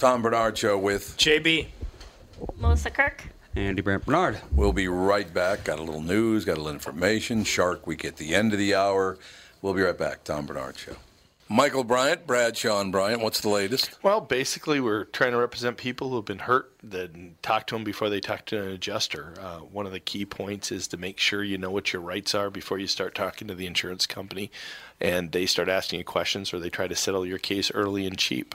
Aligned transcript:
Tom 0.00 0.22
Barnard 0.22 0.56
Show 0.56 0.78
with 0.78 1.14
JB. 1.18 1.66
Melissa 2.56 2.88
Kirk. 2.88 3.22
Andy 3.54 3.82
Brant 3.82 4.06
Barnard. 4.06 4.40
We'll 4.50 4.72
be 4.72 4.88
right 4.88 5.30
back. 5.30 5.64
Got 5.64 5.78
a 5.78 5.82
little 5.82 6.00
news, 6.00 6.46
got 6.46 6.54
a 6.54 6.56
little 6.56 6.72
information. 6.72 7.44
Shark 7.44 7.86
Week 7.86 8.02
at 8.06 8.16
the 8.16 8.34
end 8.34 8.54
of 8.54 8.58
the 8.58 8.74
hour. 8.74 9.18
We'll 9.60 9.74
be 9.74 9.82
right 9.82 9.98
back. 9.98 10.24
Tom 10.24 10.46
Barnard 10.46 10.78
Show. 10.78 10.96
Michael 11.50 11.84
Bryant, 11.84 12.26
Bradshaw 12.26 12.80
and 12.80 12.90
Bryant. 12.90 13.20
What's 13.20 13.42
the 13.42 13.50
latest? 13.50 13.98
Well, 14.02 14.22
basically, 14.22 14.80
we're 14.80 15.04
trying 15.04 15.32
to 15.32 15.36
represent 15.36 15.76
people 15.76 16.08
who 16.08 16.16
have 16.16 16.24
been 16.24 16.38
hurt, 16.38 16.72
then 16.82 17.34
talk 17.42 17.66
to 17.66 17.74
them 17.74 17.84
before 17.84 18.08
they 18.08 18.20
talk 18.20 18.46
to 18.46 18.62
an 18.62 18.68
adjuster. 18.68 19.34
Uh, 19.38 19.58
one 19.58 19.84
of 19.84 19.92
the 19.92 20.00
key 20.00 20.24
points 20.24 20.72
is 20.72 20.88
to 20.88 20.96
make 20.96 21.18
sure 21.18 21.44
you 21.44 21.58
know 21.58 21.70
what 21.70 21.92
your 21.92 22.00
rights 22.00 22.34
are 22.34 22.48
before 22.48 22.78
you 22.78 22.86
start 22.86 23.14
talking 23.14 23.48
to 23.48 23.54
the 23.54 23.66
insurance 23.66 24.06
company 24.06 24.50
and 24.98 25.32
they 25.32 25.44
start 25.44 25.68
asking 25.68 25.98
you 25.98 26.04
questions 26.04 26.54
or 26.54 26.58
they 26.58 26.70
try 26.70 26.88
to 26.88 26.96
settle 26.96 27.26
your 27.26 27.38
case 27.38 27.70
early 27.72 28.06
and 28.06 28.16
cheap. 28.16 28.54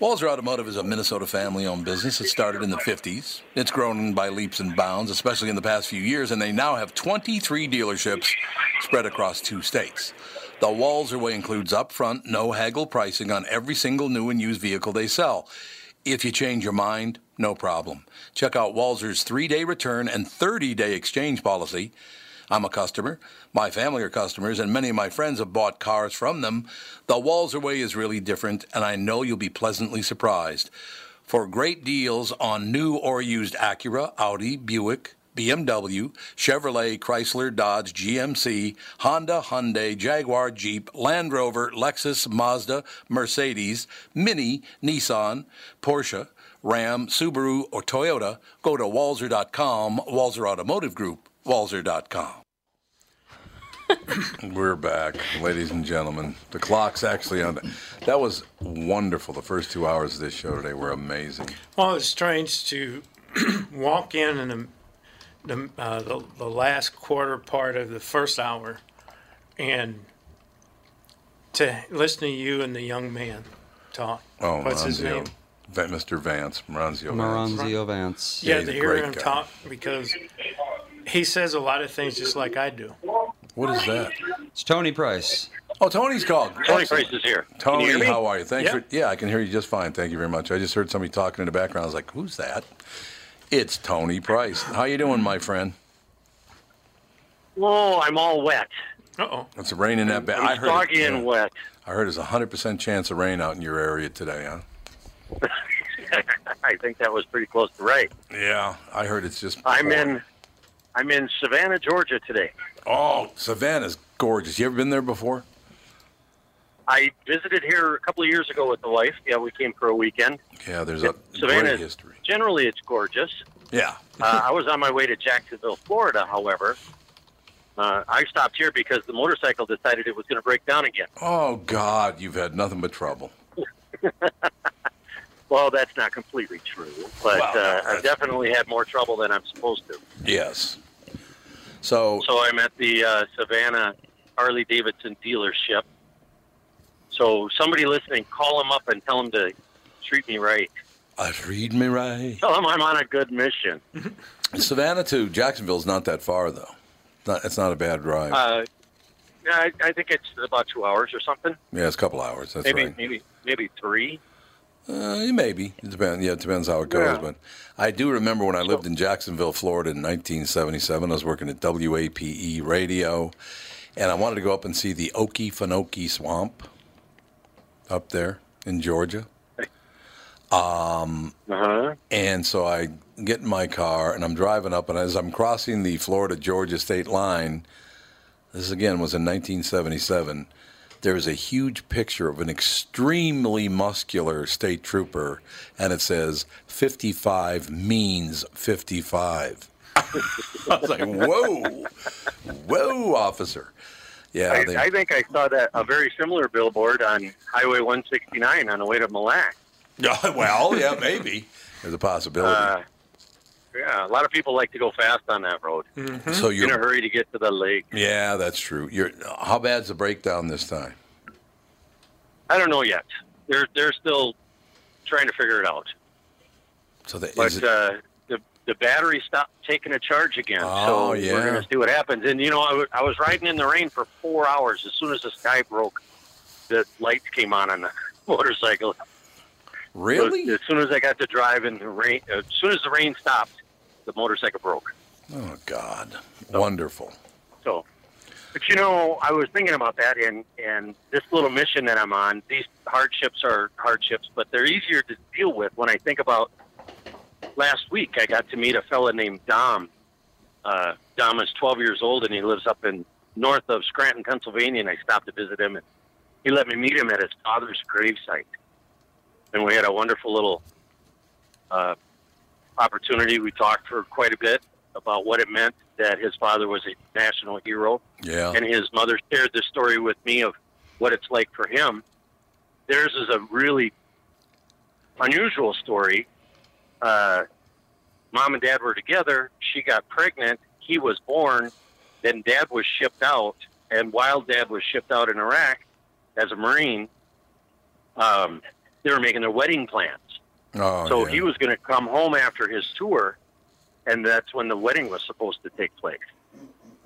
Walser 0.00 0.30
Automotive 0.30 0.66
is 0.66 0.78
a 0.78 0.82
Minnesota 0.82 1.26
family 1.26 1.66
owned 1.66 1.84
business. 1.84 2.22
It 2.22 2.28
started 2.28 2.62
in 2.62 2.70
the 2.70 2.78
50s. 2.78 3.42
It's 3.54 3.70
grown 3.70 4.14
by 4.14 4.30
leaps 4.30 4.58
and 4.58 4.74
bounds, 4.74 5.10
especially 5.10 5.50
in 5.50 5.56
the 5.56 5.60
past 5.60 5.88
few 5.88 6.00
years, 6.00 6.30
and 6.30 6.40
they 6.40 6.52
now 6.52 6.76
have 6.76 6.94
23 6.94 7.68
dealerships 7.68 8.32
spread 8.80 9.04
across 9.04 9.42
two 9.42 9.60
states. 9.60 10.14
The 10.60 10.68
Walser 10.68 11.20
way 11.20 11.34
includes 11.34 11.74
upfront, 11.74 12.24
no 12.24 12.52
haggle 12.52 12.86
pricing 12.86 13.30
on 13.30 13.44
every 13.50 13.74
single 13.74 14.08
new 14.08 14.30
and 14.30 14.40
used 14.40 14.62
vehicle 14.62 14.94
they 14.94 15.06
sell. 15.06 15.50
If 16.06 16.24
you 16.24 16.32
change 16.32 16.64
your 16.64 16.72
mind, 16.72 17.18
no 17.36 17.54
problem. 17.54 18.06
Check 18.34 18.56
out 18.56 18.74
Walser's 18.74 19.22
three 19.22 19.48
day 19.48 19.64
return 19.64 20.08
and 20.08 20.26
30 20.26 20.74
day 20.74 20.94
exchange 20.94 21.44
policy. 21.44 21.92
I'm 22.50 22.64
a 22.64 22.68
customer. 22.68 23.20
My 23.52 23.70
family 23.70 24.02
are 24.02 24.10
customers, 24.10 24.58
and 24.58 24.72
many 24.72 24.88
of 24.88 24.96
my 24.96 25.08
friends 25.08 25.38
have 25.38 25.52
bought 25.52 25.78
cars 25.78 26.12
from 26.12 26.40
them. 26.40 26.66
The 27.06 27.14
Walser 27.14 27.62
way 27.62 27.80
is 27.80 27.94
really 27.94 28.18
different, 28.18 28.64
and 28.74 28.84
I 28.84 28.96
know 28.96 29.22
you'll 29.22 29.36
be 29.36 29.48
pleasantly 29.48 30.02
surprised. 30.02 30.68
For 31.22 31.46
great 31.46 31.84
deals 31.84 32.32
on 32.32 32.72
new 32.72 32.96
or 32.96 33.22
used 33.22 33.54
Acura, 33.54 34.12
Audi, 34.18 34.56
Buick, 34.56 35.14
BMW, 35.36 36.12
Chevrolet, 36.36 36.98
Chrysler, 36.98 37.54
Dodge, 37.54 37.94
GMC, 37.94 38.76
Honda, 38.98 39.40
Hyundai, 39.44 39.96
Jaguar, 39.96 40.50
Jeep, 40.50 40.90
Land 40.92 41.32
Rover, 41.32 41.70
Lexus, 41.70 42.28
Mazda, 42.28 42.82
Mercedes, 43.08 43.86
Mini, 44.12 44.62
Nissan, 44.82 45.44
Porsche, 45.80 46.26
Ram, 46.62 47.06
Subaru, 47.06 47.64
or 47.70 47.82
Toyota, 47.82 48.38
go 48.60 48.76
to 48.76 48.84
walser.com, 48.84 50.00
Walser 50.08 50.46
Automotive 50.46 50.94
Group, 50.94 51.29
walser.com. 51.50 52.30
We're 54.54 54.76
back, 54.76 55.16
ladies 55.42 55.72
and 55.72 55.84
gentlemen. 55.84 56.36
The 56.52 56.60
clock's 56.60 57.02
actually 57.02 57.42
on. 57.42 57.58
That 58.06 58.20
was 58.20 58.44
wonderful. 58.60 59.34
The 59.34 59.42
first 59.42 59.72
two 59.72 59.84
hours 59.84 60.14
of 60.14 60.20
this 60.20 60.32
show 60.32 60.54
today 60.54 60.74
were 60.74 60.92
amazing. 60.92 61.48
Well, 61.76 61.96
it's 61.96 62.06
strange 62.06 62.66
to 62.68 63.02
walk 63.74 64.14
in 64.14 64.38
in 64.38 64.48
the 64.48 64.66
the, 65.44 65.70
uh, 65.76 66.02
the 66.02 66.22
the 66.38 66.48
last 66.48 66.90
quarter 66.90 67.36
part 67.36 67.76
of 67.76 67.90
the 67.90 67.98
first 67.98 68.38
hour, 68.38 68.78
and 69.58 70.04
to 71.54 71.82
listen 71.90 72.20
to 72.20 72.28
you 72.28 72.62
and 72.62 72.76
the 72.76 72.82
young 72.82 73.12
man 73.12 73.42
talk. 73.92 74.22
Oh, 74.40 74.62
What's 74.62 74.84
his 74.84 75.00
Maranzio. 75.00 75.24
name? 75.24 75.24
Mr. 75.72 76.18
Vance, 76.20 76.62
Maranzio 76.68 77.16
Vance. 77.16 77.52
Maranzio 77.60 77.86
Vance. 77.86 78.42
Yeah, 78.44 78.58
he's 78.58 78.66
to 78.66 78.70
a 78.70 78.74
hear 78.74 78.84
great 78.86 79.04
him 79.04 79.12
guy. 79.12 79.20
talk 79.20 79.48
because 79.68 80.14
he 81.10 81.24
says 81.24 81.54
a 81.54 81.60
lot 81.60 81.82
of 81.82 81.90
things 81.90 82.16
just 82.16 82.36
like 82.36 82.56
I 82.56 82.70
do. 82.70 82.94
What 83.54 83.70
is 83.76 83.84
that? 83.86 84.12
It's 84.46 84.62
Tony 84.62 84.92
Price. 84.92 85.50
Oh, 85.80 85.88
Tony's 85.88 86.24
called. 86.24 86.52
Tony 86.66 86.82
Excellent. 86.82 87.08
Price 87.08 87.12
is 87.12 87.22
here. 87.22 87.46
Tony, 87.58 87.78
Can 87.78 87.86
you 87.86 87.90
hear 87.96 87.98
me? 88.00 88.06
how 88.06 88.26
are 88.26 88.38
you? 88.38 88.44
Thanks 88.44 88.66
Yeah. 88.72 88.78
for. 88.80 88.84
Yeah, 88.90 89.06
I 89.08 89.16
can 89.16 89.28
hear 89.28 89.40
you 89.40 89.50
just 89.50 89.66
fine. 89.68 89.92
Thank 89.92 90.12
you 90.12 90.18
very 90.18 90.28
much. 90.28 90.50
I 90.50 90.58
just 90.58 90.74
heard 90.74 90.90
somebody 90.90 91.10
talking 91.10 91.42
in 91.42 91.46
the 91.46 91.52
background. 91.52 91.84
I 91.84 91.86
was 91.86 91.94
like, 91.94 92.10
"Who's 92.12 92.36
that?" 92.36 92.64
It's 93.50 93.76
Tony 93.78 94.20
Price. 94.20 94.62
How 94.62 94.84
you 94.84 94.98
doing, 94.98 95.22
my 95.22 95.38
friend? 95.38 95.72
Oh, 97.60 98.00
I'm 98.00 98.16
all 98.18 98.42
wet. 98.42 98.68
Uh 99.18 99.24
oh. 99.30 99.46
It's 99.56 99.72
raining 99.72 100.06
that 100.08 100.24
bad. 100.26 100.38
I 100.40 100.52
I'm 100.52 100.58
heard. 100.58 100.66
soggy 100.68 101.02
it- 101.02 101.12
and 101.12 101.24
wet. 101.24 101.52
I 101.86 101.90
heard 101.92 102.06
there's 102.06 102.18
a 102.18 102.24
hundred 102.24 102.50
percent 102.50 102.80
chance 102.80 103.10
of 103.10 103.18
rain 103.18 103.40
out 103.40 103.56
in 103.56 103.62
your 103.62 103.78
area 103.78 104.08
today, 104.08 104.46
huh? 104.48 105.38
I 106.62 106.76
think 106.76 106.98
that 106.98 107.12
was 107.12 107.24
pretty 107.26 107.46
close 107.46 107.70
to 107.78 107.82
right. 107.82 108.12
Yeah, 108.30 108.76
I 108.92 109.06
heard 109.06 109.24
it's 109.24 109.40
just. 109.40 109.58
I'm 109.64 109.86
pouring. 109.86 109.98
in, 110.10 110.22
I'm 110.94 111.10
in 111.10 111.28
Savannah, 111.40 111.78
Georgia 111.78 112.18
today. 112.20 112.50
Oh, 112.86 113.30
Savannah's 113.36 113.98
gorgeous. 114.18 114.58
You 114.58 114.66
ever 114.66 114.76
been 114.76 114.90
there 114.90 115.02
before? 115.02 115.44
I 116.88 117.10
visited 117.26 117.62
here 117.62 117.94
a 117.94 118.00
couple 118.00 118.24
of 118.24 118.28
years 118.28 118.50
ago 118.50 118.68
with 118.68 118.80
the 118.80 118.88
wife. 118.88 119.14
Yeah, 119.24 119.36
we 119.36 119.52
came 119.52 119.72
for 119.72 119.88
a 119.88 119.94
weekend. 119.94 120.38
Yeah, 120.66 120.82
there's 120.82 121.04
a 121.04 121.14
Savannah, 121.34 121.70
great 121.70 121.78
history. 121.78 122.16
generally 122.24 122.66
it's 122.66 122.80
gorgeous. 122.80 123.30
Yeah. 123.70 123.94
Uh, 124.20 124.40
I 124.44 124.50
was 124.50 124.66
on 124.66 124.80
my 124.80 124.90
way 124.90 125.06
to 125.06 125.14
Jacksonville, 125.14 125.76
Florida, 125.76 126.26
however. 126.26 126.76
Uh, 127.78 128.02
I 128.08 128.24
stopped 128.24 128.56
here 128.56 128.72
because 128.72 129.06
the 129.06 129.12
motorcycle 129.12 129.66
decided 129.66 130.08
it 130.08 130.16
was 130.16 130.26
going 130.26 130.36
to 130.36 130.42
break 130.42 130.66
down 130.66 130.84
again. 130.84 131.06
Oh 131.22 131.56
God, 131.56 132.20
you've 132.20 132.34
had 132.34 132.56
nothing 132.56 132.80
but 132.80 132.90
trouble. 132.92 133.30
Well, 135.50 135.68
that's 135.70 135.94
not 135.96 136.12
completely 136.12 136.60
true, 136.64 136.92
but 137.22 137.40
Well, 137.40 137.58
uh, 137.58 137.82
I've 137.84 138.02
definitely 138.04 138.50
had 138.50 138.68
more 138.68 138.84
trouble 138.84 139.16
than 139.16 139.32
I'm 139.32 139.44
supposed 139.44 139.86
to. 139.88 139.98
Yes. 140.24 140.78
So 141.80 142.22
So 142.26 142.42
I'm 142.44 142.58
at 142.60 142.74
the 142.76 143.04
uh, 143.04 143.24
Savannah 143.36 143.94
Harley 144.38 144.64
Davidson 144.64 145.16
dealership. 145.24 145.82
So 147.10 147.48
somebody 147.58 147.84
listening, 147.84 148.24
call 148.30 148.60
him 148.60 148.70
up 148.70 148.88
and 148.88 149.04
tell 149.04 149.20
him 149.20 149.30
to 149.32 149.52
treat 150.04 150.26
me 150.28 150.38
right. 150.38 150.70
Uh, 151.18 151.32
read 151.46 151.74
me 151.74 151.86
right. 151.88 152.36
Tell 152.38 152.56
him 152.56 152.64
I'm 152.64 152.80
on 152.80 152.96
a 152.96 153.04
good 153.04 153.32
mission. 153.32 153.80
Savannah 154.54 155.04
to 155.04 155.28
Jacksonville's 155.28 155.84
not 155.84 156.04
that 156.04 156.22
far 156.22 156.52
though. 156.52 156.70
Not, 157.26 157.44
it's 157.44 157.58
not 157.58 157.72
a 157.72 157.76
bad 157.76 158.02
drive. 158.02 158.32
Uh, 158.32 158.64
yeah, 159.44 159.56
I, 159.56 159.72
I 159.82 159.92
think 159.92 160.10
it's 160.10 160.28
about 160.42 160.68
two 160.68 160.84
hours 160.84 161.12
or 161.12 161.20
something. 161.20 161.56
yeah, 161.72 161.86
it's 161.86 161.96
a 161.96 161.98
couple 161.98 162.20
hours. 162.20 162.52
That's 162.52 162.64
maybe 162.64 162.84
right. 162.84 162.96
maybe 162.96 163.22
maybe 163.44 163.68
three. 163.80 164.20
Uh, 164.88 165.26
maybe 165.32 165.72
it 165.82 165.90
depends. 165.90 166.24
Yeah, 166.24 166.32
it 166.32 166.40
depends 166.40 166.66
how 166.68 166.82
it 166.82 166.88
goes. 166.88 167.16
Yeah. 167.16 167.20
But 167.20 167.36
I 167.78 167.90
do 167.90 168.10
remember 168.10 168.44
when 168.44 168.56
I 168.56 168.62
lived 168.62 168.86
in 168.86 168.96
Jacksonville, 168.96 169.52
Florida, 169.52 169.90
in 169.90 169.98
1977. 170.02 171.10
I 171.10 171.14
was 171.14 171.24
working 171.24 171.48
at 171.48 171.60
WAPE 171.60 172.60
radio, 172.64 173.30
and 173.96 174.10
I 174.10 174.14
wanted 174.14 174.36
to 174.36 174.40
go 174.40 174.52
up 174.52 174.64
and 174.64 174.76
see 174.76 174.92
the 174.92 175.12
Okefenokee 175.14 176.10
Swamp 176.10 176.62
up 177.88 178.08
there 178.10 178.40
in 178.66 178.80
Georgia. 178.80 179.26
Um, 180.52 181.32
Uh-huh. 181.48 181.94
and 182.10 182.44
so 182.44 182.66
I 182.66 182.88
get 183.24 183.38
in 183.40 183.46
my 183.46 183.68
car 183.68 184.12
and 184.14 184.24
I'm 184.24 184.34
driving 184.34 184.72
up, 184.74 184.88
and 184.88 184.98
as 184.98 185.14
I'm 185.14 185.30
crossing 185.30 185.84
the 185.84 185.96
Florida 185.98 186.34
Georgia 186.34 186.78
state 186.80 187.06
line, 187.06 187.64
this 188.52 188.72
again 188.72 188.98
was 188.98 189.14
in 189.14 189.24
1977. 189.24 190.48
There 191.02 191.16
is 191.16 191.26
a 191.26 191.32
huge 191.32 191.88
picture 191.88 192.28
of 192.28 192.40
an 192.40 192.50
extremely 192.50 193.68
muscular 193.68 194.46
state 194.46 194.82
trooper, 194.82 195.40
and 195.78 195.92
it 195.92 196.00
says 196.00 196.44
55 196.66 197.70
means 197.70 198.44
55. 198.52 199.70
I 199.96 200.08
was 200.76 200.90
like, 200.90 201.00
whoa, 201.00 201.86
whoa, 202.66 203.14
officer. 203.14 203.72
Yeah, 204.32 204.52
I, 204.52 204.64
they, 204.64 204.76
I 204.76 204.90
think 204.90 205.10
I 205.10 205.22
saw 205.32 205.48
that 205.48 205.70
a 205.74 205.82
very 205.82 206.12
similar 206.18 206.48
billboard 206.48 207.02
on 207.02 207.32
Highway 207.52 207.80
169 207.80 208.68
on 208.68 208.78
the 208.78 208.86
way 208.86 208.98
to 208.98 209.08
Mille 209.08 209.24
Lacs. 209.24 209.56
well, 210.22 210.78
yeah, 210.78 210.94
maybe. 211.00 211.46
There's 211.82 211.94
a 211.94 211.98
possibility. 211.98 212.54
Uh, 212.54 212.82
yeah, 213.74 214.06
a 214.06 214.08
lot 214.08 214.24
of 214.24 214.30
people 214.30 214.54
like 214.54 214.72
to 214.72 214.78
go 214.78 214.90
fast 214.90 215.22
on 215.28 215.42
that 215.42 215.62
road. 215.62 215.84
so 215.94 216.02
In 216.02 216.20
a 216.26 216.50
you're, 216.50 216.64
in 216.64 216.70
a 216.70 216.78
hurry 216.78 217.00
to 217.00 217.08
get 217.08 217.30
to 217.32 217.38
the 217.38 217.50
lake. 217.50 217.86
yeah, 217.92 218.36
that's 218.36 218.58
true. 218.58 218.88
You're, 218.90 219.10
how 219.40 219.58
bad's 219.58 219.88
the 219.88 219.94
breakdown 219.94 220.48
this 220.48 220.66
time? 220.66 220.94
I 222.48 222.58
don't 222.58 222.70
know 222.70 222.82
yet. 222.82 223.04
They're 223.48 223.68
they're 223.74 223.92
still 223.92 224.34
trying 225.04 225.26
to 225.28 225.32
figure 225.34 225.60
it 225.60 225.66
out. 225.66 225.86
So 227.06 227.18
the, 227.18 227.32
But 227.36 227.46
is 227.48 227.58
it, 227.58 227.64
uh, 227.64 227.92
the 228.28 228.40
the 228.66 228.74
battery 228.74 229.22
stopped 229.24 229.52
taking 229.64 229.92
a 229.92 229.98
charge 229.98 230.36
again. 230.38 230.60
Oh, 230.62 230.86
so 230.86 231.12
yeah. 231.14 231.32
we're 231.32 231.50
going 231.50 231.62
to 231.62 231.68
see 231.68 231.76
what 231.76 231.88
happens. 231.88 232.24
And 232.26 232.40
you 232.40 232.50
know, 232.50 232.60
I 232.60 232.84
I 232.92 233.02
was 233.02 233.18
riding 233.20 233.46
in 233.48 233.56
the 233.56 233.66
rain 233.66 233.88
for 233.88 234.04
four 234.20 234.48
hours. 234.48 234.84
As 234.84 234.92
soon 234.94 235.12
as 235.12 235.22
the 235.22 235.30
sky 235.30 235.62
broke, 235.62 236.02
the 236.68 236.84
lights 236.98 237.28
came 237.30 237.52
on 237.52 237.70
on 237.70 237.82
the 237.82 237.90
motorcycle. 238.26 238.94
So 238.94 239.06
really? 239.94 240.48
as 240.52 240.60
soon 240.68 240.78
as 240.78 240.90
I 240.90 241.00
got 241.00 241.18
to 241.18 241.26
drive 241.26 241.64
in 241.64 241.78
the 241.78 241.88
rain, 241.88 242.20
as 242.32 242.44
soon 242.60 242.70
as 242.70 242.80
the 242.82 242.90
rain 242.90 243.14
stopped, 243.18 243.59
the 244.14 244.20
motorcycle 244.20 244.60
broke. 244.60 244.94
Oh 245.34 245.56
God, 245.66 246.16
wonderful. 246.52 247.12
So, 247.62 247.84
but 248.52 248.68
you 248.68 248.74
know, 248.74 249.18
I 249.22 249.32
was 249.32 249.48
thinking 249.52 249.74
about 249.74 249.96
that, 249.96 250.18
and 250.18 250.44
and 250.62 250.94
this 251.10 251.22
little 251.30 251.50
mission 251.50 251.84
that 251.86 251.98
I'm 251.98 252.12
on, 252.12 252.42
these 252.48 252.64
hardships 252.86 253.42
are 253.44 253.70
hardships, 253.76 254.28
but 254.34 254.48
they're 254.50 254.66
easier 254.66 255.02
to 255.02 255.16
deal 255.36 255.52
with 255.52 255.72
when 255.76 255.88
I 255.88 255.96
think 255.96 256.18
about. 256.18 256.50
Last 257.56 257.90
week, 257.90 258.14
I 258.18 258.26
got 258.26 258.48
to 258.50 258.56
meet 258.56 258.74
a 258.74 258.82
fella 258.82 259.12
named 259.12 259.40
Dom. 259.46 259.90
Uh, 260.64 260.94
Dom 261.16 261.40
is 261.40 261.48
12 261.58 261.78
years 261.78 261.98
old, 262.00 262.24
and 262.24 262.32
he 262.32 262.40
lives 262.40 262.66
up 262.66 262.84
in 262.84 263.04
north 263.36 263.68
of 263.68 263.84
Scranton, 263.84 264.22
Pennsylvania. 264.22 264.80
And 264.80 264.88
I 264.88 264.96
stopped 265.02 265.26
to 265.26 265.32
visit 265.32 265.60
him, 265.60 265.76
and 265.76 265.84
he 266.42 266.50
let 266.50 266.68
me 266.68 266.76
meet 266.76 266.96
him 266.96 267.10
at 267.10 267.20
his 267.20 267.30
father's 267.44 267.82
gravesite. 267.92 268.46
And 269.52 269.64
we 269.64 269.74
had 269.74 269.84
a 269.84 269.92
wonderful 269.92 270.32
little 270.32 270.62
uh, 271.70 271.96
opportunity. 272.80 273.38
We 273.38 273.52
talked 273.52 273.86
for 273.86 274.02
quite 274.04 274.32
a 274.32 274.38
bit 274.38 274.62
about 274.96 275.24
what 275.26 275.38
it 275.40 275.48
meant 275.48 275.74
that 275.98 276.18
his 276.18 276.34
father 276.36 276.66
was 276.66 276.82
a 276.86 276.94
national 277.18 277.60
hero, 277.64 278.00
Yeah. 278.22 278.52
and 278.56 278.64
his 278.64 278.90
mother 278.92 279.18
shared 279.30 279.50
this 279.52 279.66
story 279.66 279.98
with 279.98 280.16
me 280.24 280.40
of 280.42 280.54
what 280.98 281.12
it's 281.12 281.30
like 281.30 281.52
for 281.52 281.68
him. 281.68 282.02
Theirs 282.88 283.14
is 283.14 283.28
a 283.28 283.38
really 283.50 283.92
unusual 285.20 285.74
story. 285.74 286.26
Uh, 287.02 287.44
mom 288.32 288.54
and 288.54 288.62
dad 288.62 288.80
were 288.82 288.94
together. 288.94 289.50
She 289.60 289.82
got 289.82 290.08
pregnant. 290.08 290.58
He 290.78 290.98
was 290.98 291.20
born. 291.20 291.70
Then 292.22 292.42
dad 292.44 292.68
was 292.70 292.84
shipped 292.98 293.22
out. 293.22 293.56
And 293.90 294.12
while 294.12 294.40
dad 294.40 294.70
was 294.70 294.82
shipped 294.82 295.12
out 295.12 295.28
in 295.28 295.38
Iraq 295.38 295.80
as 296.36 296.50
a 296.52 296.56
Marine, 296.56 297.08
um, 298.16 298.62
they 299.02 299.10
were 299.10 299.20
making 299.20 299.40
their 299.42 299.50
wedding 299.50 299.86
plans. 299.86 300.18
Oh, 300.74 301.08
So 301.08 301.26
yeah. 301.26 301.32
he 301.32 301.40
was 301.40 301.56
going 301.56 301.70
to 301.70 301.76
come 301.76 302.06
home 302.06 302.34
after 302.34 302.68
his 302.68 302.84
tour, 302.96 303.36
and 304.06 304.24
that's 304.24 304.54
when 304.54 304.68
the 304.68 304.76
wedding 304.76 305.10
was 305.10 305.22
supposed 305.26 305.62
to 305.64 305.70
take 305.70 305.94
place. 305.96 306.18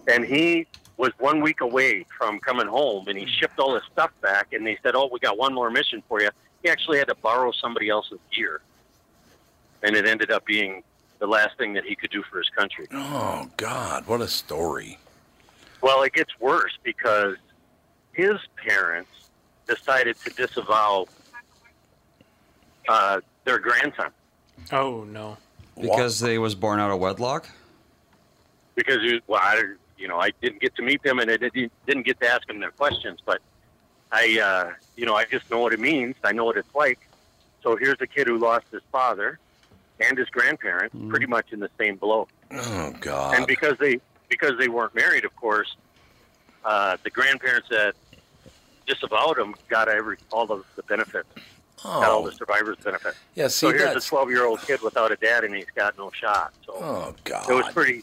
And 0.07 0.25
he 0.25 0.67
was 0.97 1.13
one 1.19 1.41
week 1.41 1.61
away 1.61 2.05
from 2.19 2.39
coming 2.41 2.67
home, 2.67 3.09
and 3.09 3.19
he 3.19 3.27
shipped 3.27 3.59
all 3.59 3.75
his 3.75 3.83
stuff 3.93 4.11
back. 4.21 4.53
And 4.53 4.67
they 4.67 4.79
said, 4.83 4.95
"Oh, 4.95 5.09
we 5.11 5.19
got 5.19 5.39
one 5.39 5.55
more 5.55 5.71
mission 5.71 6.03
for 6.09 6.21
you." 6.21 6.29
He 6.63 6.69
actually 6.69 6.99
had 6.99 7.09
to 7.09 7.15
borrow 7.17 7.53
somebody 7.53 7.89
else's 7.89 8.19
gear, 8.35 8.61
and 9.83 9.97
it 9.97 10.07
ended 10.07 10.31
up 10.31 10.45
being 10.45 10.83
the 11.21 11.27
last 11.27 11.57
thing 11.57 11.73
that 11.73 11.85
he 11.85 11.97
could 11.97 12.11
do 12.11 12.23
for 12.31 12.39
his 12.39 12.51
country. 12.51 12.87
Oh 12.93 13.49
God, 13.57 14.07
what 14.07 14.21
a 14.21 14.29
story. 14.29 14.99
Well, 15.81 16.03
it 16.03 16.13
gets 16.13 16.39
worse 16.39 16.77
because 16.83 17.37
his 18.13 18.37
parents 18.57 19.11
decided 19.67 20.17
to 20.21 20.31
disavow 20.31 21.07
uh, 22.89 23.21
their 23.45 23.59
grandson. 23.59 24.11
Oh 24.73 25.05
no. 25.05 25.37
Because 25.81 26.21
they 26.21 26.39
was 26.39 26.55
born 26.55 26.79
out 26.79 26.91
of 26.91 27.01
wedlock? 27.01 27.49
because 28.75 29.03
you, 29.03 29.21
well, 29.27 29.41
I, 29.43 29.63
you 29.99 30.09
know, 30.09 30.19
I 30.19 30.33
didn't 30.43 30.61
get 30.61 30.75
to 30.77 30.83
meet 30.83 31.03
them 31.03 31.19
and 31.19 31.31
I 31.31 31.37
didn't, 31.37 31.73
didn't 31.87 32.05
get 32.05 32.21
to 32.21 32.29
ask 32.31 32.47
them 32.47 32.61
their 32.61 32.71
questions, 32.71 33.21
but 33.25 33.41
I, 34.13 34.39
uh, 34.41 34.73
you 34.97 35.07
know, 35.07 35.15
I 35.15 35.25
just 35.25 35.51
know 35.51 35.61
what 35.61 35.73
it 35.73 35.81
means. 35.81 36.17
I 36.25 36.33
know 36.33 36.45
what 36.45 36.57
it's 36.57 36.75
like. 36.75 36.99
So 37.63 37.77
here's 37.77 38.01
a 38.01 38.07
kid 38.07 38.27
who 38.27 38.39
lost 38.39 38.67
his 38.71 38.83
father 38.93 39.39
and 40.01 40.19
his 40.19 40.29
grandparents 40.29 40.95
pretty 41.09 41.27
much 41.27 41.53
in 41.53 41.61
the 41.61 41.71
same 41.79 41.97
blow. 41.97 42.29
Oh 42.53 42.93
God. 43.01 43.37
And 43.37 43.47
because 43.47 43.79
they, 43.79 44.01
because 44.29 44.59
they 44.59 44.69
weren't 44.69 44.95
married, 44.95 45.25
of 45.25 45.35
course, 45.37 45.77
uh, 46.65 46.97
the 47.05 47.11
grandparents 47.11 47.69
that 47.71 47.95
disavowed 48.87 49.39
him 49.39 49.55
got 49.69 49.89
every, 49.89 50.19
all 50.31 50.51
of 50.51 50.65
the 50.77 50.83
benefits, 50.83 51.29
got 51.85 52.11
all 52.11 52.23
oh, 52.25 52.27
the 52.31 52.33
survivor's 52.37 52.77
benefits. 52.79 53.17
yeah. 53.35 53.49
See, 53.49 53.67
So 53.67 53.73
here's 53.73 54.05
a 54.05 54.07
12 54.09 54.31
year 54.31 54.47
old 54.47 54.61
kid 54.63 54.81
without 54.83 55.13
a 55.13 55.17
dad 55.17 55.45
and 55.45 55.55
he's 55.55 55.67
got 55.75 55.97
no 55.99 56.11
shot. 56.11 56.53
So 56.67 56.75
Oh 56.77 57.15
God. 57.25 57.49
it 57.49 57.55
was 57.55 57.73
pretty. 57.73 58.03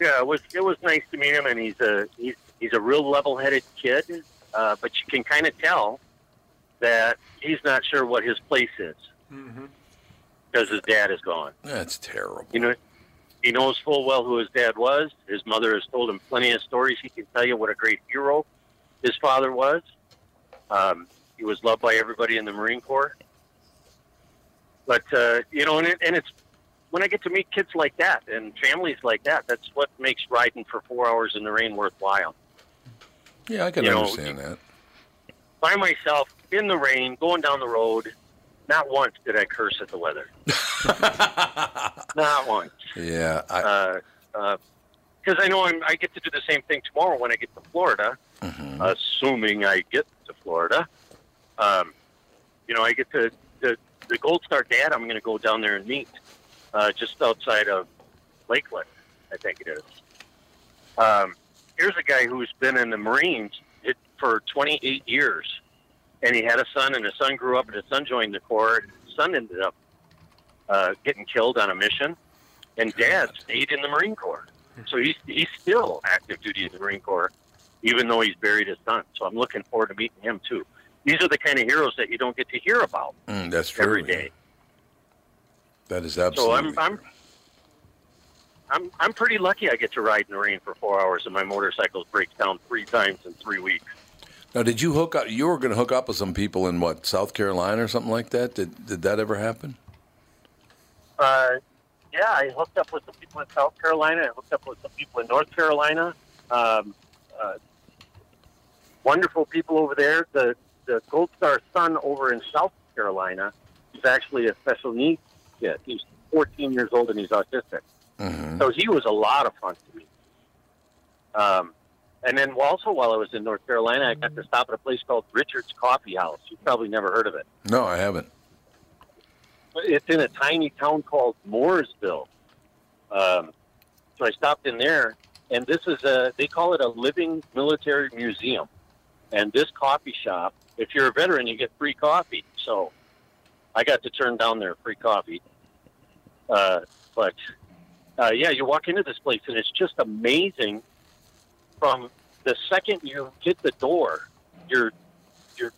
Yeah, 0.00 0.18
it 0.18 0.26
was 0.26 0.40
it 0.54 0.64
was 0.64 0.76
nice 0.82 1.02
to 1.10 1.18
meet 1.18 1.34
him, 1.34 1.44
and 1.46 1.58
he's 1.60 1.78
a 1.80 2.06
he's 2.16 2.34
he's 2.58 2.72
a 2.72 2.80
real 2.80 3.08
level-headed 3.10 3.62
kid, 3.80 4.22
uh, 4.54 4.76
but 4.80 4.92
you 4.96 5.02
can 5.10 5.22
kind 5.22 5.46
of 5.46 5.56
tell 5.58 6.00
that 6.78 7.18
he's 7.40 7.58
not 7.64 7.84
sure 7.84 8.06
what 8.06 8.24
his 8.24 8.38
place 8.48 8.70
is 8.78 8.96
Mm-hmm. 9.30 9.66
because 10.50 10.70
his 10.70 10.80
dad 10.88 11.10
is 11.10 11.20
gone. 11.20 11.52
That's 11.62 11.98
terrible. 11.98 12.46
You 12.52 12.60
know, 12.60 12.74
he 13.42 13.52
knows 13.52 13.76
full 13.78 14.04
well 14.06 14.24
who 14.24 14.38
his 14.38 14.48
dad 14.54 14.76
was. 14.78 15.10
His 15.28 15.44
mother 15.44 15.74
has 15.74 15.84
told 15.92 16.08
him 16.10 16.18
plenty 16.30 16.50
of 16.52 16.62
stories. 16.62 16.96
He 17.02 17.10
can 17.10 17.26
tell 17.34 17.44
you 17.44 17.56
what 17.58 17.68
a 17.70 17.74
great 17.74 18.00
hero 18.10 18.46
his 19.02 19.14
father 19.16 19.52
was. 19.52 19.82
Um, 20.70 21.06
he 21.40 21.46
was 21.46 21.64
loved 21.64 21.80
by 21.80 21.94
everybody 21.94 22.36
in 22.36 22.44
the 22.44 22.52
Marine 22.52 22.82
Corps. 22.82 23.16
But 24.86 25.02
uh, 25.12 25.40
you 25.50 25.64
know, 25.64 25.78
and, 25.78 25.88
it, 25.88 25.98
and 26.04 26.14
it's 26.14 26.28
when 26.90 27.02
I 27.02 27.06
get 27.06 27.22
to 27.22 27.30
meet 27.30 27.50
kids 27.50 27.70
like 27.74 27.96
that 27.96 28.22
and 28.30 28.52
families 28.58 28.98
like 29.02 29.22
that, 29.24 29.46
that's 29.46 29.70
what 29.74 29.88
makes 29.98 30.22
riding 30.28 30.64
for 30.64 30.82
four 30.82 31.08
hours 31.08 31.34
in 31.34 31.42
the 31.42 31.50
rain 31.50 31.76
worthwhile. 31.76 32.34
Yeah, 33.48 33.64
I 33.64 33.70
can 33.70 33.84
you 33.84 33.90
know, 33.90 34.00
understand 34.00 34.38
that. 34.38 34.58
By 35.60 35.76
myself 35.76 36.28
in 36.52 36.68
the 36.68 36.76
rain, 36.76 37.16
going 37.18 37.40
down 37.40 37.58
the 37.58 37.68
road. 37.68 38.12
Not 38.68 38.88
once 38.88 39.14
did 39.24 39.36
I 39.36 39.46
curse 39.46 39.80
at 39.80 39.88
the 39.88 39.98
weather. 39.98 40.30
Not 42.14 42.46
once. 42.46 42.70
Yeah. 42.94 43.42
I, 43.50 43.98
because 44.32 45.40
uh, 45.40 45.42
I 45.42 45.48
know 45.48 45.64
I'm, 45.64 45.82
I 45.84 45.96
get 45.96 46.14
to 46.14 46.20
do 46.20 46.30
the 46.30 46.42
same 46.48 46.62
thing 46.62 46.80
tomorrow 46.86 47.18
when 47.18 47.32
I 47.32 47.34
get 47.34 47.52
to 47.56 47.62
Florida, 47.72 48.16
mhm. 48.40 48.78
assuming 48.80 49.64
I 49.64 49.82
get 49.90 50.06
to 50.26 50.34
Florida. 50.44 50.86
Um, 51.60 51.92
you 52.66 52.74
know, 52.74 52.82
I 52.82 52.92
get 52.92 53.10
to 53.12 53.30
the, 53.60 53.76
the 54.08 54.18
Gold 54.18 54.42
Star 54.44 54.64
Dad. 54.68 54.92
I'm 54.92 55.02
going 55.02 55.14
to 55.14 55.20
go 55.20 55.38
down 55.38 55.60
there 55.60 55.76
and 55.76 55.86
meet 55.86 56.08
uh, 56.72 56.90
just 56.92 57.20
outside 57.22 57.68
of 57.68 57.86
Lakeland, 58.48 58.88
I 59.32 59.36
think 59.36 59.60
it 59.60 59.68
is. 59.68 59.82
Um, 60.98 61.34
here's 61.78 61.96
a 61.96 62.02
guy 62.02 62.26
who's 62.26 62.52
been 62.58 62.76
in 62.76 62.90
the 62.90 62.96
Marines 62.96 63.52
it, 63.82 63.96
for 64.18 64.42
28 64.52 65.06
years, 65.06 65.60
and 66.22 66.34
he 66.34 66.42
had 66.42 66.58
a 66.58 66.64
son, 66.74 66.94
and 66.94 67.04
his 67.04 67.14
son 67.14 67.36
grew 67.36 67.58
up, 67.58 67.66
and 67.66 67.74
his 67.74 67.84
son 67.88 68.04
joined 68.04 68.34
the 68.34 68.40
Corps. 68.40 68.78
And 68.78 68.92
his 69.06 69.14
son 69.14 69.34
ended 69.34 69.60
up 69.60 69.74
uh, 70.68 70.94
getting 71.04 71.24
killed 71.24 71.58
on 71.58 71.70
a 71.70 71.74
mission, 71.74 72.16
and 72.76 72.94
Dad 72.94 73.30
stayed 73.38 73.72
in 73.72 73.82
the 73.82 73.88
Marine 73.88 74.16
Corps. 74.16 74.46
So 74.88 74.96
he's 74.96 75.16
he's 75.26 75.48
still 75.58 76.00
active 76.04 76.40
duty 76.40 76.64
in 76.64 76.72
the 76.72 76.78
Marine 76.78 77.00
Corps, 77.00 77.30
even 77.82 78.08
though 78.08 78.20
he's 78.20 78.34
buried 78.36 78.68
his 78.68 78.78
son. 78.86 79.04
So 79.16 79.26
I'm 79.26 79.34
looking 79.34 79.62
forward 79.64 79.88
to 79.88 79.94
meeting 79.94 80.22
him 80.22 80.40
too. 80.48 80.64
These 81.04 81.20
are 81.22 81.28
the 81.28 81.38
kind 81.38 81.58
of 81.58 81.66
heroes 81.66 81.94
that 81.96 82.08
you 82.10 82.18
don't 82.18 82.36
get 82.36 82.48
to 82.50 82.58
hear 82.58 82.80
about 82.80 83.14
Mm, 83.26 83.50
that's 83.50 83.70
true. 83.70 83.84
every 83.84 84.02
day. 84.02 84.30
That 85.88 86.04
is 86.04 86.14
So 86.14 86.26
absolutely. 86.26 86.56
I'm 86.58 86.78
I'm 86.78 87.00
I'm 88.70 88.90
I'm 89.00 89.12
pretty 89.12 89.38
lucky. 89.38 89.70
I 89.70 89.76
get 89.76 89.92
to 89.92 90.00
ride 90.00 90.26
in 90.28 90.34
the 90.34 90.38
rain 90.38 90.60
for 90.64 90.74
four 90.76 91.00
hours, 91.00 91.24
and 91.24 91.34
my 91.34 91.42
motorcycle 91.42 92.06
breaks 92.12 92.32
down 92.34 92.58
three 92.68 92.84
times 92.84 93.18
in 93.24 93.32
three 93.34 93.58
weeks. 93.58 93.84
now, 94.54 94.62
did 94.62 94.80
you 94.80 94.92
hook 94.92 95.14
up? 95.16 95.28
You 95.28 95.48
were 95.48 95.58
going 95.58 95.70
to 95.70 95.76
hook 95.76 95.90
up 95.90 96.06
with 96.08 96.16
some 96.16 96.32
people 96.34 96.68
in 96.68 96.80
what 96.80 97.04
South 97.06 97.34
Carolina 97.34 97.82
or 97.82 97.88
something 97.88 98.12
like 98.12 98.30
that. 98.30 98.54
Did 98.54 98.86
did 98.86 99.02
that 99.02 99.18
ever 99.18 99.36
happen? 99.36 99.76
Uh, 101.18 101.50
yeah, 102.12 102.28
I 102.28 102.50
hooked 102.56 102.78
up 102.78 102.92
with 102.92 103.04
some 103.04 103.14
people 103.20 103.40
in 103.40 103.46
South 103.50 103.74
Carolina. 103.80 104.22
I 104.22 104.26
hooked 104.34 104.52
up 104.52 104.66
with 104.66 104.80
some 104.82 104.90
people 104.96 105.20
in 105.20 105.26
North 105.26 105.54
Carolina. 105.54 106.14
Um, 106.50 106.94
uh, 107.40 107.54
wonderful 109.04 109.46
people 109.46 109.78
over 109.78 109.94
there. 109.96 110.26
The 110.32 110.54
the 110.90 111.00
Gold 111.08 111.30
Star 111.36 111.60
son 111.72 111.96
over 112.02 112.32
in 112.32 112.42
South 112.52 112.72
Carolina 112.96 113.52
is 113.94 114.04
actually 114.04 114.48
a 114.48 114.54
special 114.56 114.92
needs 114.92 115.22
kid. 115.60 115.78
He's 115.84 116.00
14 116.32 116.72
years 116.72 116.88
old 116.90 117.10
and 117.10 117.18
he's 117.18 117.28
autistic. 117.28 117.80
Mm-hmm. 118.18 118.58
So 118.58 118.70
he 118.70 118.88
was 118.88 119.04
a 119.04 119.12
lot 119.12 119.46
of 119.46 119.52
fun 119.60 119.76
to 119.76 119.96
me. 119.96 120.06
Um, 121.34 121.72
and 122.24 122.36
then 122.36 122.50
also 122.60 122.90
while 122.90 123.12
I 123.12 123.16
was 123.16 123.32
in 123.32 123.44
North 123.44 123.64
Carolina, 123.66 124.08
I 124.08 124.14
got 124.14 124.34
to 124.34 124.42
stop 124.42 124.68
at 124.68 124.74
a 124.74 124.78
place 124.78 125.00
called 125.06 125.24
Richard's 125.32 125.72
Coffee 125.80 126.16
House. 126.16 126.40
You've 126.50 126.62
probably 126.64 126.88
never 126.88 127.12
heard 127.12 127.28
of 127.28 127.36
it. 127.36 127.46
No, 127.70 127.84
I 127.84 127.96
haven't. 127.96 128.28
It's 129.76 130.06
in 130.08 130.20
a 130.20 130.28
tiny 130.28 130.70
town 130.70 131.02
called 131.02 131.36
Mooresville. 131.48 132.26
Um, 133.12 133.52
so 134.18 134.26
I 134.26 134.32
stopped 134.32 134.66
in 134.66 134.76
there, 134.76 135.16
and 135.52 135.64
this 135.66 135.80
is 135.86 136.02
a, 136.02 136.32
they 136.36 136.48
call 136.48 136.74
it 136.74 136.80
a 136.80 136.88
living 136.88 137.42
military 137.54 138.10
museum. 138.12 138.68
And 139.32 139.52
this 139.52 139.70
coffee 139.72 140.14
shop, 140.24 140.54
if 140.76 140.94
you're 140.94 141.06
a 141.06 141.12
veteran, 141.12 141.46
you 141.46 141.56
get 141.56 141.70
free 141.78 141.94
coffee. 141.94 142.44
So 142.64 142.92
I 143.74 143.84
got 143.84 144.02
to 144.02 144.10
turn 144.10 144.36
down 144.36 144.58
their 144.58 144.74
free 144.76 144.96
coffee. 144.96 145.40
Uh, 146.48 146.80
but 147.14 147.34
uh, 148.18 148.30
yeah, 148.34 148.50
you 148.50 148.64
walk 148.64 148.88
into 148.88 149.02
this 149.02 149.18
place, 149.18 149.40
and 149.46 149.56
it's 149.56 149.70
just 149.70 149.94
amazing. 149.98 150.82
From 151.78 152.10
the 152.44 152.56
second 152.68 153.00
you 153.02 153.30
hit 153.40 153.58
the 153.62 153.70
door, 153.72 154.28
you're 154.68 154.92
you're 155.56 155.72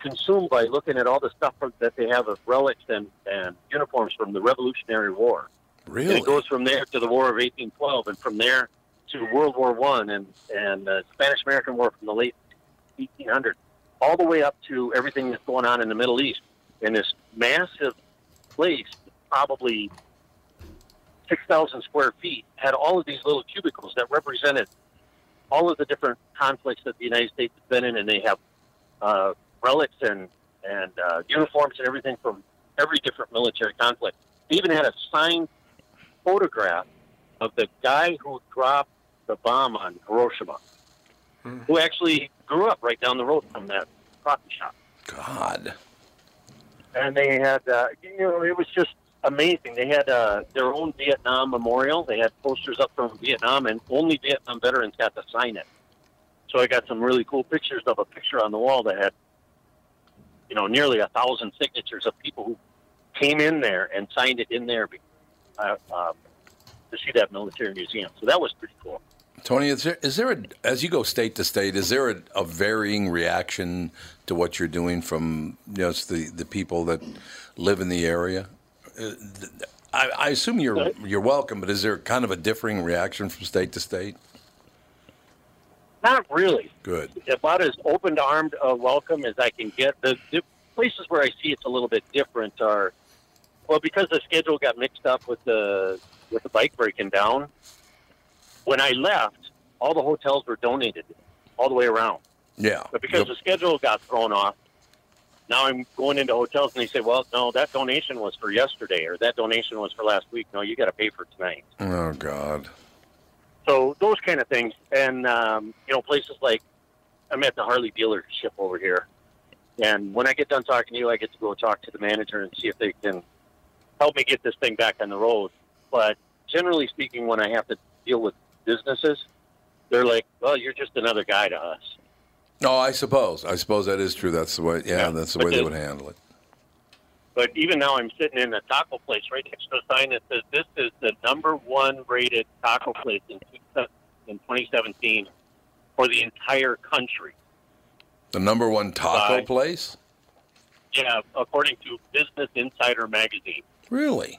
consumed 0.00 0.50
by 0.50 0.64
looking 0.64 0.96
at 0.98 1.06
all 1.06 1.20
the 1.20 1.30
stuff 1.30 1.54
from, 1.58 1.72
that 1.78 1.96
they 1.96 2.08
have 2.08 2.28
of 2.28 2.38
relics 2.46 2.82
and, 2.88 3.06
and 3.26 3.56
uniforms 3.70 4.12
from 4.14 4.32
the 4.32 4.40
Revolutionary 4.40 5.12
War. 5.12 5.48
And 5.86 5.94
Really? 5.94 6.18
it 6.18 6.24
goes 6.26 6.46
from 6.46 6.64
there 6.64 6.84
to 6.84 7.00
the 7.00 7.08
War 7.08 7.24
of 7.24 7.34
1812, 7.34 8.08
and 8.08 8.18
from 8.18 8.38
there 8.38 8.68
to 9.12 9.24
World 9.32 9.56
War 9.56 9.72
One 9.72 10.10
and 10.10 10.26
and 10.54 10.88
uh, 10.88 11.02
Spanish 11.14 11.42
American 11.46 11.76
War 11.76 11.92
from 11.98 12.06
the 12.06 12.14
late 12.14 12.34
1800s, 13.18 13.54
all 14.00 14.16
the 14.16 14.24
way 14.24 14.42
up 14.42 14.56
to 14.68 14.92
everything 14.94 15.30
that's 15.30 15.44
going 15.44 15.66
on 15.66 15.80
in 15.80 15.88
the 15.88 15.94
Middle 15.94 16.20
East. 16.20 16.40
In 16.80 16.92
this 16.92 17.12
massive 17.36 17.94
place, 18.48 18.86
probably 19.30 19.90
6,000 21.28 21.82
square 21.82 22.12
feet, 22.20 22.44
had 22.56 22.74
all 22.74 22.98
of 22.98 23.06
these 23.06 23.20
little 23.24 23.42
cubicles 23.44 23.92
that 23.96 24.10
represented 24.10 24.68
all 25.50 25.70
of 25.70 25.78
the 25.78 25.84
different 25.84 26.18
conflicts 26.38 26.82
that 26.84 26.96
the 26.98 27.04
United 27.04 27.30
States 27.30 27.52
has 27.54 27.68
been 27.68 27.84
in, 27.84 27.96
and 27.96 28.08
they 28.08 28.20
have 28.20 28.38
uh, 29.02 29.32
relics 29.62 29.94
and 30.02 30.28
and 30.68 30.92
uh, 30.98 31.22
uniforms 31.26 31.78
and 31.78 31.88
everything 31.88 32.16
from 32.22 32.42
every 32.78 32.98
different 32.98 33.32
military 33.32 33.72
conflict. 33.74 34.16
They 34.48 34.56
even 34.56 34.70
had 34.70 34.84
a 34.84 34.92
signed 35.10 35.48
photograph 36.24 36.86
of 37.40 37.52
the 37.56 37.66
guy 37.82 38.18
who 38.22 38.40
dropped 38.52 38.90
the 39.26 39.36
bomb 39.36 39.76
on 39.76 39.98
Hiroshima, 40.06 40.58
who 41.66 41.78
actually 41.78 42.30
grew 42.50 42.66
up 42.66 42.78
right 42.82 43.00
down 43.00 43.16
the 43.16 43.24
road 43.24 43.44
from 43.52 43.66
that 43.68 43.86
coffee 44.24 44.50
shop. 44.58 44.74
God. 45.06 45.72
And 46.96 47.16
they 47.16 47.38
had, 47.38 47.66
uh, 47.68 47.86
you 48.02 48.18
know, 48.18 48.42
it 48.42 48.56
was 48.58 48.66
just 48.74 48.90
amazing. 49.22 49.74
They 49.76 49.86
had 49.86 50.08
uh, 50.08 50.42
their 50.52 50.74
own 50.74 50.92
Vietnam 50.98 51.50
memorial. 51.50 52.02
They 52.02 52.18
had 52.18 52.32
posters 52.42 52.80
up 52.80 52.90
from 52.96 53.16
Vietnam, 53.18 53.66
and 53.66 53.80
only 53.88 54.18
Vietnam 54.20 54.60
veterans 54.60 54.94
got 54.98 55.14
to 55.14 55.22
sign 55.30 55.56
it. 55.56 55.66
So 56.50 56.58
I 56.58 56.66
got 56.66 56.88
some 56.88 57.00
really 57.00 57.22
cool 57.22 57.44
pictures 57.44 57.82
of 57.86 58.00
a 58.00 58.04
picture 58.04 58.42
on 58.42 58.50
the 58.50 58.58
wall 58.58 58.82
that 58.82 58.98
had, 58.98 59.12
you 60.48 60.56
know, 60.56 60.66
nearly 60.66 60.98
a 60.98 61.06
thousand 61.08 61.52
signatures 61.62 62.06
of 62.06 62.18
people 62.18 62.44
who 62.44 62.56
came 63.14 63.40
in 63.40 63.60
there 63.60 63.88
and 63.94 64.08
signed 64.12 64.40
it 64.40 64.48
in 64.50 64.66
there 64.66 64.88
uh, 65.58 65.76
uh, 65.92 66.12
to 66.90 66.98
see 66.98 67.12
that 67.14 67.30
military 67.30 67.72
museum. 67.72 68.10
So 68.18 68.26
that 68.26 68.40
was 68.40 68.52
pretty 68.54 68.74
cool. 68.82 69.00
Tony, 69.44 69.68
is 69.68 69.82
there, 69.82 69.98
is 70.02 70.16
there 70.16 70.32
a, 70.32 70.42
as 70.64 70.82
you 70.82 70.88
go 70.88 71.02
state 71.02 71.34
to 71.36 71.44
state, 71.44 71.76
is 71.76 71.88
there 71.88 72.10
a, 72.10 72.22
a 72.34 72.44
varying 72.44 73.08
reaction 73.08 73.90
to 74.26 74.34
what 74.34 74.58
you're 74.58 74.68
doing 74.68 75.02
from 75.02 75.56
you 75.72 75.82
know, 75.82 75.92
the, 75.92 76.30
the 76.34 76.44
people 76.44 76.84
that 76.86 77.02
live 77.56 77.80
in 77.80 77.88
the 77.88 78.06
area? 78.06 78.46
Uh, 79.00 79.12
I, 79.92 80.10
I 80.16 80.28
assume 80.28 80.60
you're 80.60 80.90
you're 81.04 81.20
welcome, 81.20 81.60
but 81.60 81.68
is 81.68 81.82
there 81.82 81.98
kind 81.98 82.24
of 82.24 82.30
a 82.30 82.36
differing 82.36 82.82
reaction 82.82 83.28
from 83.28 83.44
state 83.44 83.72
to 83.72 83.80
state? 83.80 84.16
Not 86.02 86.24
really. 86.30 86.70
Good. 86.82 87.10
about 87.28 87.60
as 87.60 87.72
open 87.84 88.18
armed 88.18 88.54
a 88.62 88.74
welcome 88.74 89.24
as 89.24 89.34
I 89.38 89.50
can 89.50 89.70
get. 89.76 90.00
The, 90.00 90.16
the 90.30 90.42
places 90.74 91.06
where 91.08 91.22
I 91.22 91.28
see 91.42 91.52
it's 91.52 91.64
a 91.64 91.68
little 91.68 91.88
bit 91.88 92.04
different 92.12 92.60
are, 92.60 92.92
well, 93.68 93.80
because 93.80 94.08
the 94.10 94.20
schedule 94.24 94.58
got 94.58 94.78
mixed 94.78 95.04
up 95.06 95.26
with 95.28 95.42
the 95.44 96.00
with 96.30 96.42
the 96.42 96.48
bike 96.48 96.76
breaking 96.76 97.10
down. 97.10 97.48
When 98.64 98.80
I 98.80 98.90
left, 98.90 99.50
all 99.80 99.94
the 99.94 100.02
hotels 100.02 100.46
were 100.46 100.56
donated 100.56 101.04
all 101.56 101.68
the 101.68 101.74
way 101.74 101.86
around. 101.86 102.18
Yeah. 102.56 102.84
But 102.92 103.00
because 103.00 103.26
the 103.26 103.34
schedule 103.36 103.78
got 103.78 104.00
thrown 104.02 104.32
off, 104.32 104.54
now 105.48 105.66
I'm 105.66 105.84
going 105.96 106.18
into 106.18 106.34
hotels 106.34 106.74
and 106.74 106.82
they 106.82 106.86
say, 106.86 107.00
well, 107.00 107.26
no, 107.32 107.50
that 107.52 107.72
donation 107.72 108.20
was 108.20 108.34
for 108.36 108.50
yesterday 108.52 109.06
or 109.06 109.16
that 109.18 109.36
donation 109.36 109.80
was 109.80 109.92
for 109.92 110.04
last 110.04 110.26
week. 110.30 110.46
No, 110.54 110.60
you 110.60 110.76
got 110.76 110.86
to 110.86 110.92
pay 110.92 111.10
for 111.10 111.26
tonight. 111.36 111.64
Oh 111.80 112.12
God. 112.12 112.68
So 113.66 113.96
those 113.98 114.18
kind 114.20 114.40
of 114.40 114.46
things, 114.46 114.74
and 114.92 115.26
um, 115.26 115.74
you 115.86 115.94
know, 115.94 116.02
places 116.02 116.36
like 116.40 116.62
I'm 117.30 117.42
at 117.42 117.56
the 117.56 117.64
Harley 117.64 117.92
dealership 117.92 118.52
over 118.58 118.78
here, 118.78 119.06
and 119.82 120.14
when 120.14 120.26
I 120.26 120.32
get 120.34 120.48
done 120.48 120.64
talking 120.64 120.94
to 120.94 120.98
you, 120.98 121.10
I 121.10 121.16
get 121.16 121.32
to 121.32 121.38
go 121.38 121.54
talk 121.54 121.82
to 121.82 121.90
the 121.90 121.98
manager 121.98 122.42
and 122.42 122.50
see 122.56 122.68
if 122.68 122.78
they 122.78 122.92
can 123.02 123.22
help 124.00 124.16
me 124.16 124.24
get 124.24 124.42
this 124.42 124.54
thing 124.60 124.76
back 124.76 124.96
on 125.00 125.08
the 125.08 125.16
road. 125.16 125.50
But 125.90 126.16
generally 126.46 126.86
speaking, 126.86 127.26
when 127.26 127.40
I 127.40 127.50
have 127.50 127.66
to 127.68 127.76
deal 128.06 128.20
with 128.20 128.34
businesses, 128.64 129.24
they're 129.88 130.04
like, 130.04 130.26
"Well, 130.40 130.56
you're 130.56 130.72
just 130.72 130.92
another 130.96 131.24
guy 131.24 131.48
to 131.48 131.56
us." 131.56 131.80
No, 132.60 132.76
I 132.76 132.90
suppose. 132.90 133.44
I 133.44 133.54
suppose 133.54 133.86
that 133.86 134.00
is 134.00 134.14
true. 134.14 134.30
That's 134.30 134.56
the 134.56 134.62
way. 134.62 134.82
Yeah, 134.84 134.98
Yeah, 135.06 135.10
that's 135.10 135.32
the 135.32 135.38
but 135.38 135.46
way 135.46 135.56
they 135.56 135.62
would 135.62 135.72
handle 135.72 136.10
it. 136.10 136.16
But 137.34 137.50
even 137.56 137.78
now, 137.78 137.96
I'm 137.96 138.10
sitting 138.20 138.38
in 138.38 138.52
a 138.52 138.60
taco 138.62 138.98
place 138.98 139.22
right 139.32 139.44
next 139.46 139.68
to 139.70 139.76
a 139.76 139.96
sign 139.96 140.10
that 140.10 140.22
says 140.28 140.42
this 140.52 140.66
is 140.76 140.90
the 141.00 141.12
number 141.24 141.56
one 141.56 142.04
rated 142.06 142.46
taco 142.62 142.92
place 142.92 143.22
in, 143.28 143.38
2017 144.26 145.26
for 145.96 146.06
the 146.06 146.22
entire 146.22 146.76
country. 146.76 147.32
The 148.32 148.38
number 148.38 148.68
one 148.68 148.92
taco 148.92 149.38
Bye. 149.38 149.44
place. 149.44 149.96
Yeah, 150.92 151.20
according 151.36 151.76
to 151.84 151.98
Business 152.12 152.48
Insider 152.54 153.08
magazine. 153.08 153.62
Really? 153.90 154.38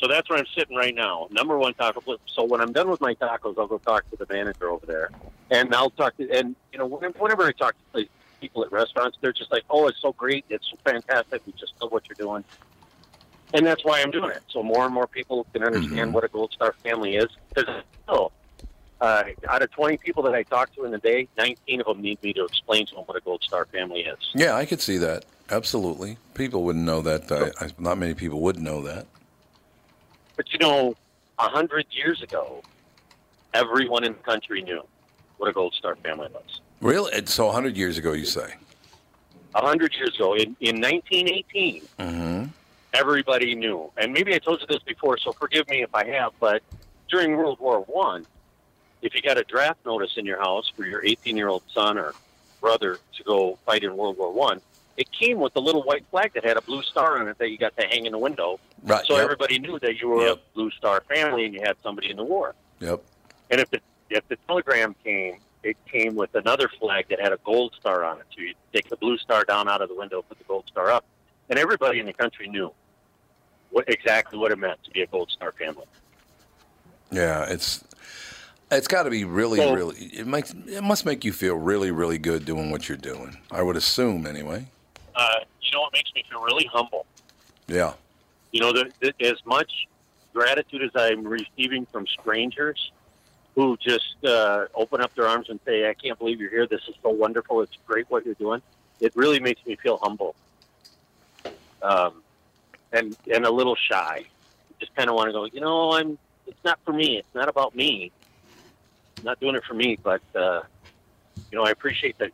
So 0.00 0.08
that's 0.08 0.30
where 0.30 0.38
I'm 0.38 0.46
sitting 0.56 0.76
right 0.76 0.94
now. 0.94 1.28
Number 1.30 1.58
one 1.58 1.74
taco 1.74 2.00
place. 2.00 2.18
So 2.26 2.42
when 2.44 2.62
I'm 2.62 2.72
done 2.72 2.88
with 2.88 3.02
my 3.02 3.14
tacos, 3.14 3.58
I'll 3.58 3.66
go 3.66 3.78
talk 3.78 4.08
to 4.10 4.16
the 4.16 4.26
manager 4.32 4.70
over 4.70 4.86
there, 4.86 5.10
and 5.50 5.74
I'll 5.74 5.90
talk 5.90 6.16
to 6.16 6.30
and 6.30 6.56
you 6.72 6.78
know 6.78 6.86
whenever 6.86 7.44
I 7.44 7.52
talk 7.52 7.74
to 7.94 8.06
people 8.40 8.64
at 8.64 8.72
restaurants, 8.72 9.18
they're 9.20 9.34
just 9.34 9.52
like, 9.52 9.64
"Oh, 9.68 9.88
it's 9.88 10.00
so 10.00 10.12
great, 10.12 10.46
it's 10.48 10.66
so 10.70 10.78
fantastic. 10.84 11.42
We 11.46 11.52
just 11.52 11.74
love 11.82 11.92
what 11.92 12.08
you're 12.08 12.14
doing," 12.14 12.44
and 13.52 13.66
that's 13.66 13.84
why 13.84 14.00
I'm 14.00 14.10
doing 14.10 14.30
it. 14.30 14.42
So 14.48 14.62
more 14.62 14.86
and 14.86 14.94
more 14.94 15.06
people 15.06 15.46
can 15.52 15.62
understand 15.62 16.14
what 16.14 16.24
a 16.24 16.28
Gold 16.28 16.52
Star 16.52 16.72
family 16.82 17.16
is. 17.16 17.28
Because 17.54 17.82
still, 18.04 18.32
uh, 19.02 19.24
out 19.50 19.60
of 19.60 19.70
20 19.72 19.98
people 19.98 20.22
that 20.22 20.34
I 20.34 20.44
talk 20.44 20.74
to 20.76 20.84
in 20.84 20.92
the 20.92 20.98
day, 20.98 21.28
19 21.36 21.80
of 21.80 21.86
them 21.86 22.00
need 22.00 22.22
me 22.22 22.32
to 22.32 22.44
explain 22.44 22.86
to 22.86 22.94
them 22.94 23.04
what 23.04 23.18
a 23.18 23.20
Gold 23.20 23.42
Star 23.42 23.66
family 23.66 24.00
is. 24.00 24.30
Yeah, 24.34 24.54
I 24.54 24.64
could 24.64 24.80
see 24.80 24.96
that. 24.96 25.26
Absolutely. 25.50 26.16
People 26.32 26.62
wouldn't 26.64 26.86
know 26.86 27.02
that. 27.02 27.30
I, 27.30 27.66
I, 27.66 27.70
not 27.78 27.98
many 27.98 28.14
people 28.14 28.40
would 28.40 28.58
know 28.58 28.80
that. 28.82 29.06
But 30.40 30.50
you 30.54 30.58
know, 30.58 30.96
a 31.38 31.48
hundred 31.50 31.84
years 31.90 32.22
ago, 32.22 32.62
everyone 33.52 34.04
in 34.04 34.12
the 34.14 34.18
country 34.20 34.62
knew 34.62 34.82
what 35.36 35.50
a 35.50 35.52
Gold 35.52 35.74
Star 35.74 35.96
family 35.96 36.28
was. 36.32 36.62
Really? 36.80 37.12
And 37.12 37.28
So 37.28 37.44
100 37.44 37.76
years 37.76 37.98
ago, 37.98 38.12
you 38.14 38.24
say? 38.24 38.54
A 39.54 39.60
hundred 39.60 39.94
years 39.96 40.14
ago, 40.14 40.32
in, 40.34 40.56
in 40.60 40.80
1918, 40.80 41.82
Mm-hmm. 41.98 42.44
everybody 42.94 43.54
knew. 43.54 43.92
And 43.98 44.14
maybe 44.14 44.34
I 44.34 44.38
told 44.38 44.62
you 44.62 44.66
this 44.66 44.82
before, 44.82 45.18
so 45.18 45.32
forgive 45.32 45.68
me 45.68 45.82
if 45.82 45.94
I 45.94 46.06
have. 46.06 46.32
But 46.40 46.62
during 47.10 47.36
World 47.36 47.60
War 47.60 47.80
One, 47.80 48.24
if 49.02 49.14
you 49.14 49.20
got 49.20 49.36
a 49.36 49.44
draft 49.44 49.84
notice 49.84 50.16
in 50.16 50.24
your 50.24 50.38
house 50.38 50.72
for 50.74 50.86
your 50.86 51.02
18-year-old 51.02 51.64
son 51.74 51.98
or 51.98 52.14
brother 52.62 52.96
to 53.18 53.22
go 53.24 53.58
fight 53.66 53.84
in 53.84 53.94
World 53.94 54.16
War 54.16 54.32
One, 54.32 54.62
it 54.96 55.10
came 55.12 55.38
with 55.38 55.54
a 55.56 55.60
little 55.60 55.82
white 55.82 56.04
flag 56.10 56.32
that 56.34 56.44
had 56.44 56.56
a 56.56 56.62
blue 56.62 56.82
star 56.82 57.18
on 57.18 57.28
it 57.28 57.38
that 57.38 57.50
you 57.50 57.58
got 57.58 57.76
to 57.76 57.86
hang 57.86 58.06
in 58.06 58.12
the 58.12 58.18
window. 58.18 58.58
Right. 58.82 59.04
So 59.06 59.14
yep. 59.14 59.24
everybody 59.24 59.58
knew 59.58 59.78
that 59.78 60.00
you 60.00 60.08
were 60.08 60.26
a 60.26 60.36
Blue 60.54 60.70
Star 60.72 61.02
family 61.08 61.44
and 61.44 61.54
you 61.54 61.60
had 61.62 61.76
somebody 61.82 62.10
in 62.10 62.16
the 62.16 62.24
war. 62.24 62.54
Yep. 62.80 63.02
And 63.50 63.60
if 63.60 63.70
the 63.70 63.80
if 64.10 64.26
the 64.28 64.36
telegram 64.46 64.94
came 65.04 65.38
it 65.62 65.76
came 65.90 66.14
with 66.14 66.34
another 66.34 66.68
flag 66.68 67.06
that 67.10 67.20
had 67.20 67.32
a 67.32 67.38
gold 67.44 67.74
star 67.78 68.04
on 68.04 68.18
it. 68.18 68.26
So 68.34 68.40
you 68.40 68.54
take 68.72 68.88
the 68.88 68.96
blue 68.96 69.18
star 69.18 69.44
down 69.44 69.68
out 69.68 69.82
of 69.82 69.88
the 69.88 69.94
window, 69.94 70.22
put 70.22 70.38
the 70.38 70.44
gold 70.44 70.64
star 70.68 70.90
up, 70.90 71.04
and 71.48 71.58
everybody 71.58 72.00
in 72.00 72.06
the 72.06 72.12
country 72.12 72.48
knew 72.48 72.72
what 73.70 73.88
exactly 73.88 74.38
what 74.38 74.52
it 74.52 74.58
meant 74.58 74.82
to 74.84 74.90
be 74.90 75.02
a 75.02 75.06
gold 75.06 75.30
star 75.30 75.52
family. 75.52 75.86
Yeah, 77.10 77.44
it's 77.44 77.84
it's 78.70 78.88
got 78.88 79.02
to 79.02 79.10
be 79.10 79.24
really, 79.24 79.58
So- 79.58 79.74
really. 79.74 79.96
It 79.96 80.26
makes 80.26 80.52
it 80.52 80.82
must 80.82 81.04
make 81.04 81.24
you 81.24 81.32
feel 81.32 81.56
really, 81.56 81.90
really 81.90 82.18
good 82.18 82.44
doing 82.44 82.70
what 82.70 82.88
you're 82.88 82.98
doing. 82.98 83.38
I 83.50 83.62
would 83.62 83.76
assume, 83.76 84.26
anyway. 84.26 84.66
Uh, 85.14 85.40
you 85.60 85.70
know, 85.72 85.86
it 85.86 85.92
makes 85.92 86.10
me 86.14 86.24
feel 86.30 86.42
really 86.42 86.68
humble. 86.72 87.06
Yeah. 87.66 87.94
You 88.52 88.60
know, 88.60 88.72
the, 88.72 88.92
the, 89.00 89.14
as 89.26 89.38
much 89.44 89.70
gratitude 90.34 90.82
as 90.82 90.90
I'm 90.94 91.26
receiving 91.26 91.86
from 91.92 92.06
strangers 92.20 92.92
who 93.56 93.76
just 93.76 94.16
uh, 94.24 94.66
open 94.74 95.00
up 95.00 95.14
their 95.14 95.26
arms 95.26 95.48
and 95.48 95.58
say, 95.66 95.88
"I 95.88 95.94
can't 95.94 96.18
believe 96.18 96.40
you're 96.40 96.50
here. 96.50 96.66
This 96.66 96.80
is 96.88 96.94
so 97.02 97.10
wonderful. 97.10 97.62
It's 97.62 97.76
great 97.86 98.06
what 98.08 98.24
you're 98.24 98.34
doing." 98.34 98.62
It 99.00 99.12
really 99.14 99.40
makes 99.40 99.60
me 99.66 99.76
feel 99.82 99.98
humble, 100.02 100.34
um, 101.82 102.22
and 102.92 103.16
and 103.32 103.44
a 103.44 103.50
little 103.50 103.76
shy. 103.90 104.24
Just 104.78 104.94
kind 104.94 105.10
of 105.10 105.16
want 105.16 105.28
to 105.28 105.32
go. 105.32 105.46
You 105.52 105.60
know, 105.60 105.92
I'm. 105.92 106.18
It's 106.46 106.60
not 106.64 106.78
for 106.84 106.92
me. 106.92 107.18
It's 107.18 107.34
not 107.34 107.48
about 107.48 107.74
me. 107.74 108.12
I'm 109.18 109.24
not 109.24 109.40
doing 109.40 109.54
it 109.56 109.62
for 109.66 109.74
me, 109.74 109.98
but 110.02 110.22
uh, 110.34 110.60
you 111.50 111.58
know, 111.58 111.64
I 111.64 111.70
appreciate 111.70 112.16
the 112.18 112.30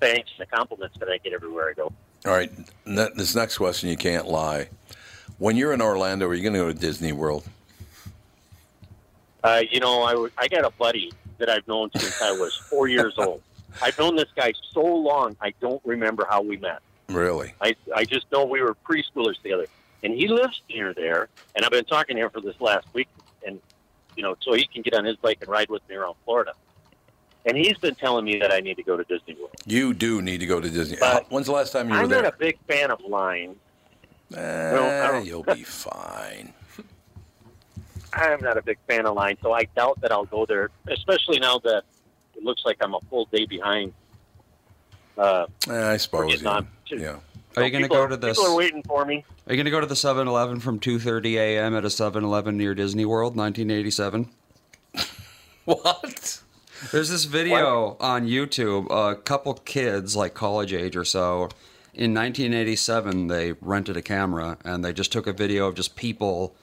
thanks 0.00 0.30
and 0.38 0.46
the 0.46 0.56
compliments 0.56 0.96
that 1.00 1.08
I 1.08 1.18
get 1.18 1.32
everywhere 1.32 1.70
I 1.70 1.72
go. 1.72 1.92
All 2.26 2.32
right. 2.32 2.50
This 2.84 3.34
next 3.34 3.58
question, 3.58 3.88
you 3.88 3.96
can't 3.96 4.26
lie. 4.26 4.68
When 5.38 5.56
you're 5.56 5.72
in 5.72 5.80
Orlando, 5.80 6.26
are 6.26 6.34
you 6.34 6.42
going 6.42 6.54
to 6.54 6.58
go 6.60 6.72
to 6.72 6.78
Disney 6.78 7.12
World? 7.12 7.44
Uh, 9.44 9.62
you 9.70 9.78
know, 9.78 10.02
I, 10.02 10.12
w- 10.12 10.30
I 10.36 10.48
got 10.48 10.64
a 10.64 10.70
buddy 10.70 11.12
that 11.38 11.48
I've 11.48 11.66
known 11.68 11.90
since 11.96 12.20
I 12.20 12.32
was 12.32 12.54
four 12.54 12.88
years 12.88 13.14
old. 13.18 13.40
I've 13.80 13.96
known 13.98 14.16
this 14.16 14.28
guy 14.34 14.52
so 14.72 14.82
long, 14.82 15.36
I 15.40 15.54
don't 15.60 15.80
remember 15.84 16.26
how 16.28 16.42
we 16.42 16.56
met. 16.56 16.80
Really? 17.08 17.54
I, 17.60 17.76
I 17.94 18.04
just 18.04 18.30
know 18.32 18.44
we 18.44 18.60
were 18.60 18.74
preschoolers 18.74 19.40
together. 19.40 19.66
And 20.02 20.12
he 20.14 20.28
lives 20.28 20.60
near 20.68 20.92
there, 20.94 21.28
and 21.54 21.64
I've 21.64 21.70
been 21.70 21.84
talking 21.84 22.16
to 22.16 22.22
him 22.22 22.30
for 22.30 22.40
this 22.40 22.60
last 22.60 22.86
week, 22.94 23.08
and, 23.46 23.60
you 24.16 24.22
know, 24.22 24.36
so 24.42 24.52
he 24.54 24.64
can 24.66 24.82
get 24.82 24.94
on 24.94 25.04
his 25.04 25.16
bike 25.16 25.38
and 25.40 25.48
ride 25.48 25.70
with 25.70 25.88
me 25.88 25.94
around 25.96 26.14
Florida. 26.24 26.52
And 27.48 27.56
he's 27.56 27.76
been 27.78 27.94
telling 27.94 28.24
me 28.26 28.38
that 28.40 28.52
I 28.52 28.60
need 28.60 28.76
to 28.76 28.82
go 28.82 28.96
to 28.96 29.04
Disney 29.04 29.34
World. 29.34 29.50
You 29.66 29.94
do 29.94 30.20
need 30.22 30.38
to 30.40 30.46
go 30.46 30.60
to 30.60 30.68
Disney. 30.68 30.98
But 31.00 31.12
How- 31.12 31.26
When's 31.30 31.46
the 31.46 31.52
last 31.52 31.72
time 31.72 31.88
you 31.88 31.94
were 31.94 32.00
I'm 32.02 32.08
there? 32.08 32.22
not 32.22 32.34
a 32.34 32.36
big 32.36 32.58
fan 32.68 32.90
of 32.90 33.00
lines. 33.00 33.56
Eh, 34.36 34.72
well, 34.72 35.24
you'll 35.24 35.42
be 35.42 35.62
fine. 35.64 36.52
I'm 38.12 38.40
not 38.42 38.58
a 38.58 38.62
big 38.62 38.78
fan 38.86 39.06
of 39.06 39.14
lines, 39.14 39.38
so 39.42 39.52
I 39.52 39.64
doubt 39.76 40.00
that 40.02 40.12
I'll 40.12 40.26
go 40.26 40.44
there, 40.46 40.68
especially 40.88 41.38
now 41.40 41.58
that 41.60 41.84
it 42.36 42.44
looks 42.44 42.62
like 42.66 42.76
I'm 42.82 42.94
a 42.94 43.00
full 43.08 43.26
day 43.32 43.46
behind. 43.46 43.92
Uh, 45.16 45.46
Eh, 45.68 45.90
I 45.92 45.96
suppose. 45.96 46.30
getting 46.30 46.46
Yeah. 46.46 46.60
yeah. 46.90 47.16
Are 47.56 47.64
you 47.64 47.70
going 47.70 47.82
to 47.82 47.88
go 47.88 48.06
to 48.06 48.16
this? 48.16 48.36
People 48.38 48.52
are 48.52 48.56
waiting 48.56 48.82
for 48.82 49.04
me. 49.04 49.24
Are 49.46 49.52
you 49.52 49.56
going 49.56 49.64
to 49.64 49.70
go 49.70 49.80
to 49.80 49.86
the 49.86 49.94
7-Eleven 49.94 50.60
from 50.60 50.78
2:30 50.78 51.34
a.m. 51.38 51.74
at 51.74 51.84
a 51.84 51.88
7-Eleven 51.88 52.56
near 52.58 52.74
Disney 52.74 53.04
World, 53.06 53.34
1987? 53.36 54.28
What? 55.64 56.40
There's 56.92 57.10
this 57.10 57.24
video 57.24 57.96
on 58.00 58.26
YouTube. 58.26 58.90
A 58.90 59.16
couple 59.16 59.54
kids, 59.54 60.14
like 60.16 60.34
college 60.34 60.72
age 60.72 60.96
or 60.96 61.04
so, 61.04 61.48
in 61.94 62.14
1987, 62.14 63.26
they 63.26 63.52
rented 63.60 63.96
a 63.96 64.02
camera 64.02 64.56
and 64.64 64.84
they 64.84 64.92
just 64.92 65.10
took 65.10 65.26
a 65.26 65.32
video 65.32 65.66
of 65.66 65.74
just 65.74 65.96
people 65.96 66.54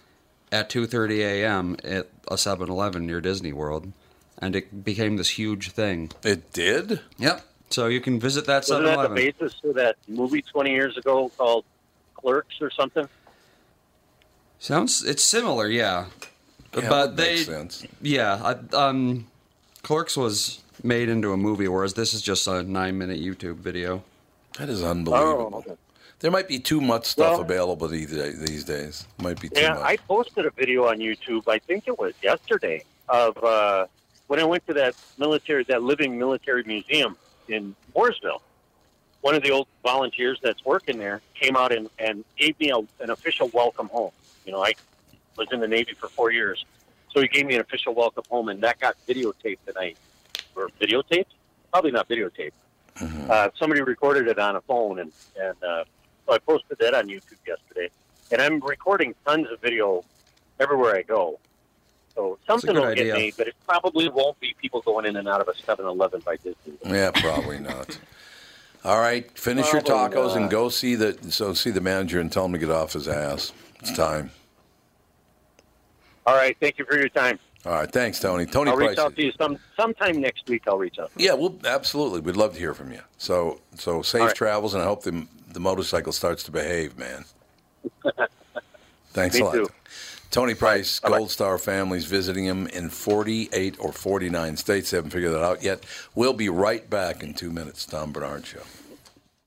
at 0.51 0.69
2:30 0.69 1.19
a.m. 1.19 1.75
at 1.83 2.09
a 2.29 2.35
7-Eleven 2.35 3.05
near 3.05 3.19
Disney 3.19 3.51
World, 3.51 3.91
and 4.37 4.55
it 4.55 4.83
became 4.83 5.17
this 5.17 5.31
huge 5.31 5.71
thing. 5.71 6.11
It 6.23 6.53
did? 6.53 7.01
Yep. 7.17 7.41
So 7.69 7.87
you 7.87 7.99
can 7.99 8.19
visit 8.19 8.45
that 8.45 8.65
Wasn't 8.69 8.85
that 8.85 9.09
the 9.09 9.15
basis 9.15 9.53
for 9.59 9.73
that 9.73 9.97
movie 10.07 10.41
20 10.41 10.71
years 10.71 10.97
ago 10.97 11.29
called 11.37 11.65
Clerks 12.13 12.61
or 12.61 12.69
something? 12.69 13.09
Sounds 14.59 15.03
it's 15.03 15.23
similar, 15.23 15.67
yeah. 15.67 16.05
Yeah, 16.73 16.89
but 16.89 17.15
that 17.15 17.17
they, 17.17 17.35
makes 17.35 17.45
sense. 17.45 17.87
yeah, 18.01 18.55
I, 18.73 18.75
um, 18.75 19.27
Clerks 19.85 20.17
was 20.17 20.63
made 20.81 21.09
into 21.09 21.31
a 21.31 21.37
movie, 21.37 21.67
whereas 21.67 21.93
this 21.93 22.15
is 22.15 22.23
just 22.23 22.47
a 22.47 22.63
nine-minute 22.63 23.19
YouTube 23.19 23.57
video. 23.57 24.03
That 24.57 24.67
is 24.67 24.81
unbelievable. 24.81 25.51
Oh, 25.53 25.57
okay. 25.59 25.77
There 26.21 26.31
might 26.31 26.47
be 26.47 26.57
too 26.57 26.81
much 26.81 27.05
stuff 27.05 27.33
Well- 27.33 27.41
available 27.41 27.87
these, 27.87 28.09
these 28.09 28.63
days. 28.63 29.05
Might 29.21 29.39
be 29.39 29.47
too 29.47 29.61
Yeah, 29.61 29.75
much. 29.75 29.83
I 29.83 29.97
posted 29.97 30.47
a 30.47 30.49
video 30.49 30.87
on 30.87 30.97
YouTube. 30.97 31.43
I 31.47 31.59
think 31.59 31.87
it 31.87 31.99
was 31.99 32.15
yesterday 32.23 32.83
of 33.09 33.37
uh, 33.43 33.85
when 34.25 34.39
I 34.39 34.43
went 34.43 34.65
to 34.65 34.73
that 34.73 34.95
military, 35.19 35.63
that 35.65 35.83
living 35.83 36.17
military 36.17 36.63
museum 36.63 37.15
in 37.47 37.75
Mooresville. 37.95 38.41
One 39.21 39.35
of 39.35 39.43
the 39.43 39.51
old 39.51 39.67
volunteers 39.83 40.39
that's 40.41 40.65
working 40.65 40.97
there 40.97 41.21
came 41.35 41.55
out 41.55 41.71
and, 41.71 41.91
and 41.99 42.25
gave 42.37 42.59
me 42.59 42.71
a, 42.71 42.77
an 43.03 43.11
official 43.11 43.49
welcome 43.53 43.89
home. 43.89 44.13
You 44.47 44.51
know, 44.53 44.63
I 44.65 44.73
was 45.37 45.47
in 45.51 45.59
the 45.59 45.67
Navy 45.67 45.93
for 45.93 46.07
four 46.07 46.31
years, 46.31 46.65
so 47.15 47.21
he 47.21 47.29
gave 47.29 47.45
me 47.45 47.55
an 47.55 47.61
official 47.61 47.95
welcome 47.95 48.25
home, 48.29 48.49
and 48.49 48.61
that 48.61 48.77
got 48.79 48.97
videotaped 49.07 49.59
tonight. 49.65 49.97
Or 50.53 50.69
videotaped? 50.81 51.27
Probably 51.71 51.91
not 51.91 52.09
videotaped. 52.09 52.51
Uh, 53.29 53.49
somebody 53.57 53.81
recorded 53.81 54.27
it 54.27 54.37
on 54.37 54.55
a 54.55 54.61
phone, 54.61 54.99
and 54.99 55.11
and 55.41 55.55
uh, 55.63 55.83
so 56.25 56.33
I 56.33 56.37
posted 56.39 56.77
that 56.79 56.93
on 56.93 57.07
YouTube 57.07 57.37
yesterday. 57.47 57.89
And 58.31 58.41
I'm 58.41 58.59
recording 58.59 59.15
tons 59.25 59.47
of 59.51 59.59
video 59.61 60.03
everywhere 60.59 60.95
I 60.95 61.01
go. 61.01 61.39
So 62.15 62.37
something 62.47 62.73
will 62.73 62.83
idea. 62.83 63.05
get 63.05 63.13
made, 63.15 63.33
but 63.37 63.47
it 63.47 63.55
probably 63.67 64.09
won't 64.09 64.39
be 64.39 64.55
people 64.61 64.81
going 64.81 65.05
in 65.05 65.15
and 65.17 65.27
out 65.27 65.41
of 65.41 65.47
a 65.47 65.53
7-Eleven 65.53 66.21
by 66.21 66.37
Disney. 66.37 66.77
Yeah, 66.85 67.11
probably 67.11 67.59
not. 67.59 67.97
All 68.85 68.99
right, 68.99 69.29
finish 69.37 69.71
your 69.73 69.81
Probably 69.81 70.17
tacos 70.17 70.35
and 70.35 70.49
go 70.49 70.69
see 70.69 70.95
the 70.95 71.17
so 71.31 71.53
see 71.53 71.71
the 71.71 71.81
manager 71.81 72.19
and 72.19 72.31
tell 72.31 72.45
him 72.45 72.53
to 72.53 72.59
get 72.59 72.71
off 72.71 72.93
his 72.93 73.07
ass. 73.07 73.51
It's 73.79 73.95
time. 73.95 74.31
All 76.25 76.35
right, 76.35 76.55
thank 76.59 76.77
you 76.79 76.85
for 76.85 76.97
your 76.97 77.09
time. 77.09 77.39
All 77.65 77.73
right, 77.73 77.91
thanks, 77.91 78.19
Tony. 78.19 78.45
Tony 78.45 78.71
I'll 78.71 78.77
Price. 78.77 78.89
reach 78.89 78.99
out 78.99 79.15
to 79.15 79.23
you 79.23 79.31
some 79.39 79.57
sometime 79.75 80.21
next 80.21 80.47
week. 80.47 80.63
I'll 80.67 80.77
reach 80.77 80.99
out. 80.99 81.11
Yeah, 81.17 81.33
well, 81.33 81.55
absolutely. 81.65 82.19
We'd 82.19 82.35
love 82.37 82.53
to 82.53 82.59
hear 82.59 82.73
from 82.73 82.91
you. 82.91 83.01
So 83.17 83.59
so 83.75 84.01
safe 84.01 84.21
All 84.21 84.27
right. 84.27 84.35
travels, 84.35 84.73
and 84.73 84.83
I 84.83 84.85
hope 84.85 85.03
the 85.03 85.27
the 85.51 85.59
motorcycle 85.59 86.11
starts 86.11 86.43
to 86.43 86.51
behave, 86.51 86.97
man. 86.97 87.25
Thanks 89.13 89.35
Me 89.35 89.41
a 89.41 89.45
lot. 89.45 89.53
too. 89.53 89.67
Tony 90.31 90.53
Price, 90.53 90.99
Bye-bye. 90.99 91.17
Gold 91.19 91.31
Star 91.31 91.57
families 91.57 92.05
visiting 92.05 92.43
him 92.43 92.67
in 92.67 92.89
48 92.89 93.77
or 93.79 93.93
49 93.93 94.57
states. 94.57 94.91
They 94.91 94.97
haven't 94.97 95.11
figured 95.11 95.31
that 95.31 95.41
out 95.43 95.63
yet. 95.63 95.85
We'll 96.13 96.33
be 96.33 96.49
right 96.49 96.87
back 96.89 97.23
in 97.23 97.33
two 97.33 97.51
minutes. 97.51 97.85
Tom 97.85 98.11
Barnard 98.11 98.45
Show. 98.45 98.63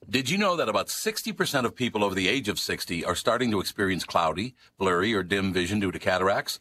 Did 0.08 0.30
you 0.30 0.38
know 0.38 0.56
that 0.56 0.70
about 0.70 0.86
60% 0.86 1.64
of 1.66 1.74
people 1.76 2.02
over 2.02 2.14
the 2.14 2.28
age 2.28 2.48
of 2.48 2.58
60 2.58 3.04
are 3.04 3.14
starting 3.14 3.50
to 3.50 3.60
experience 3.60 4.04
cloudy, 4.04 4.54
blurry, 4.78 5.12
or 5.12 5.22
dim 5.22 5.52
vision 5.52 5.78
due 5.80 5.92
to 5.92 5.98
cataracts? 5.98 6.60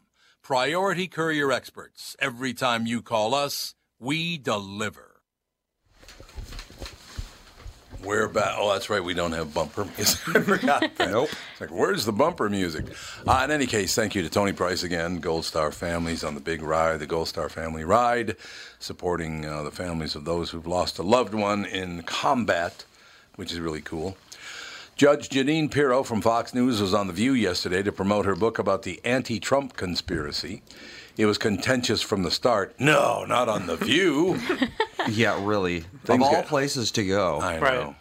Priority 0.43 1.07
Courier 1.07 1.51
Experts. 1.51 2.15
Every 2.19 2.51
time 2.53 2.87
you 2.87 3.03
call 3.03 3.35
us, 3.35 3.75
we 3.99 4.39
deliver. 4.39 5.21
We're 8.03 8.27
back. 8.27 8.55
Oh, 8.57 8.73
that's 8.73 8.89
right. 8.89 9.03
We 9.03 9.13
don't 9.13 9.33
have 9.33 9.53
bumper 9.53 9.85
music. 9.85 10.19
I 10.35 10.41
forgot 10.41 10.81
that. 10.97 11.11
Nope. 11.11 11.29
It's 11.51 11.61
like, 11.61 11.69
where's 11.69 12.05
the 12.05 12.11
bumper 12.11 12.49
music? 12.49 12.85
Uh, 13.27 13.41
in 13.45 13.51
any 13.51 13.67
case, 13.67 13.93
thank 13.93 14.15
you 14.15 14.23
to 14.23 14.29
Tony 14.29 14.51
Price 14.51 14.81
again, 14.81 15.19
Gold 15.19 15.45
Star 15.45 15.71
Families 15.71 16.23
on 16.23 16.33
the 16.33 16.41
big 16.41 16.63
ride, 16.63 16.99
the 16.99 17.05
Gold 17.05 17.27
Star 17.27 17.47
Family 17.47 17.83
Ride, 17.83 18.35
supporting 18.79 19.45
uh, 19.45 19.61
the 19.61 19.71
families 19.71 20.15
of 20.15 20.25
those 20.25 20.49
who've 20.49 20.65
lost 20.65 20.97
a 20.97 21.03
loved 21.03 21.35
one 21.35 21.65
in 21.65 22.01
combat, 22.01 22.83
which 23.35 23.51
is 23.51 23.59
really 23.59 23.81
cool. 23.81 24.17
Judge 25.01 25.29
Jeanine 25.29 25.71
Pirro 25.71 26.03
from 26.03 26.21
Fox 26.21 26.53
News 26.53 26.79
was 26.79 26.93
on 26.93 27.07
The 27.07 27.13
View 27.13 27.33
yesterday 27.33 27.81
to 27.81 27.91
promote 27.91 28.27
her 28.27 28.35
book 28.35 28.59
about 28.59 28.83
the 28.83 29.01
anti 29.03 29.39
Trump 29.39 29.75
conspiracy. 29.75 30.61
It 31.17 31.25
was 31.25 31.39
contentious 31.39 32.03
from 32.03 32.21
the 32.21 32.29
start. 32.29 32.79
No, 32.79 33.25
not 33.25 33.49
on 33.49 33.65
The 33.65 33.77
View. 33.77 34.39
Yeah, 35.09 35.43
really. 35.43 35.79
Things 36.05 36.21
of 36.21 36.27
all 36.27 36.31
get- 36.33 36.45
places 36.45 36.91
to 36.91 37.03
go. 37.03 37.41
I 37.41 37.55
know. 37.55 37.61
Right. 37.63 37.95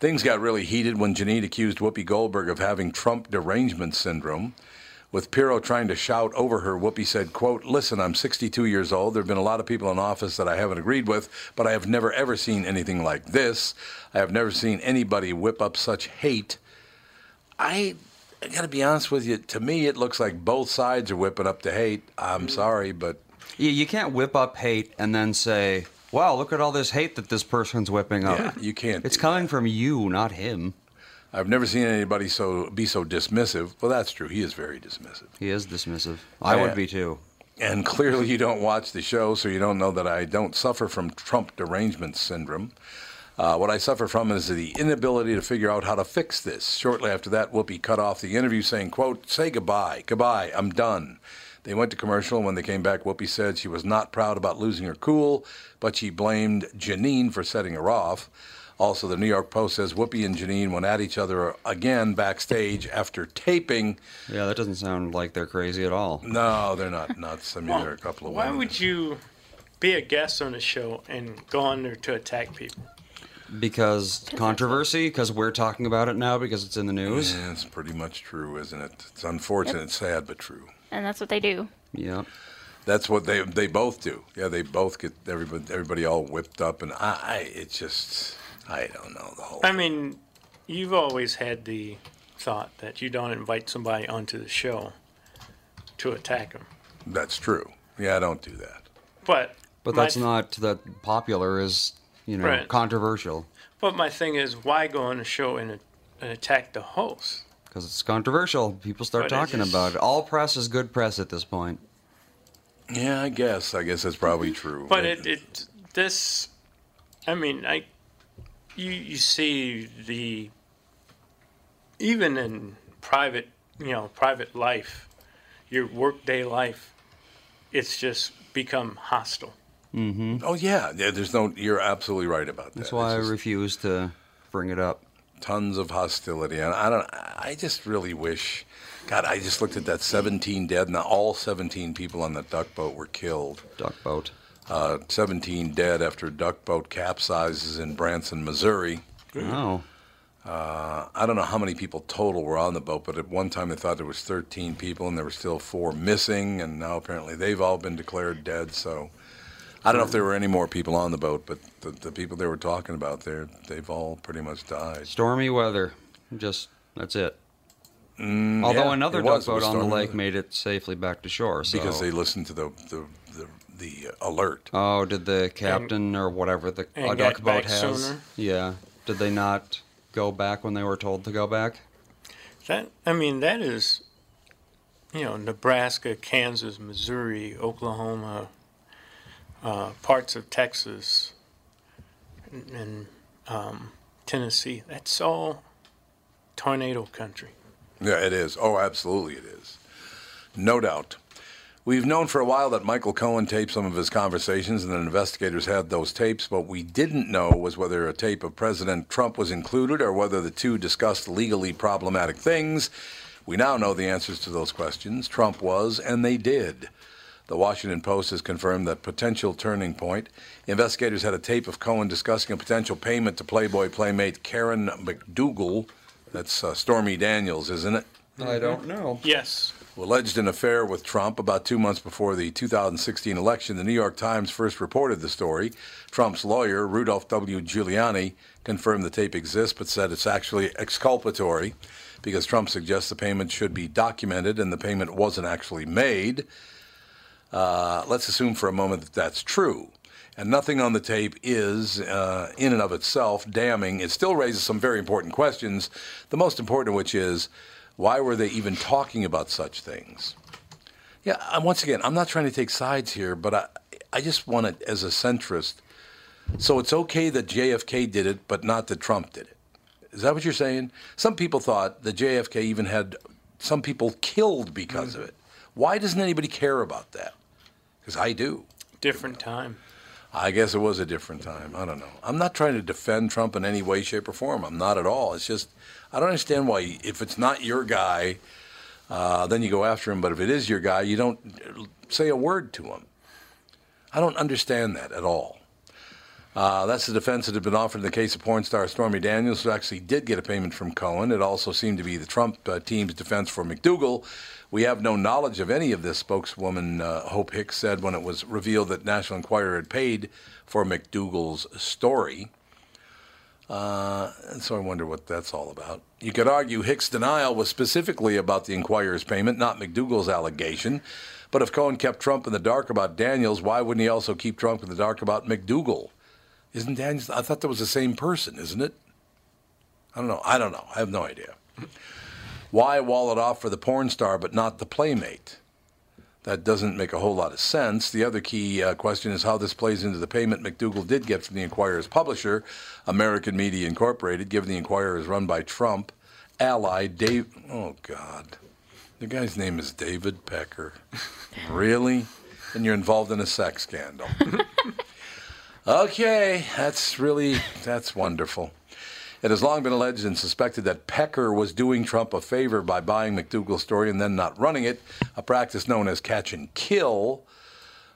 Things 0.00 0.24
got 0.24 0.40
really 0.40 0.64
heated 0.64 0.98
when 0.98 1.14
Jeanine 1.14 1.44
accused 1.44 1.78
Whoopi 1.78 2.04
Goldberg 2.04 2.48
of 2.48 2.58
having 2.58 2.90
Trump 2.90 3.30
derangement 3.30 3.94
syndrome. 3.94 4.56
With 5.12 5.32
Pirro 5.32 5.58
trying 5.58 5.88
to 5.88 5.96
shout 5.96 6.32
over 6.34 6.60
her, 6.60 6.78
Whoopi 6.78 7.04
said, 7.04 7.32
quote, 7.32 7.64
Listen, 7.64 8.00
I'm 8.00 8.14
62 8.14 8.64
years 8.66 8.92
old. 8.92 9.14
There 9.14 9.20
have 9.20 9.26
been 9.28 9.36
a 9.36 9.42
lot 9.42 9.58
of 9.58 9.66
people 9.66 9.90
in 9.90 9.98
office 9.98 10.36
that 10.36 10.46
I 10.46 10.56
haven't 10.56 10.78
agreed 10.78 11.08
with, 11.08 11.28
but 11.56 11.66
I 11.66 11.72
have 11.72 11.88
never, 11.88 12.12
ever 12.12 12.36
seen 12.36 12.64
anything 12.64 13.02
like 13.02 13.26
this. 13.26 13.74
I 14.14 14.18
have 14.18 14.30
never 14.30 14.52
seen 14.52 14.78
anybody 14.80 15.32
whip 15.32 15.60
up 15.60 15.76
such 15.76 16.06
hate. 16.06 16.58
I, 17.58 17.96
I 18.40 18.48
got 18.48 18.62
to 18.62 18.68
be 18.68 18.84
honest 18.84 19.10
with 19.10 19.26
you. 19.26 19.38
To 19.38 19.58
me, 19.58 19.86
it 19.86 19.96
looks 19.96 20.20
like 20.20 20.44
both 20.44 20.70
sides 20.70 21.10
are 21.10 21.16
whipping 21.16 21.46
up 21.46 21.62
the 21.62 21.72
hate. 21.72 22.04
I'm 22.16 22.48
sorry, 22.48 22.92
but 22.92 23.20
Yeah, 23.58 23.70
you 23.72 23.86
can't 23.86 24.12
whip 24.12 24.36
up 24.36 24.56
hate 24.58 24.94
and 24.96 25.12
then 25.12 25.34
say, 25.34 25.86
wow, 26.12 26.36
look 26.36 26.52
at 26.52 26.60
all 26.60 26.70
this 26.72 26.90
hate 26.90 27.16
that 27.16 27.28
this 27.28 27.42
person's 27.42 27.90
whipping 27.90 28.24
up. 28.24 28.38
yeah, 28.38 28.52
you 28.60 28.74
can't. 28.74 29.04
It's 29.04 29.16
coming 29.16 29.48
from 29.48 29.66
you, 29.66 30.08
not 30.08 30.32
him. 30.32 30.74
I've 31.32 31.48
never 31.48 31.66
seen 31.66 31.86
anybody 31.86 32.28
so 32.28 32.70
be 32.70 32.86
so 32.86 33.04
dismissive. 33.04 33.74
Well, 33.80 33.90
that's 33.90 34.12
true. 34.12 34.28
He 34.28 34.40
is 34.42 34.52
very 34.54 34.80
dismissive. 34.80 35.28
He 35.38 35.50
is 35.50 35.66
dismissive. 35.66 36.18
I 36.42 36.56
Yeah. 36.56 36.62
would 36.62 36.74
be 36.74 36.86
too. 36.86 37.18
And 37.58 37.84
clearly, 37.84 38.26
you 38.26 38.38
don't 38.38 38.62
watch 38.62 38.92
the 38.92 39.02
show, 39.02 39.34
so 39.34 39.48
you 39.48 39.58
don't 39.58 39.78
know 39.78 39.90
that 39.92 40.06
I 40.06 40.24
don't 40.24 40.56
suffer 40.56 40.88
from 40.88 41.10
Trump 41.10 41.54
derangement 41.56 42.16
syndrome. 42.16 42.72
Uh, 43.38 43.56
what 43.56 43.70
I 43.70 43.78
suffer 43.78 44.08
from 44.08 44.32
is 44.32 44.48
the 44.48 44.74
inability 44.78 45.34
to 45.34 45.42
figure 45.42 45.70
out 45.70 45.84
how 45.84 45.94
to 45.94 46.04
fix 46.04 46.40
this. 46.40 46.76
Shortly 46.76 47.10
after 47.10 47.30
that, 47.30 47.52
Whoopi 47.52 47.80
cut 47.80 47.98
off 47.98 48.20
the 48.20 48.34
interview 48.36 48.60
saying, 48.62 48.90
quote, 48.90 49.28
say 49.30 49.50
goodbye, 49.50 50.04
goodbye, 50.06 50.50
I'm 50.54 50.70
done. 50.70 51.18
They 51.64 51.74
went 51.74 51.90
to 51.90 51.96
commercial, 51.96 52.38
and 52.38 52.46
when 52.46 52.54
they 52.54 52.62
came 52.62 52.82
back, 52.82 53.04
Whoopi 53.04 53.28
said 53.28 53.56
she 53.58 53.68
was 53.68 53.84
not 53.84 54.12
proud 54.12 54.36
about 54.38 54.58
losing 54.58 54.86
her 54.86 54.94
cool, 54.94 55.44
but 55.80 55.96
she 55.96 56.08
blamed 56.10 56.66
Jeanine 56.76 57.30
for 57.32 57.44
setting 57.44 57.74
her 57.74 57.90
off. 57.90 58.30
Also, 58.80 59.06
the 59.06 59.16
New 59.18 59.26
York 59.26 59.50
Post 59.50 59.76
says 59.76 59.92
Whoopi 59.92 60.24
and 60.24 60.34
Jeanine 60.34 60.70
went 60.72 60.86
at 60.86 61.02
each 61.02 61.18
other 61.18 61.54
again 61.66 62.14
backstage 62.14 62.88
after 62.88 63.26
taping. 63.26 63.98
Yeah, 64.32 64.46
that 64.46 64.56
doesn't 64.56 64.76
sound 64.76 65.14
like 65.14 65.34
they're 65.34 65.44
crazy 65.46 65.84
at 65.84 65.92
all. 65.92 66.22
No, 66.24 66.74
they're 66.76 66.88
not 66.88 67.18
nuts. 67.18 67.58
I 67.58 67.60
mean, 67.60 67.78
they're 67.78 67.92
a 67.92 67.98
couple 67.98 68.28
of 68.28 68.32
Why 68.32 68.46
women. 68.46 68.58
would 68.60 68.80
you 68.80 69.18
be 69.80 69.92
a 69.92 70.00
guest 70.00 70.40
on 70.40 70.54
a 70.54 70.60
show 70.60 71.02
and 71.08 71.46
go 71.50 71.60
on 71.60 71.82
there 71.82 71.94
to 71.94 72.14
attack 72.14 72.56
people? 72.56 72.82
Because 73.58 74.24
controversy, 74.34 75.08
because 75.08 75.30
we're 75.30 75.50
talking 75.50 75.84
about 75.84 76.08
it 76.08 76.16
now 76.16 76.38
because 76.38 76.64
it's 76.64 76.78
in 76.78 76.86
the 76.86 76.94
news. 76.94 77.34
Yeah, 77.34 77.52
it's 77.52 77.66
pretty 77.66 77.92
much 77.92 78.22
true, 78.22 78.56
isn't 78.56 78.80
it? 78.80 79.04
It's 79.10 79.24
unfortunate, 79.24 79.82
it's 79.82 79.96
sad, 79.96 80.26
but 80.26 80.38
true. 80.38 80.68
And 80.90 81.04
that's 81.04 81.20
what 81.20 81.28
they 81.28 81.40
do. 81.40 81.68
Yep. 81.92 82.24
That's 82.86 83.10
what 83.10 83.26
they 83.26 83.42
they 83.42 83.66
both 83.66 84.00
do. 84.00 84.24
Yeah, 84.34 84.48
they 84.48 84.62
both 84.62 84.98
get 84.98 85.12
everybody 85.28 85.64
everybody 85.70 86.06
all 86.06 86.24
whipped 86.24 86.62
up, 86.62 86.80
and 86.80 86.92
I, 86.92 87.18
I 87.22 87.50
it's 87.54 87.78
just 87.78 88.38
I 88.68 88.88
don't 88.92 89.14
know 89.14 89.32
the 89.36 89.42
whole. 89.42 89.60
I 89.64 89.72
mean, 89.72 90.18
you've 90.66 90.92
always 90.92 91.34
had 91.36 91.64
the 91.64 91.96
thought 92.38 92.76
that 92.78 93.02
you 93.02 93.10
don't 93.10 93.32
invite 93.32 93.68
somebody 93.68 94.06
onto 94.08 94.38
the 94.38 94.48
show 94.48 94.92
to 95.98 96.12
attack 96.12 96.52
them. 96.52 96.66
That's 97.06 97.36
true. 97.38 97.70
Yeah, 97.98 98.16
I 98.16 98.18
don't 98.20 98.40
do 98.40 98.52
that. 98.52 98.82
But 99.26 99.56
But 99.84 99.94
my 99.94 100.02
that's 100.04 100.16
not 100.16 100.52
that 100.52 101.02
popular 101.02 101.58
as, 101.60 101.92
you 102.26 102.38
know, 102.38 102.44
Right. 102.46 102.68
controversial. 102.68 103.46
But 103.80 103.96
my 103.96 104.08
thing 104.10 104.34
is, 104.36 104.56
why 104.56 104.86
go 104.86 105.02
on 105.02 105.18
the 105.18 105.24
show 105.24 105.56
and, 105.56 105.80
and 106.20 106.30
attack 106.30 106.72
the 106.72 106.82
host? 106.82 107.42
Because 107.64 107.84
it's 107.84 108.02
controversial. 108.02 108.72
People 108.72 109.06
start 109.06 109.24
But 109.24 109.28
talking 109.30 109.58
just- 109.60 109.70
about 109.70 109.92
it. 109.92 109.98
All 109.98 110.22
press 110.22 110.56
is 110.56 110.68
good 110.68 110.92
press 110.92 111.18
at 111.18 111.28
this 111.28 111.44
point. 111.44 111.78
Yeah, 112.92 113.22
I 113.22 113.28
guess. 113.28 113.74
I 113.74 113.82
guess 113.84 114.02
that's 114.02 114.16
probably 114.16 114.50
true. 114.52 114.86
But 114.88 115.04
it, 115.04 115.26
it 115.26 115.66
this, 115.94 116.48
I 117.26 117.34
mean, 117.34 117.64
I, 117.64 117.84
you 118.80 118.92
you 118.92 119.16
see 119.16 119.88
the, 120.06 120.50
even 121.98 122.36
in 122.36 122.76
private, 123.00 123.48
you 123.78 123.92
know, 123.92 124.10
private 124.14 124.54
life, 124.54 125.08
your 125.68 125.86
workday 125.86 126.44
life, 126.44 126.94
it's 127.72 127.98
just 127.98 128.32
become 128.52 128.96
hostile. 128.96 129.54
Mm-hmm. 129.94 130.38
oh 130.44 130.54
yeah, 130.54 130.92
yeah. 130.96 131.10
There's 131.10 131.34
no. 131.34 131.52
You're 131.56 131.80
absolutely 131.80 132.28
right 132.28 132.48
about 132.48 132.72
that. 132.72 132.78
That's 132.78 132.92
why 132.92 133.12
I 133.12 133.16
It's 133.16 133.22
just 133.22 133.30
refuse 133.30 133.76
to 133.78 134.12
bring 134.52 134.70
it 134.70 134.78
up. 134.78 135.02
tons 135.40 135.78
of 135.78 135.90
hostility, 135.90 136.58
and 136.58 136.72
I 136.72 136.88
don't. 136.90 137.08
I 137.12 137.56
just 137.58 137.86
really 137.86 138.14
wish. 138.14 138.64
God, 139.08 139.24
I 139.24 139.38
just 139.40 139.60
looked 139.60 139.76
at 139.76 139.86
that 139.86 140.00
17 140.00 140.68
dead, 140.68 140.86
and 140.86 140.96
all 140.96 141.34
17 141.34 141.94
people 141.94 142.22
on 142.22 142.34
that 142.34 142.50
duck 142.50 142.72
boat 142.76 142.94
were 142.94 143.06
killed. 143.06 143.62
Duck 143.76 143.94
boat. 144.04 144.30
Uh, 144.70 144.98
17 145.08 145.72
dead 145.72 146.00
after 146.00 146.26
a 146.26 146.30
duck 146.30 146.64
boat 146.64 146.88
capsizes 146.90 147.80
in 147.80 147.94
Branson, 147.94 148.44
Missouri. 148.44 149.00
Oh. 149.36 149.82
Uh, 150.44 151.08
I 151.14 151.26
don't 151.26 151.36
know 151.36 151.42
how 151.42 151.58
many 151.58 151.74
people 151.74 152.04
total 152.06 152.44
were 152.44 152.56
on 152.56 152.72
the 152.74 152.80
boat, 152.80 153.04
but 153.04 153.18
at 153.18 153.28
one 153.28 153.50
time 153.50 153.68
they 153.68 153.74
thought 153.74 153.96
there 153.96 154.06
was 154.06 154.22
13 154.22 154.74
people, 154.76 155.08
and 155.08 155.18
there 155.18 155.24
were 155.24 155.30
still 155.30 155.58
four 155.58 155.92
missing, 155.92 156.60
and 156.60 156.78
now 156.78 156.96
apparently 156.96 157.34
they've 157.34 157.60
all 157.60 157.78
been 157.78 157.96
declared 157.96 158.44
dead. 158.44 158.72
So 158.72 159.10
I 159.84 159.92
don't 159.92 160.00
know 160.00 160.06
if 160.06 160.12
there 160.12 160.24
were 160.24 160.34
any 160.34 160.46
more 160.46 160.68
people 160.68 160.94
on 160.94 161.10
the 161.10 161.18
boat, 161.18 161.44
but 161.46 161.58
the, 161.80 161.90
the 161.90 162.12
people 162.12 162.36
they 162.36 162.46
were 162.46 162.56
talking 162.56 162.94
about 162.94 163.20
there, 163.20 163.48
they've 163.68 163.90
all 163.90 164.16
pretty 164.22 164.40
much 164.40 164.66
died. 164.66 165.06
Stormy 165.06 165.50
weather. 165.50 165.92
Just, 166.36 166.68
that's 166.96 167.16
it. 167.16 167.36
Although 168.18 168.26
Mm, 168.26 168.74
yeah, 168.74 168.92
another 168.92 169.22
duck 169.22 169.46
was. 169.46 169.46
Boat 169.46 169.62
on 169.62 169.78
the 169.78 169.84
lake 169.84 170.08
weather. 170.10 170.16
made 170.16 170.34
it 170.34 170.52
safely 170.52 170.94
back 170.94 171.22
to 171.22 171.28
shore. 171.28 171.64
So. 171.64 171.78
because 171.78 172.00
they 172.00 172.10
listened 172.10 172.46
to 172.46 172.52
the 172.52 172.70
the, 172.90 173.06
the, 173.80 173.88
the 173.88 174.14
alert. 174.20 174.70
Oh, 174.72 175.04
did 175.04 175.26
the 175.26 175.50
captain 175.54 176.14
or 176.14 176.30
whatever 176.30 176.70
the 176.70 176.86
and 176.94 177.18
duck 177.18 177.36
got 177.36 177.44
boat 177.44 177.62
back 177.62 177.64
has? 177.64 177.80
sooner? 178.04 178.20
Yeah. 178.36 178.74
Did 179.06 179.18
they 179.18 179.30
not 179.30 179.80
go 180.12 180.30
back 180.30 180.62
when 180.62 180.74
they 180.74 180.82
were 180.82 180.96
told 180.96 181.24
to 181.24 181.32
go 181.32 181.46
back? 181.46 181.80
That 182.66 182.90
I 183.04 183.12
mean, 183.12 183.40
that 183.40 183.60
is, 183.60 184.02
you 185.12 185.24
know, 185.24 185.36
Nebraska, 185.36 186.14
Kansas, 186.14 186.78
Missouri, 186.78 187.56
Oklahoma, 187.56 188.48
uh, 189.64 189.90
parts 190.02 190.36
of 190.36 190.50
Texas, 190.50 191.32
and, 192.52 192.70
and 192.70 193.06
um, 193.48 193.92
Tennessee. 194.26 194.82
That's 194.86 195.20
all 195.20 195.62
tornado 196.54 197.06
country. 197.06 197.50
Yeah, 198.00 198.18
it 198.20 198.32
is. 198.32 198.56
Oh, 198.60 198.78
absolutely, 198.78 199.34
it 199.34 199.44
is. 199.44 199.78
No 200.56 200.80
doubt. 200.80 201.16
We've 201.86 202.04
known 202.04 202.26
for 202.26 202.42
a 202.42 202.44
while 202.44 202.68
that 202.70 202.84
Michael 202.84 203.14
Cohen 203.14 203.46
taped 203.46 203.72
some 203.72 203.86
of 203.86 203.94
his 203.94 204.10
conversations 204.10 204.84
and 204.84 204.92
that 204.92 204.98
investigators 204.98 205.64
had 205.64 205.88
those 205.88 206.12
tapes. 206.12 206.50
What 206.50 206.66
we 206.66 206.82
didn't 206.82 207.30
know 207.30 207.48
was 207.50 207.78
whether 207.78 208.06
a 208.06 208.12
tape 208.12 208.44
of 208.44 208.54
President 208.54 209.08
Trump 209.08 209.38
was 209.38 209.50
included 209.50 210.02
or 210.02 210.12
whether 210.12 210.42
the 210.42 210.50
two 210.50 210.76
discussed 210.76 211.26
legally 211.26 211.72
problematic 211.72 212.36
things. 212.36 212.90
We 213.46 213.56
now 213.56 213.78
know 213.78 213.94
the 213.94 214.06
answers 214.06 214.40
to 214.40 214.50
those 214.50 214.72
questions. 214.72 215.26
Trump 215.26 215.62
was, 215.62 215.98
and 215.98 216.22
they 216.22 216.36
did. 216.36 216.90
The 217.46 217.56
Washington 217.56 218.02
Post 218.02 218.28
has 218.30 218.42
confirmed 218.42 218.86
that 218.86 219.02
potential 219.02 219.54
turning 219.54 219.94
point. 219.94 220.28
Investigators 220.66 221.22
had 221.22 221.32
a 221.32 221.38
tape 221.38 221.66
of 221.66 221.80
Cohen 221.80 222.08
discussing 222.08 222.52
a 222.52 222.58
potential 222.58 222.94
payment 222.94 223.38
to 223.38 223.44
Playboy 223.44 223.88
playmate 223.88 224.42
Karen 224.42 224.88
McDougal. 224.88 225.88
That's 226.30 226.62
uh, 226.62 226.74
Stormy 226.74 227.16
Daniels, 227.16 227.70
isn't 227.70 227.96
it? 227.96 228.06
I 228.40 228.58
don't 228.58 228.86
know. 228.86 229.18
Yes, 229.24 229.72
who 229.78 229.79
alleged 230.02 230.38
an 230.38 230.48
affair 230.48 230.84
with 230.84 231.04
Trump 231.04 231.38
about 231.38 231.64
two 231.64 231.78
months 231.78 232.00
before 232.00 232.34
the 232.34 232.50
2016 232.50 233.36
election. 233.36 233.76
The 233.76 233.84
New 233.84 233.92
York 233.92 234.16
Times 234.16 234.50
first 234.50 234.80
reported 234.80 235.20
the 235.20 235.28
story. 235.28 235.72
Trump's 236.10 236.44
lawyer, 236.44 236.86
Rudolph 236.86 237.28
W. 237.28 237.60
Giuliani, 237.60 238.32
confirmed 238.64 239.04
the 239.04 239.10
tape 239.10 239.34
exists, 239.34 239.76
but 239.76 239.88
said 239.88 240.12
it's 240.12 240.26
actually 240.26 240.70
exculpatory 240.76 241.74
because 242.22 242.46
Trump 242.46 242.68
suggests 242.68 243.08
the 243.08 243.16
payment 243.16 243.50
should 243.50 243.74
be 243.74 243.88
documented 243.88 244.58
and 244.58 244.72
the 244.72 244.78
payment 244.78 245.14
wasn't 245.14 245.46
actually 245.46 245.86
made. 245.86 246.46
Uh, 247.52 248.04
let's 248.06 248.28
assume 248.28 248.54
for 248.54 248.68
a 248.68 248.72
moment 248.72 249.02
that 249.02 249.12
that's 249.12 249.42
true. 249.42 249.88
And 250.36 250.50
nothing 250.50 250.80
on 250.80 250.92
the 250.92 251.00
tape 251.00 251.34
is, 251.42 252.00
uh, 252.00 252.52
in 252.56 252.72
and 252.72 252.80
of 252.80 252.92
itself, 252.92 253.48
damning. 253.50 254.00
It 254.00 254.10
still 254.10 254.36
raises 254.36 254.62
some 254.62 254.78
very 254.78 254.98
important 254.98 255.34
questions, 255.34 255.90
the 256.30 256.36
most 256.36 256.58
important 256.58 256.88
of 256.88 256.94
which 256.94 257.14
is 257.14 257.48
why 258.00 258.18
were 258.18 258.34
they 258.34 258.48
even 258.48 258.76
talking 258.76 259.26
about 259.26 259.50
such 259.50 259.82
things? 259.82 260.34
Yeah, 261.22 261.36
and 261.52 261.62
once 261.62 261.82
again, 261.82 262.00
I'm 262.02 262.14
not 262.14 262.28
trying 262.28 262.46
to 262.46 262.50
take 262.50 262.70
sides 262.70 263.12
here, 263.12 263.36
but 263.36 263.52
I, 263.52 263.66
I 264.10 264.22
just 264.22 264.48
want 264.48 264.66
it 264.68 264.80
as 264.86 265.04
a 265.04 265.08
centrist. 265.08 265.74
So 266.56 266.78
it's 266.78 266.94
okay 266.94 267.28
that 267.28 267.46
JFK 267.46 268.10
did 268.10 268.24
it, 268.26 268.48
but 268.48 268.64
not 268.64 268.86
that 268.86 269.00
Trump 269.00 269.34
did 269.34 269.48
it. 269.48 269.56
Is 270.12 270.22
that 270.22 270.32
what 270.32 270.44
you're 270.44 270.54
saying? 270.54 270.92
Some 271.16 271.36
people 271.36 271.60
thought 271.60 272.02
that 272.02 272.16
JFK 272.16 272.62
even 272.62 272.86
had 272.86 273.16
some 273.58 273.82
people 273.82 274.14
killed 274.22 274.72
because 274.72 275.14
of 275.14 275.20
hmm. 275.20 275.28
it. 275.28 275.34
Why 275.74 275.98
doesn't 275.98 276.20
anybody 276.20 276.48
care 276.48 276.80
about 276.80 277.12
that? 277.12 277.34
Because 278.00 278.16
I 278.16 278.32
do. 278.32 278.64
Different 279.02 279.38
time. 279.38 279.76
I 280.32 280.52
guess 280.52 280.74
it 280.74 280.78
was 280.78 281.00
a 281.00 281.06
different 281.06 281.42
time. 281.42 281.74
I 281.76 281.84
don't 281.84 281.98
know. 281.98 282.06
I'm 282.22 282.38
not 282.38 282.54
trying 282.54 282.74
to 282.74 282.82
defend 282.82 283.30
Trump 283.30 283.56
in 283.56 283.64
any 283.64 283.82
way, 283.82 284.02
shape, 284.02 284.26
or 284.26 284.32
form. 284.32 284.64
I'm 284.64 284.78
not 284.78 284.96
at 284.96 285.06
all. 285.06 285.34
It's 285.34 285.46
just 285.46 285.68
I 286.12 286.18
don't 286.18 286.28
understand 286.28 286.66
why 286.66 286.98
if 287.04 287.22
it's 287.22 287.38
not 287.38 287.64
your 287.64 287.84
guy, 287.84 288.38
uh, 289.08 289.46
then 289.46 289.62
you 289.62 289.70
go 289.70 289.84
after 289.84 290.10
him. 290.10 290.20
But 290.20 290.32
if 290.32 290.40
it 290.40 290.50
is 290.50 290.68
your 290.68 290.80
guy, 290.80 291.02
you 291.02 291.16
don't 291.16 291.38
say 292.08 292.28
a 292.28 292.36
word 292.36 292.72
to 292.74 292.84
him. 292.84 293.06
I 294.12 294.20
don't 294.20 294.36
understand 294.36 294.96
that 294.96 295.12
at 295.12 295.22
all. 295.22 295.58
Uh, 296.56 296.84
that's 296.86 297.06
the 297.06 297.12
defense 297.12 297.46
that 297.46 297.54
had 297.54 297.62
been 297.62 297.76
offered 297.76 297.98
in 297.98 298.04
the 298.04 298.10
case 298.10 298.34
of 298.34 298.42
porn 298.42 298.64
star 298.64 298.88
Stormy 298.88 299.20
Daniels, 299.20 299.62
who 299.62 299.70
actually 299.70 300.00
did 300.00 300.24
get 300.24 300.38
a 300.38 300.42
payment 300.42 300.74
from 300.74 300.92
Cohen. 300.92 301.30
It 301.30 301.40
also 301.40 301.70
seemed 301.70 301.98
to 301.98 302.04
be 302.04 302.16
the 302.16 302.26
Trump 302.26 302.68
uh, 302.68 302.80
team's 302.80 303.14
defense 303.14 303.48
for 303.48 303.64
McDougal. 303.64 304.24
We 304.72 304.82
have 304.82 305.00
no 305.00 305.14
knowledge 305.14 305.60
of 305.60 305.70
any 305.70 305.92
of 305.92 306.02
this, 306.02 306.18
spokeswoman 306.18 307.00
uh, 307.00 307.20
Hope 307.20 307.52
Hicks 307.52 307.76
said 307.76 308.02
when 308.02 308.14
it 308.14 308.22
was 308.22 308.44
revealed 308.44 308.88
that 308.88 309.04
National 309.04 309.36
Enquirer 309.36 309.76
had 309.76 309.90
paid 309.90 310.28
for 310.66 310.84
McDougal's 310.84 311.66
story. 311.80 312.48
Uh, 313.70 314.32
and 314.48 314.60
so 314.60 314.74
I 314.74 314.80
wonder 314.80 315.06
what 315.06 315.28
that's 315.28 315.54
all 315.54 315.70
about. 315.70 316.02
You 316.20 316.32
could 316.32 316.48
argue 316.48 316.82
Hicks' 316.82 317.08
denial 317.08 317.54
was 317.54 317.68
specifically 317.68 318.36
about 318.36 318.64
the 318.64 318.74
Enquirer's 318.74 319.22
payment, 319.22 319.58
not 319.58 319.78
McDougal's 319.78 320.28
allegation. 320.28 321.02
But 321.52 321.62
if 321.62 321.70
Cohen 321.70 321.96
kept 321.96 322.18
Trump 322.18 322.48
in 322.48 322.52
the 322.52 322.58
dark 322.58 322.90
about 322.90 323.16
Daniels, 323.16 323.62
why 323.62 323.80
wouldn't 323.80 324.02
he 324.02 324.08
also 324.08 324.34
keep 324.34 324.58
Trump 324.58 324.82
in 324.82 324.88
the 324.88 324.96
dark 324.96 325.22
about 325.22 325.46
McDougal? 325.46 326.10
Isn't 326.74 326.96
Daniels? 326.96 327.30
I 327.30 327.42
thought 327.42 327.60
that 327.60 327.68
was 327.68 327.78
the 327.78 327.86
same 327.86 328.14
person, 328.14 328.58
isn't 328.58 328.80
it? 328.80 328.94
I 330.16 330.18
don't 330.18 330.28
know. 330.28 330.42
I 330.44 330.58
don't 330.58 330.72
know. 330.72 330.86
I 330.94 330.98
have 330.98 331.10
no 331.10 331.22
idea. 331.22 331.54
Why 332.72 332.98
wall 332.98 333.30
it 333.30 333.38
off 333.38 333.60
for 333.60 333.68
the 333.68 333.78
porn 333.78 334.10
star 334.10 334.36
but 334.36 334.52
not 334.52 334.78
the 334.78 334.86
playmate? 334.86 335.58
That 336.44 336.64
doesn't 336.64 336.96
make 336.96 337.12
a 337.12 337.18
whole 337.18 337.34
lot 337.34 337.52
of 337.52 337.60
sense. 337.60 338.10
The 338.10 338.24
other 338.24 338.40
key 338.40 338.82
uh, 338.82 338.94
question 338.94 339.30
is 339.30 339.42
how 339.42 339.58
this 339.58 339.74
plays 339.74 340.04
into 340.04 340.18
the 340.18 340.26
payment 340.26 340.62
McDougal 340.62 341.06
did 341.06 341.26
get 341.26 341.44
from 341.44 341.56
the 341.56 341.62
Enquirer's 341.62 342.06
publisher, 342.06 342.64
American 343.06 343.56
Media 343.56 343.86
Incorporated, 343.86 344.48
given 344.48 344.70
the 344.70 344.78
Enquirer 344.78 345.18
is 345.18 345.26
run 345.26 345.46
by 345.46 345.62
Trump 345.62 346.12
ally 346.60 347.06
Dave. 347.06 347.46
Oh 347.70 347.96
God, 348.02 348.58
the 349.18 349.26
guy's 349.26 349.56
name 349.56 349.78
is 349.78 349.92
David 349.92 350.44
Pecker. 350.46 350.92
really? 351.70 352.26
And 352.74 352.84
you're 352.84 352.94
involved 352.94 353.32
in 353.32 353.40
a 353.40 353.46
sex 353.46 353.82
scandal. 353.82 354.28
okay, 355.86 356.64
that's 356.76 357.18
really 357.18 357.56
that's 357.82 358.14
wonderful. 358.14 358.70
It 359.42 359.50
has 359.50 359.62
long 359.62 359.82
been 359.82 359.92
alleged 359.92 360.26
and 360.26 360.36
suspected 360.36 360.84
that 360.84 361.06
Pecker 361.06 361.52
was 361.52 361.72
doing 361.72 362.04
Trump 362.04 362.34
a 362.34 362.42
favor 362.42 362.82
by 362.82 363.00
buying 363.00 363.34
McDougal's 363.34 363.82
story 363.82 364.10
and 364.10 364.20
then 364.20 364.36
not 364.36 364.58
running 364.58 364.84
it, 364.84 365.00
a 365.34 365.42
practice 365.42 365.88
known 365.88 366.08
as 366.08 366.20
catch 366.20 366.52
and 366.52 366.72
kill. 366.74 367.44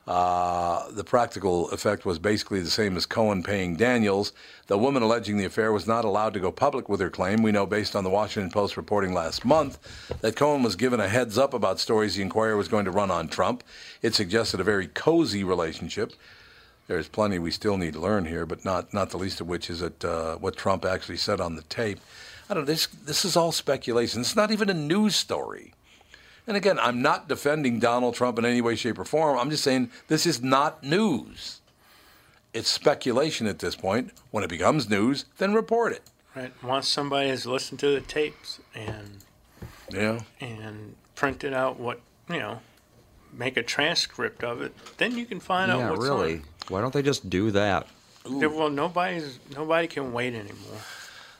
Uh, 0.06 0.90
the 0.90 1.02
practical 1.02 1.70
effect 1.70 2.04
was 2.04 2.18
basically 2.18 2.60
the 2.60 2.70
same 2.70 2.94
as 2.94 3.06
Cohen 3.06 3.42
paying 3.42 3.74
Daniels. 3.74 4.34
The 4.66 4.76
woman 4.76 5.02
alleging 5.02 5.38
the 5.38 5.46
affair 5.46 5.72
was 5.72 5.86
not 5.86 6.04
allowed 6.04 6.34
to 6.34 6.40
go 6.40 6.52
public 6.52 6.90
with 6.90 7.00
her 7.00 7.08
claim. 7.08 7.42
We 7.42 7.52
know, 7.52 7.64
based 7.64 7.96
on 7.96 8.04
the 8.04 8.10
Washington 8.10 8.50
Post 8.50 8.76
reporting 8.76 9.14
last 9.14 9.46
month, 9.46 9.78
that 10.20 10.36
Cohen 10.36 10.62
was 10.62 10.76
given 10.76 11.00
a 11.00 11.08
heads 11.08 11.38
up 11.38 11.54
about 11.54 11.80
stories 11.80 12.16
the 12.16 12.22
Enquirer 12.22 12.58
was 12.58 12.68
going 12.68 12.84
to 12.84 12.90
run 12.90 13.10
on 13.10 13.28
Trump. 13.28 13.64
It 14.02 14.14
suggested 14.14 14.60
a 14.60 14.64
very 14.64 14.88
cozy 14.88 15.42
relationship. 15.42 16.12
There's 16.86 17.08
plenty 17.08 17.38
we 17.38 17.50
still 17.50 17.78
need 17.78 17.94
to 17.94 18.00
learn 18.00 18.26
here, 18.26 18.44
but 18.44 18.64
not 18.64 18.92
not 18.92 19.10
the 19.10 19.16
least 19.16 19.40
of 19.40 19.48
which 19.48 19.70
is 19.70 19.80
that 19.80 20.04
uh, 20.04 20.36
what 20.36 20.56
Trump 20.56 20.84
actually 20.84 21.16
said 21.16 21.40
on 21.40 21.56
the 21.56 21.62
tape. 21.62 21.98
I 22.48 22.54
don't 22.54 22.64
know. 22.64 22.66
This 22.66 22.86
this 22.86 23.24
is 23.24 23.36
all 23.36 23.52
speculation. 23.52 24.20
It's 24.20 24.36
not 24.36 24.50
even 24.50 24.68
a 24.68 24.74
news 24.74 25.16
story. 25.16 25.72
And 26.46 26.58
again, 26.58 26.78
I'm 26.78 27.00
not 27.00 27.26
defending 27.26 27.78
Donald 27.78 28.14
Trump 28.14 28.38
in 28.38 28.44
any 28.44 28.60
way, 28.60 28.76
shape, 28.76 28.98
or 28.98 29.04
form. 29.06 29.38
I'm 29.38 29.48
just 29.48 29.64
saying 29.64 29.90
this 30.08 30.26
is 30.26 30.42
not 30.42 30.82
news. 30.84 31.60
It's 32.52 32.68
speculation 32.68 33.46
at 33.46 33.60
this 33.60 33.74
point. 33.74 34.10
When 34.30 34.44
it 34.44 34.50
becomes 34.50 34.88
news, 34.88 35.24
then 35.38 35.54
report 35.54 35.92
it. 35.94 36.02
Right. 36.36 36.52
Once 36.62 36.86
somebody 36.86 37.30
has 37.30 37.46
listened 37.46 37.80
to 37.80 37.88
the 37.94 38.00
tapes 38.02 38.60
and 38.74 39.24
Yeah. 39.90 40.20
and 40.38 40.96
printed 41.14 41.54
out 41.54 41.80
what 41.80 42.00
you 42.28 42.38
know, 42.38 42.60
make 43.32 43.56
a 43.56 43.62
transcript 43.62 44.44
of 44.44 44.60
it, 44.60 44.74
then 44.98 45.16
you 45.16 45.24
can 45.26 45.40
find 45.40 45.70
out 45.70 45.78
yeah, 45.78 45.90
what's 45.90 46.02
really. 46.02 46.42
Why 46.68 46.80
don't 46.80 46.92
they 46.94 47.02
just 47.02 47.28
do 47.28 47.50
that? 47.52 47.86
on. 48.26 48.40
Yeah, 48.40 48.46
Well, 48.48 48.70
nobody's 48.70 49.38
nobody 49.54 49.86
can 49.86 50.12
wait 50.12 50.34
anymore. 50.34 50.78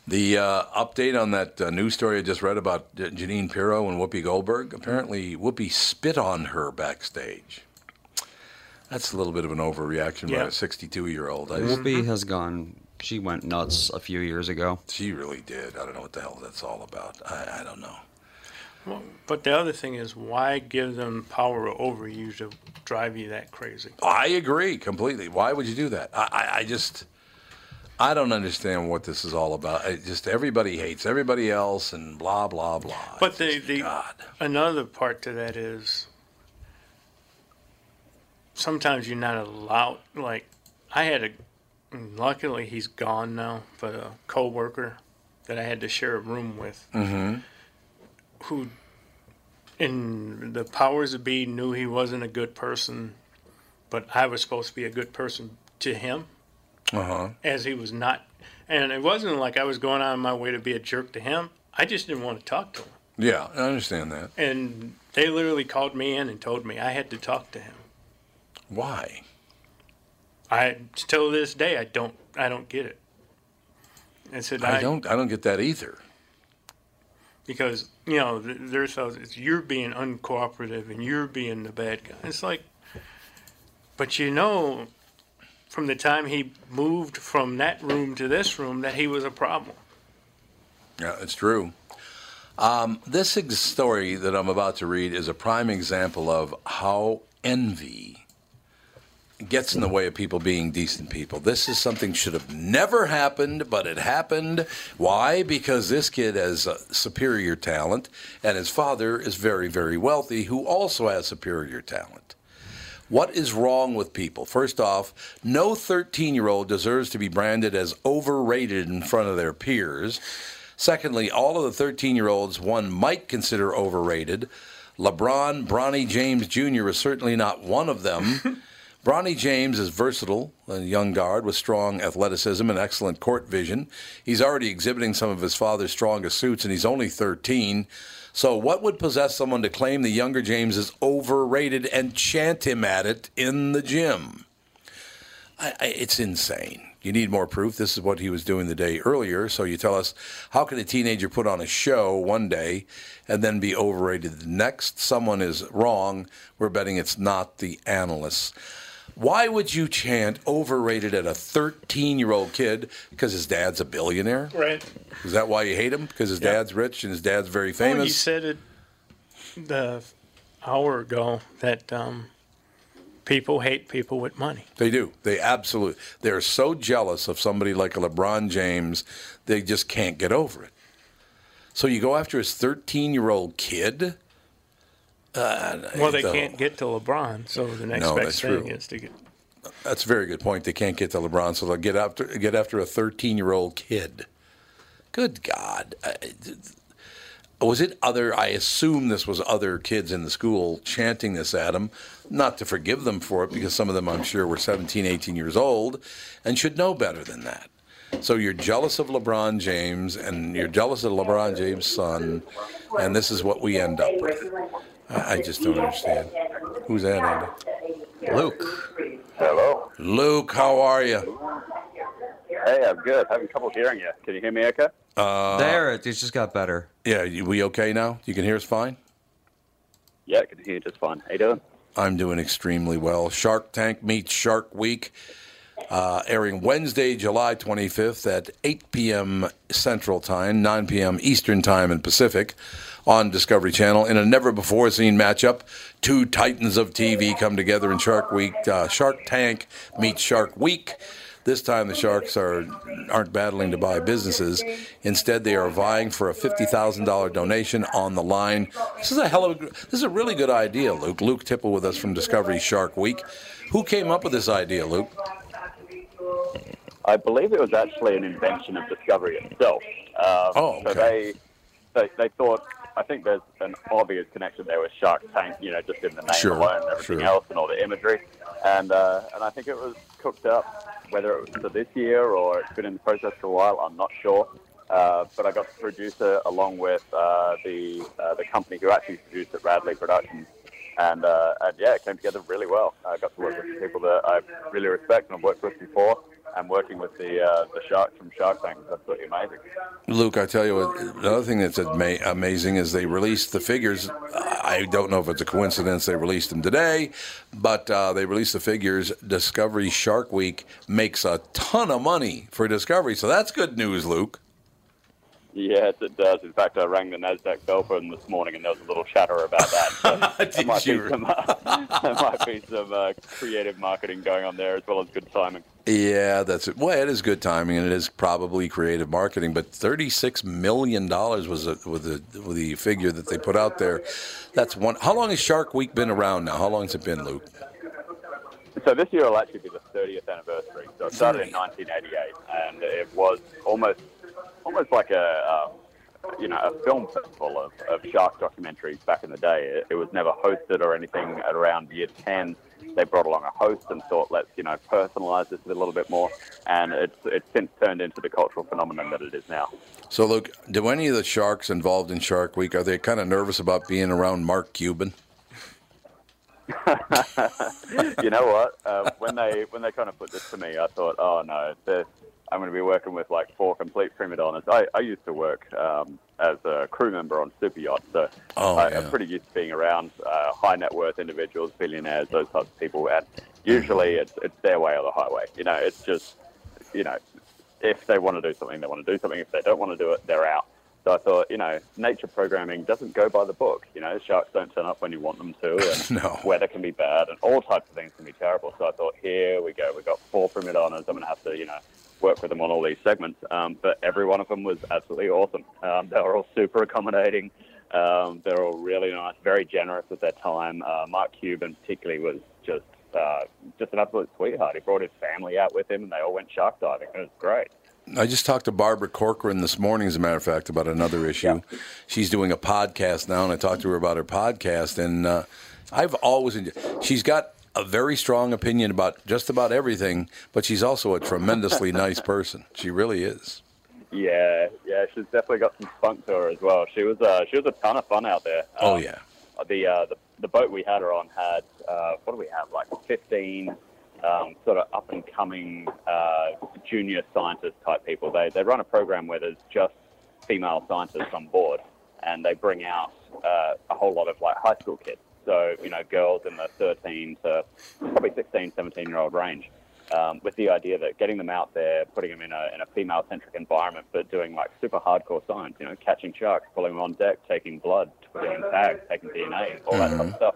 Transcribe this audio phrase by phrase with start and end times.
[0.06, 3.98] The uh, update on that uh, news story I just read about Jeanine Pirro and
[3.98, 4.74] Whoopi Goldberg.
[4.74, 7.62] Apparently, Whoopi spit on her backstage.
[8.90, 10.46] That's a little bit of an overreaction by Yeah.
[10.46, 11.50] a 62 year old.
[11.50, 12.76] I Whoopi has gone.
[13.00, 14.78] She went nuts a few years ago.
[14.88, 15.74] She really did.
[15.76, 17.16] I don't know what the hell that's all about.
[17.30, 17.96] I, I don't know.
[18.87, 22.51] Well, but the other thing is, why give them power over you to
[22.85, 23.90] drive you that crazy?
[24.03, 25.29] I agree completely.
[25.29, 26.11] Why would you do that?
[26.12, 27.07] I, I, I just,
[27.99, 29.87] I don't understand what this is all about.
[29.87, 33.16] I just everybody hates everybody else and blah blah blah.
[33.20, 34.14] But the, just, the God.
[34.40, 36.09] another part to that is
[38.55, 39.99] sometimes you're not allowed.
[40.14, 40.47] Like
[40.92, 41.31] I had a,
[41.92, 44.99] luckily he's gone now, but a coworker
[45.47, 47.40] that I had to share a room with, mm-hmm.
[48.44, 48.68] Who,
[49.78, 53.14] in the powers that be, knew he wasn't a good person,
[53.90, 56.26] but I was supposed to be a good person to him
[56.92, 57.28] Uh huh.
[57.42, 58.22] as he was not.
[58.68, 61.20] And it wasn't like I was going on my way to be a jerk to
[61.20, 61.50] him.
[61.74, 62.88] I just didn't want to talk to him.
[63.18, 64.30] Yeah, I understand that.
[64.37, 67.74] And they literally called me in and told me I had to talk to him.
[68.68, 69.22] Why?
[70.50, 72.98] I till this day I don't I don't get it.
[74.33, 75.07] I said I don't.
[75.07, 75.98] I don't get that either.
[77.46, 82.04] Because you know th- there's those it's you're being uncooperative and you're being the bad
[82.04, 82.14] guy.
[82.24, 82.62] It's like,
[83.96, 84.87] but you know,
[85.68, 89.30] from the time he moved from that room to this room, that he was a
[89.30, 89.76] problem.
[91.00, 91.72] Yeah, it's true.
[92.57, 97.22] Um, this ex- story that I'm about to read is a prime example of how
[97.42, 98.23] envy
[99.48, 101.40] gets in the way of people being decent people.
[101.40, 104.66] This is something should have never happened, but it happened.
[104.96, 105.42] Why?
[105.42, 108.09] Because this kid has superior talent,
[108.42, 112.35] and his father is very, very wealthy, who also has superior talent.
[113.09, 114.46] What is wrong with people?
[114.46, 119.37] First off, no 13 year old deserves to be branded as overrated in front of
[119.37, 120.20] their peers.
[120.76, 124.48] Secondly, all of the 13 year olds one might consider overrated.
[124.98, 126.88] LeBron Bronny James Jr.
[126.88, 128.62] is certainly not one of them.
[129.04, 133.86] Bronny James is versatile, a young guard with strong athleticism and excellent court vision.
[134.24, 137.86] He's already exhibiting some of his father's strongest suits, and he's only 13.
[138.32, 142.82] So, what would possess someone to claim the younger James is overrated and chant him
[142.82, 144.46] at it in the gym?
[145.58, 146.80] I, I, it's insane.
[147.02, 147.76] You need more proof.
[147.76, 149.50] This is what he was doing the day earlier.
[149.50, 150.14] So you tell us,
[150.50, 152.86] how can a teenager put on a show one day
[153.28, 154.98] and then be overrated the next?
[154.98, 156.26] Someone is wrong.
[156.58, 158.54] We're betting it's not the analysts.
[159.14, 163.85] Why would you chant overrated at a 13 year old kid because his dad's a
[163.85, 164.50] billionaire?
[164.55, 164.85] Right.
[165.24, 166.07] Is that why you hate him?
[166.07, 168.07] Because his dad's rich and his dad's very famous?
[168.07, 168.59] you said it
[169.57, 170.03] the
[170.66, 172.27] hour ago that um,
[173.24, 174.64] people hate people with money.
[174.77, 175.12] They do.
[175.22, 176.00] They absolutely.
[176.20, 179.05] They're so jealous of somebody like a LeBron James,
[179.46, 180.70] they just can't get over it.
[181.72, 184.16] So you go after his 13 year old kid?
[185.35, 188.62] Uh, Well, they the- can't get to LeBron, so the next No, best that's thing
[188.64, 188.75] true.
[188.75, 189.12] is to get.
[189.83, 190.64] That's a very good point.
[190.64, 193.75] They can't get to LeBron, so they'll get after get after a 13 year old
[193.77, 194.27] kid.
[195.12, 195.94] Good God.
[196.05, 196.16] I-
[197.61, 198.38] Was it other?
[198.38, 201.90] I assume this was other kids in the school chanting this at him.
[202.29, 205.35] Not to forgive them for it, because some of them, I'm sure, were 17, 18
[205.37, 206.03] years old
[206.44, 207.70] and should know better than that.
[208.20, 212.42] So you're jealous of LeBron James, and you're jealous of LeBron James' son,
[212.99, 214.42] and this is what we end up with.
[215.14, 216.29] I I just don't understand.
[216.87, 218.35] Who's that, Andy?
[218.35, 218.62] Luke.
[219.38, 219.90] Hello.
[219.98, 221.40] Luke, how are you?
[222.66, 223.27] Hey, I'm good.
[223.31, 224.11] Having trouble hearing you.
[224.24, 224.88] Can you hear me okay?
[225.16, 226.88] Uh, there, it just got better.
[227.05, 228.18] Yeah, you- we okay now?
[228.24, 228.96] You can hear us fine?
[230.27, 231.20] Yeah, I can hear you just fine.
[231.20, 231.61] How you doing?
[231.96, 233.29] I'm doing extremely well.
[233.31, 235.12] Shark Tank meets Shark Week,
[235.90, 239.48] uh, airing Wednesday, July 25th at 8 p.m.
[239.70, 241.18] Central Time, 9 p.m.
[241.20, 242.55] Eastern Time and Pacific
[243.06, 244.06] on Discovery Channel.
[244.06, 245.60] In a never before seen matchup,
[246.00, 248.54] two titans of TV come together in Shark Week.
[248.66, 249.66] Uh, Shark Tank
[249.98, 250.94] meets Shark Week.
[251.44, 252.66] This time the Sharks are
[253.10, 254.64] aren't battling to buy businesses.
[255.02, 258.68] Instead, they are vying for a fifty thousand dollar donation on the line.
[258.96, 261.20] This is a hell of a this is a really good idea, Luke.
[261.20, 263.22] Luke Tipple with us from Discovery Shark Week.
[263.72, 265.10] Who came up with this idea, Luke?
[267.04, 269.82] I believe it was actually an invention of Discovery itself.
[270.16, 271.34] Um, Oh, So they,
[271.92, 272.64] they they thought.
[272.96, 275.57] I think there's an obvious connection there with Shark Tank.
[275.61, 277.26] You know, just in the name Sure, alone, and everything sure.
[277.26, 278.20] else, and all the imagery.
[278.64, 280.88] And uh, and I think it was cooked up.
[281.11, 283.78] Whether it was for this year or it's been in the process for a while,
[283.80, 284.48] I'm not sure.
[284.90, 288.90] Uh, but I got to produce it along with uh, the uh, the company who
[288.90, 290.46] actually produced it, Radley Productions.
[290.96, 292.94] And, uh, and yeah, it came together really well.
[293.04, 296.22] I got to work with people that I really respect and I've worked with before,
[296.56, 299.58] and working with the uh, the sharks from Shark Tank is absolutely amazing.
[300.08, 304.10] Luke, I tell you what, another thing that's ama- amazing is they released the figures.
[304.34, 307.10] I don't know if it's a coincidence they released them today,
[307.52, 309.10] but uh, they released the figures.
[309.26, 314.40] Discovery Shark Week makes a ton of money for Discovery, so that's good news, Luke.
[315.56, 316.40] Yes, it does.
[316.42, 318.84] In fact, I rang the Nasdaq bell for them this morning, and there was a
[318.84, 319.90] little chatter about that.
[320.02, 321.02] So there might you?
[321.02, 325.00] be some, uh, there might be some uh, creative marketing going on there as well
[325.00, 325.62] as good timing.
[325.87, 326.79] Yeah, that's it.
[326.79, 329.53] Well, it is good timing, and it is probably creative marketing.
[329.53, 333.77] But thirty-six million dollars was a, was the was the figure that they put out
[333.77, 334.03] there.
[334.55, 334.97] That's one.
[335.01, 336.57] How long has Shark Week been around now?
[336.57, 337.44] How long has it been, Luke?
[338.87, 340.87] So this year will actually be the 30th anniversary.
[340.99, 342.35] So it started in 1988,
[342.66, 344.01] and it was almost
[344.64, 349.31] almost like a um, you know a film festival of, of shark documentaries back in
[349.31, 349.64] the day.
[349.64, 351.40] It, it was never hosted or anything.
[351.47, 352.57] At around year 10,
[352.94, 356.09] they brought along a host and thought, let's you know personalize this a little bit
[356.11, 356.31] more,
[356.66, 359.68] and it's it's since turned into the cultural phenomenon that it is now.
[360.09, 363.28] So, Luke, do any of the sharks involved in Shark Week are they kind of
[363.28, 365.14] nervous about being around Mark Cuban?
[368.22, 368.78] you know what?
[368.87, 371.74] Uh, when they when they kind of put this to me, I thought, oh no,
[372.55, 374.64] I'm going to be working with like four complete prima donnas.
[374.68, 378.76] I, I used to work um, as a crew member on super yachts, so Oh,
[378.76, 378.99] I, yeah.
[378.99, 382.80] I'm pretty used to being around uh, high net worth individuals, billionaires, those types of
[382.80, 383.24] people, and
[383.64, 385.45] usually it's it's their way or the highway.
[385.57, 386.35] You know, it's just
[386.93, 387.16] you know,
[387.80, 389.39] if they want to do something, they want to do something.
[389.39, 390.66] If they don't want to do it, they're out.
[391.05, 393.87] So I thought, you know, nature programming doesn't go by the book.
[393.95, 396.41] You know, sharks don't turn up when you want them to, and No.
[396.45, 398.74] weather can be bad, and all types of things can be terrible.
[398.78, 399.93] So I thought, here we go.
[399.95, 401.01] We've got four primadonnas.
[401.01, 401.78] I'm going to have to, you know,
[402.25, 403.39] work with them on all these segments.
[403.51, 405.64] Um, but every one of them was absolutely awesome.
[405.83, 407.51] Um, they were all super accommodating.
[407.93, 410.83] Um, they're all really nice, very generous with their time.
[410.83, 413.43] Uh, Mark Cuban particularly was just uh,
[413.79, 414.75] just an absolute sweetheart.
[414.75, 417.09] He brought his family out with him, and they all went shark diving.
[417.14, 417.68] It was great.
[418.16, 421.27] I just talked to Barbara Corcoran this morning, as a matter of fact, about another
[421.27, 421.61] issue.
[422.07, 424.99] She's doing a podcast now, and I talked to her about her podcast.
[424.99, 425.45] And uh,
[425.93, 430.83] I've always, enjoyed, she's got a very strong opinion about just about everything, but she's
[430.83, 432.64] also a tremendously nice person.
[432.75, 433.62] She really is.
[434.12, 436.87] Yeah, yeah, she's definitely got some spunk to her as well.
[436.95, 438.64] She was uh, she was a ton of fun out there.
[438.81, 439.18] Oh Um, yeah.
[439.68, 442.70] The uh, the the boat we had her on had uh, what do we have
[442.72, 443.75] like fifteen
[444.22, 446.51] um, sort of up and coming uh,
[446.89, 448.31] junior scientist type people.
[448.31, 449.95] They they run a program where there's just
[450.47, 451.81] female scientists on board,
[452.22, 453.12] and they bring out
[453.45, 455.20] uh, a whole lot of like high school kids.
[455.45, 457.64] So you know, girls in the 13 to
[457.99, 459.70] probably 16, 17 year old range.
[460.14, 462.86] Um, with the idea that getting them out there, putting them in a, in a
[462.95, 467.14] female-centric environment, but doing like super hardcore science, you know, catching sharks, pulling them on
[467.14, 470.55] deck, taking blood, putting in tags, taking DNA, all that type of stuff.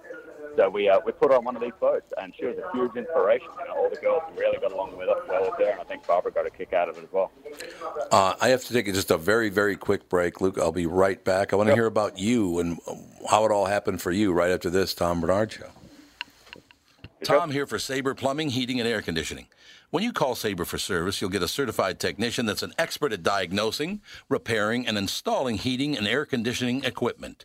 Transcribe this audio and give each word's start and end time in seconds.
So 0.58 0.68
we 0.68 0.88
uh, 0.88 0.98
we 1.06 1.12
put 1.12 1.30
her 1.30 1.36
on 1.36 1.44
one 1.44 1.54
of 1.54 1.62
these 1.62 1.70
boats, 1.78 2.12
and 2.20 2.34
she 2.34 2.44
was 2.44 2.56
a 2.58 2.76
huge 2.76 2.96
inspiration. 2.96 3.46
You 3.60 3.68
know, 3.68 3.76
all 3.76 3.88
the 3.88 3.94
girls 3.94 4.24
really 4.36 4.58
got 4.58 4.72
along 4.72 4.96
with 4.96 5.08
us 5.08 5.18
well 5.28 5.42
with 5.42 5.54
her, 5.60 5.70
and 5.70 5.80
I 5.80 5.84
think 5.84 6.04
Barbara 6.04 6.32
got 6.32 6.46
a 6.46 6.50
kick 6.50 6.72
out 6.72 6.88
of 6.88 6.98
it 6.98 7.04
as 7.04 7.12
well. 7.12 7.30
Uh, 8.10 8.34
I 8.40 8.48
have 8.48 8.64
to 8.64 8.72
take 8.72 8.86
just 8.86 9.12
a 9.12 9.16
very, 9.16 9.50
very 9.50 9.76
quick 9.76 10.08
break, 10.08 10.40
Luke. 10.40 10.58
I'll 10.58 10.72
be 10.72 10.86
right 10.86 11.22
back. 11.22 11.52
I 11.52 11.56
want 11.56 11.68
to 11.68 11.76
hear 11.76 11.86
about 11.86 12.18
you 12.18 12.58
and 12.58 12.80
how 13.30 13.44
it 13.44 13.52
all 13.52 13.66
happened 13.66 14.02
for 14.02 14.10
you 14.10 14.32
right 14.32 14.50
after 14.50 14.68
this 14.68 14.94
Tom 14.94 15.20
Barnard 15.20 15.52
show. 15.52 15.70
Tom 17.22 17.52
here 17.52 17.66
for 17.66 17.78
Sabre 17.78 18.16
Plumbing, 18.16 18.50
Heating, 18.50 18.80
and 18.80 18.88
Air 18.88 19.00
Conditioning. 19.00 19.46
When 19.90 20.02
you 20.02 20.12
call 20.12 20.34
Sabre 20.34 20.64
for 20.64 20.76
service, 20.76 21.20
you'll 21.20 21.30
get 21.30 21.42
a 21.44 21.48
certified 21.48 22.00
technician 22.00 22.46
that's 22.46 22.64
an 22.64 22.74
expert 22.78 23.12
at 23.12 23.22
diagnosing, 23.22 24.00
repairing, 24.28 24.88
and 24.88 24.98
installing 24.98 25.58
heating 25.58 25.96
and 25.96 26.08
air 26.08 26.26
conditioning 26.26 26.82
equipment. 26.82 27.44